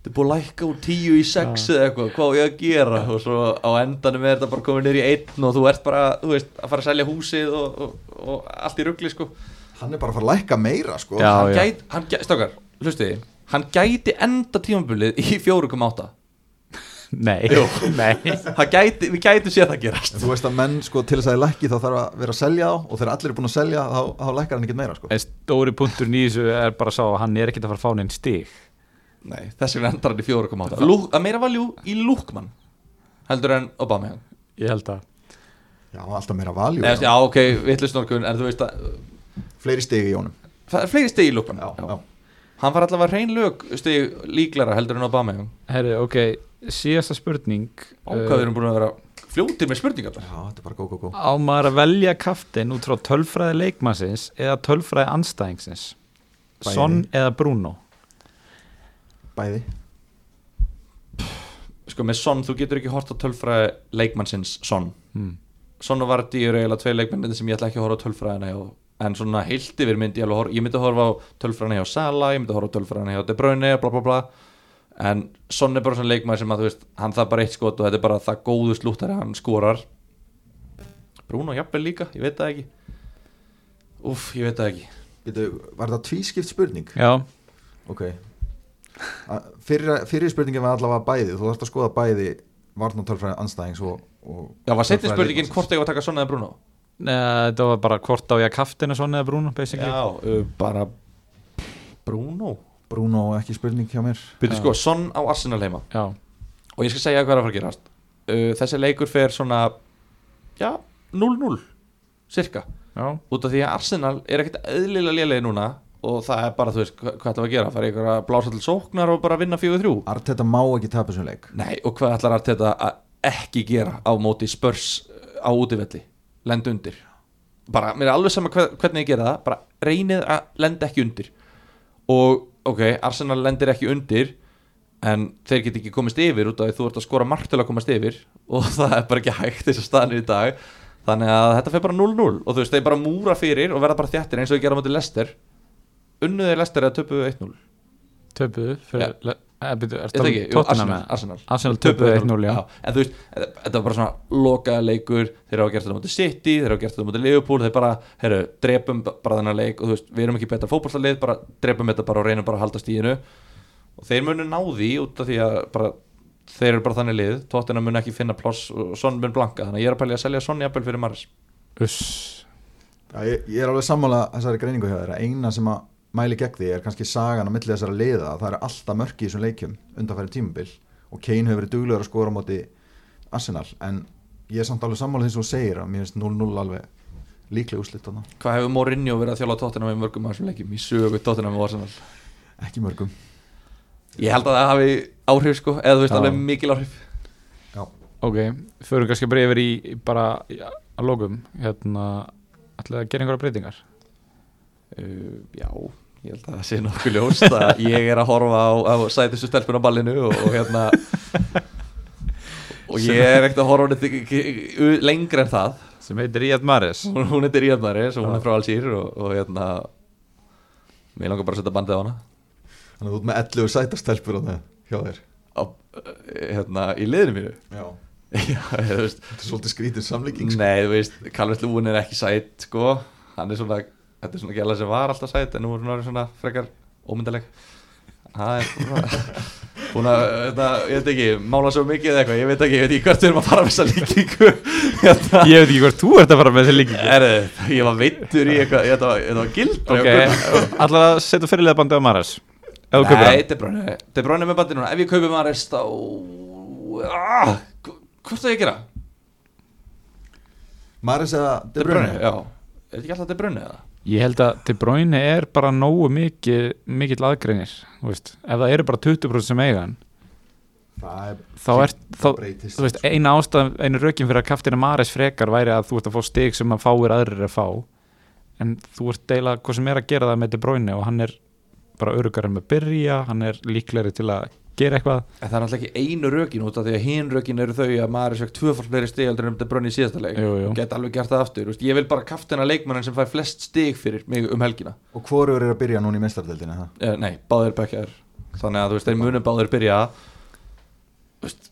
[0.01, 2.55] Þetta er búið að lækka úr tíu í sex eða eitthvað, hvað á ég að
[2.57, 3.01] gera?
[3.13, 5.99] Og svo á endanum er þetta bara komið niður í einn og þú ert bara,
[6.23, 9.27] þú veist, að fara að selja húsið og, og, og allt í ruggli sko.
[9.83, 11.19] Hann er bara að fara að lækka meira sko.
[11.21, 11.29] Já.
[11.29, 13.19] Hann gæti, hann gæti, stakar, hlustiði
[13.51, 16.07] Hann gæti enda tímabilið í 4,8
[17.11, 17.43] Nei,
[17.99, 18.13] nei.
[18.71, 20.17] Gæti, við gætum séð það gerast.
[20.21, 22.39] Þú veist að menn sko til þess að það lækki þá þarf að vera að
[22.39, 24.95] selja þá og þegar allir er búin að selja þá, þá lækkar hann ekkert meira
[24.95, 25.09] sko.
[25.11, 27.99] En stóri punktur þessu er bara sá að hann er ekkert að fara að fá
[27.99, 28.55] neinn stig
[29.23, 32.47] Nei, þess vegna endar hann í 4,8 Lú- Að meira valjú í Lúkmann
[33.29, 34.15] heldur en Obama
[34.57, 35.03] Ég held að
[35.93, 38.95] Já, alltaf meira valjú Nei, Já, ok, vitlusnorkun, en þú veist að
[39.61, 40.33] Fleiri stigi í honum.
[40.71, 41.99] Fleiri stig í Lúkmann Já, já.
[42.61, 45.35] Hann var allavega reyn lög stig líklara heldur en Obama
[45.69, 46.17] Herri, ok,
[46.69, 47.69] síðasta spurning
[48.05, 48.91] hvað við erum búin að vera
[49.31, 50.17] fljótir með spurningar.
[50.19, 53.55] Já, þetta er bara gó, gó, gó Á maður að velja kaftin út frá tölfræði
[53.61, 55.85] leikmannsins eða tölfræði anstæðingsins.
[56.61, 57.77] Son eða Bruno
[59.37, 59.61] Bæði.
[61.91, 64.91] Sko með Son, þú getur ekki hort á tölfræði leikmannsins Son.
[65.15, 65.35] Hmm.
[65.81, 68.51] Son og Vardí eru eiginlega tvei leikmennir sem ég ætla ekki að horfa á tölfræðina
[68.51, 68.61] hjá.
[69.01, 71.11] En svona heilt yfir myndi ég alveg horfa ég myndi að horfa á
[71.41, 74.19] tölfræðina hjá Sala ég myndi að horfa á tölfræðina hjá De Bruyne bla bla bla.
[75.01, 77.79] En Son er bara svona leikmæður sem að þú veist hann það bara eitt skot
[77.79, 79.83] og þetta er bara það góðu slúttari hann skorar.
[81.27, 82.65] Bruno jafnvel líka, ég veit það ekki.
[84.11, 84.89] Úff, ég veit það ekki.
[85.79, 86.91] Var það tvískipt spurning?
[86.97, 87.21] Já,
[87.89, 88.03] Ok
[89.65, 91.35] Fyrri spurningin var allavega bæði.
[91.35, 92.31] Þú þarfst að skoða bæði
[92.79, 96.29] varnartölfræði anstæðings og, og Já, var tölfræði spurningin hvort ég var að taka Son eða
[96.29, 96.51] Bruno?
[97.01, 97.15] Nei,
[97.49, 99.89] þetta var bara hvort á ég að kaftina Son eða Bruno basically.
[99.89, 100.85] Já, uh, bara
[102.05, 102.55] Bruno?
[102.91, 104.19] Bruno ekki spurning hjá mér.
[104.41, 105.81] Byrju sko, Son á Arsenal heima.
[105.93, 106.11] Já,
[106.75, 107.91] og ég skal segja hvað er að fara að gerast.
[108.27, 109.61] Uh, þessi leikur fer svona
[110.59, 110.75] já,
[111.15, 111.61] 0-0
[112.31, 112.65] cirka,
[112.95, 115.69] já, út af því að Arsenal er ekkert eðlilega lélegi núna
[116.01, 117.71] og það er bara, þú veist, hvað, þetta var að gera?
[117.73, 121.27] Fara ykkur að blása til sóknar og bara vinna 4-3 Arteta má ekki tapa þessum
[121.29, 121.47] leik.
[121.57, 122.97] Nei, og hvað ætlar Arteta að
[123.31, 125.03] ekki gera á móti spörs
[125.45, 126.01] á útivelli?
[126.49, 126.97] Lenda undir.
[127.71, 131.05] Bara, mér er alveg sama hver, hvernig ég gera það bara reynið að lenda ekki
[131.05, 131.29] undir.
[132.09, 134.33] Og ok, Arsenal lendir ekki undir
[135.05, 137.61] en þeir get ekki komist yfir út af því þú ert að skora margt til
[137.61, 138.17] að komast yfir
[138.53, 140.57] og það er bara ekki hægt þess að staðinu í dag.
[141.05, 144.01] Þannig að þetta fer bara 0-0 og þú veist, þeir bara múra fyrir og verða
[144.01, 144.65] bara þjættir eins og
[146.21, 147.51] móti Lester eða töpuðu 1-0
[148.37, 151.37] töpuðu fyrir, e, er ekki, jú, Tottenham Arsenal?
[151.51, 151.77] Arsenal.
[151.81, 152.53] Töpuðu 1-0, já.
[152.81, 156.55] En þú veist, þetta var bara svona lokaða leikur, þeir hafa gert þetta mútið City,
[156.63, 157.91] þeir hafa gert þetta mútið Liverpool, þeir bara,
[158.23, 161.93] herru, drepum bara þennan leik og þú veist, við erum ekki betra fótballtalið, bara drepum
[161.93, 163.13] þetta bara og reynum bara að halda stíðinu
[164.01, 165.93] og þeir munu ná því út af því að bara,
[166.55, 169.81] þeir eru bara þannig lið, tóttina mun ekki finna ploss og Son mun blanka, þannig
[169.81, 171.27] að ég er að pæli að selja Son jafnvel fyrir Maris.
[171.81, 171.99] Uss.
[173.11, 175.83] Já, ég, ég er alveg sammála þessari greiningu hjá að eina sem að
[176.17, 179.25] mæli gegn því er kannski sagan á milli þessara liða að það eru alltaf mörki
[179.25, 180.71] í þessum leikjum undanfæri tímabil
[181.11, 182.57] og Kane hefur verið duglegur að skora á móti
[183.31, 183.67] Arsenal.
[183.83, 184.01] En
[184.51, 186.87] ég er samt alveg sammála því sem þú segir að mér finnst 0-0 alveg
[187.51, 188.23] líklega úslitt þarna.
[188.39, 190.71] Hvað hefur Mourinho verið að þjála tóttina með mörgum af þessum leikjum?
[190.71, 191.91] Í sögu tóttina með Arsenal?
[192.65, 193.11] ekki mörgum.
[194.21, 194.91] Ég held að það hafi
[195.31, 196.97] áhrif sko, eða þú veist, alveg mikil áhrif.
[197.71, 197.83] Já,
[198.21, 198.37] Ok,
[198.85, 202.03] förum kannski bara yfir í bara að lókum hérna,
[202.77, 203.79] ætlaði að gera einhverja breytingar?
[204.99, 205.69] Uh, já,
[206.21, 209.49] ég held að það sé nokkuð ljóst að ég er að horfa á, á sætustu
[209.49, 210.83] stelpun á ballinu og, og hérna
[212.91, 215.79] og ég er ekkert að horfa á þetta lengra en það.
[216.01, 218.39] Sem heitir Ríad Mares hún, hún heitir Ríðnari, svo hún Já.
[218.39, 219.67] er frá Alsýr og, og hérna
[221.21, 222.13] mér langar bara að setja bandið á hana.
[222.97, 224.57] Þannig að þú ert með 11 sætastelpur á það
[224.89, 225.19] hjá þér.
[225.51, 225.63] Á,
[226.39, 227.53] hérna, í liðinu mínu?
[227.69, 227.85] Já,
[228.53, 230.61] já, þetta er svolítið skrítið samlíking sko.
[230.63, 232.95] Nei, þú veist, Calvert Lúin er ekki sætt sko,
[233.37, 233.81] hann er svona
[234.21, 236.69] þetta er svona gæla sem var alltaf sætt en nú er hún orðin svona frekar
[237.09, 237.47] ómyndaleg
[238.31, 238.69] það er
[239.91, 240.13] svona
[240.51, 243.07] þetta, ég veit ekki, mála svo mikið eða eitthvað Ég veit ekki, ég veit ekki
[243.07, 244.51] hvert við erum að fara með þessa líkingu.
[245.01, 245.41] Hérna.
[245.49, 247.01] Ég veit ekki hvort þú ert að fara með þessi líkingu.
[247.75, 250.07] Ég var veittur í eitthvað Þetta var, þetta var gild Ok,
[250.85, 252.31] allar að setja fyrirlega bandið á Maras
[252.91, 253.43] Ef þú kaupir Nei, hann?
[253.49, 253.97] De Bruyne.
[254.15, 254.89] De Bruyne með bandi núna.
[254.91, 255.79] Ef ég kaupi Mares þá
[257.07, 257.53] ah,
[257.87, 258.75] Hvort það ég að gera?
[261.11, 262.33] Maris eða De Bruyne, já.
[262.91, 263.79] Er þetta ekki alltaf De Bruyne eða?
[264.09, 268.87] Ég held að De Bruyne er bara nógu mikið, mikill aðgreinir veist, ef það eru
[268.87, 269.99] bara 20% sem eiga hann
[271.01, 272.27] er þá er, þá,
[272.81, 276.15] veist, eina ástæð einu rökin fyrir að kaftina Mares frekar væri að þú ert að
[276.17, 277.65] fá stig sem að fáir aðrir að fá.
[278.61, 281.25] En þú ert deila hvað sem er að gera það með De Bruyne og hann
[281.25, 281.33] er
[282.01, 285.23] bara örugar með byrja, hann er líklegri til að gera eitthvað.
[285.41, 287.85] En það er alltaf ekki einu rökin út af því að hinn rökin eru þau
[287.89, 290.39] að maður er svegt tvöfald fleiri stig heldur en um De Bruyne í síðasta leik.
[290.41, 293.61] Og geta alveg gert það aftur Vist, Ég vil bara kaftina leikmannin sem fær flest
[293.67, 294.95] stig fyrir mig um helgina.
[295.13, 296.89] Og hvorur er að byrja núna í mestardeldinu það?
[297.01, 298.09] eh, Nei, báðir bekkjar
[298.61, 300.09] Þannig að þú veist, þeir munum báðir byrja
[301.41, 301.71] Vist,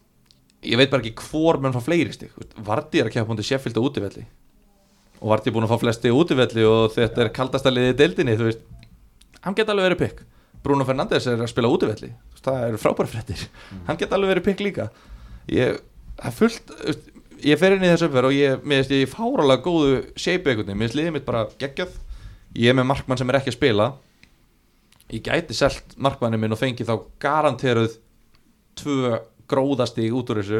[0.64, 2.32] Ég veit bara ekki hvor menn fá fleiri stig.
[2.68, 4.26] Vardí er að kemja búin til Sheffield á útivelli.
[5.24, 7.96] Og Vardí er búin að fá flest stig á útivelli og þetta er kaldasta liðið
[10.64, 11.70] Bruno Fernandes er að spila
[12.34, 13.46] veist, það eru frábæri fréttir.
[13.88, 14.90] Hann geta alveg verið pikk líka.
[15.48, 15.78] Ég,
[16.20, 16.74] það er fullt
[17.48, 20.90] ég fer inn í þessu uppverð og ég, finnst ég í fáralega góðu shape mér
[20.90, 21.96] finnst liðið mitt bara geggjað.
[22.60, 23.88] Ég er með markmann sem er ekki að spila.
[25.10, 27.96] Ég gæti selt markmannin minn og fengi þá garanteruð
[28.78, 29.16] tvö
[29.50, 30.60] gróðastig út úr þessu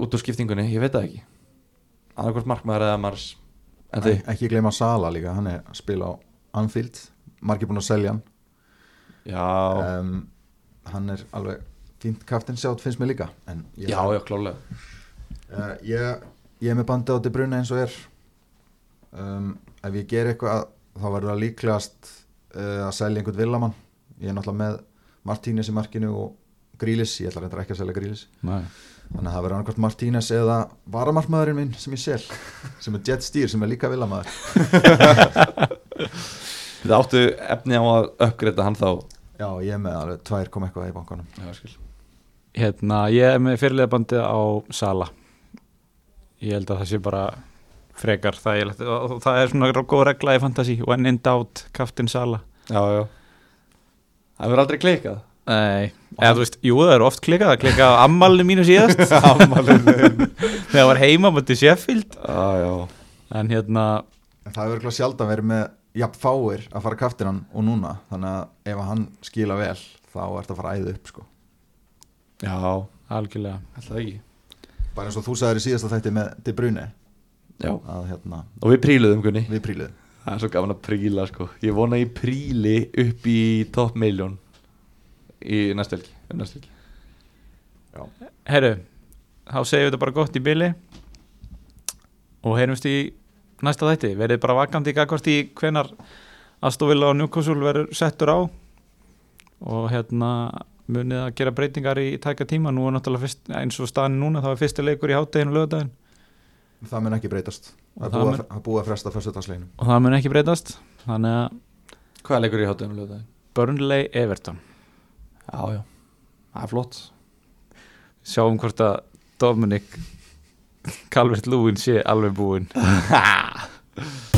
[0.00, 1.20] út úr skiptingunni, ég veit það ekki.
[2.14, 3.26] Annarkvort markmaður eða mars.
[3.94, 6.12] Ek- Ekki gleyma Sala líka, hann er að spila á
[6.62, 6.98] Anfield
[7.44, 8.22] Margir búin að selja hann.
[9.28, 9.44] Já.
[10.00, 10.16] Um,
[10.90, 11.62] Hann er alveg
[12.02, 13.30] fínt kaftin sjátt finnst mér líka
[13.80, 14.56] ég, já, já, klálega
[15.54, 16.22] Uh, ég,
[16.64, 17.92] ég er með bandi á De Bruyne eins og er.
[19.14, 19.52] Um,
[19.86, 20.64] Ef ég ger eitthvað
[20.96, 22.08] þá verður það líklegast
[22.56, 23.76] uh, að selja einhvern villamann.
[24.18, 24.80] Ég er náttúrulega með
[25.30, 26.32] Martínez í markinu og
[26.80, 28.64] Grílis, ég ætla reyndar ekki að selja Grílis Nei.
[29.12, 30.56] Þannig að það verður annarkvæmt Martínez eða
[30.96, 32.22] varamarkmaðurinn minn sem ég sel
[32.82, 34.28] sem er Jet Steer sem er líka villamaður
[36.84, 37.24] þið áttu
[37.56, 38.88] efni á að uppgreita hann þá?
[39.40, 41.26] Já, ég er með alveg 2 kom eitthvað í bankanum.
[41.40, 41.74] Já, skil.
[42.54, 44.40] Hérna, ég er með fyrirlega bandið á
[44.70, 45.10] Sala.
[46.44, 47.24] Ég held að það sé bara
[47.98, 48.82] frekar þægilegt.
[48.84, 50.76] Og og það er svona góð regla í fantasy.
[50.86, 52.42] When in doubt, kaftin Sala.
[52.70, 53.04] Já, já.
[54.34, 57.50] Það verður aldrei klikað Nei, eða þú veist, jú það eru oft klikkað.
[57.52, 59.02] Það klikkað á ammalinu mínu síðast.
[59.28, 59.94] Afmælinu.
[60.38, 62.16] þegar það var heima mútið Sheffield.
[62.16, 62.72] Já, já.
[63.34, 63.84] En hérna,
[64.44, 67.96] En það hefur ekki sjaldan verið með jafn fáir að fara kaftinan og núna.
[68.10, 69.78] Þannig að ef hann skila vel
[70.10, 71.26] þá er þetta að fara að æða upp sko.
[72.44, 72.56] Já,
[73.18, 73.60] algjörlega.
[73.78, 74.16] Alltaf ekki?
[74.94, 76.86] Bara eins og þú sagðir í síðasta þætti með De Bruyne.
[77.62, 79.44] Já, að hérna og við príluðum Gunni.
[79.50, 80.00] Við príluðum.
[80.24, 81.46] Það er svo gaman að príla sko.
[81.62, 83.40] Ég vona ég príli upp í
[83.74, 84.38] top miljón
[85.44, 86.70] í næstu helgi um næstu helgi.
[88.48, 88.72] Herru,
[89.46, 90.70] þá segjum við þetta bara gott í byli
[92.44, 92.96] og heyrumst í
[93.62, 94.14] næsta þætti.
[94.18, 95.90] Verið bara vakandi í gagvart í hvenar
[96.64, 98.38] Astovilla og Newcastle verður settur á.
[99.64, 100.30] Og hérna
[100.90, 102.72] munið að gera breytingar í tæka tíma.
[102.74, 105.92] Nú er náttúrulega fyrst, eins og staðin núna þá er fyrsti leikur í hátteginu lögadaginn
[106.88, 107.72] það mun ekki breytast.
[107.94, 110.72] Það það er búið búið að fresta fyrstutagsleginu og það mun ekki breytast.
[111.04, 113.26] Þannig að hvað leikur í hátum lögðaði?
[113.54, 114.58] Burnley Everton.
[115.44, 115.80] Já, já,
[116.54, 117.00] það er flott.
[118.24, 118.96] Sjáum hvort að
[119.42, 119.98] Dominic
[121.08, 122.68] Calvert Lúin sé alveg búinn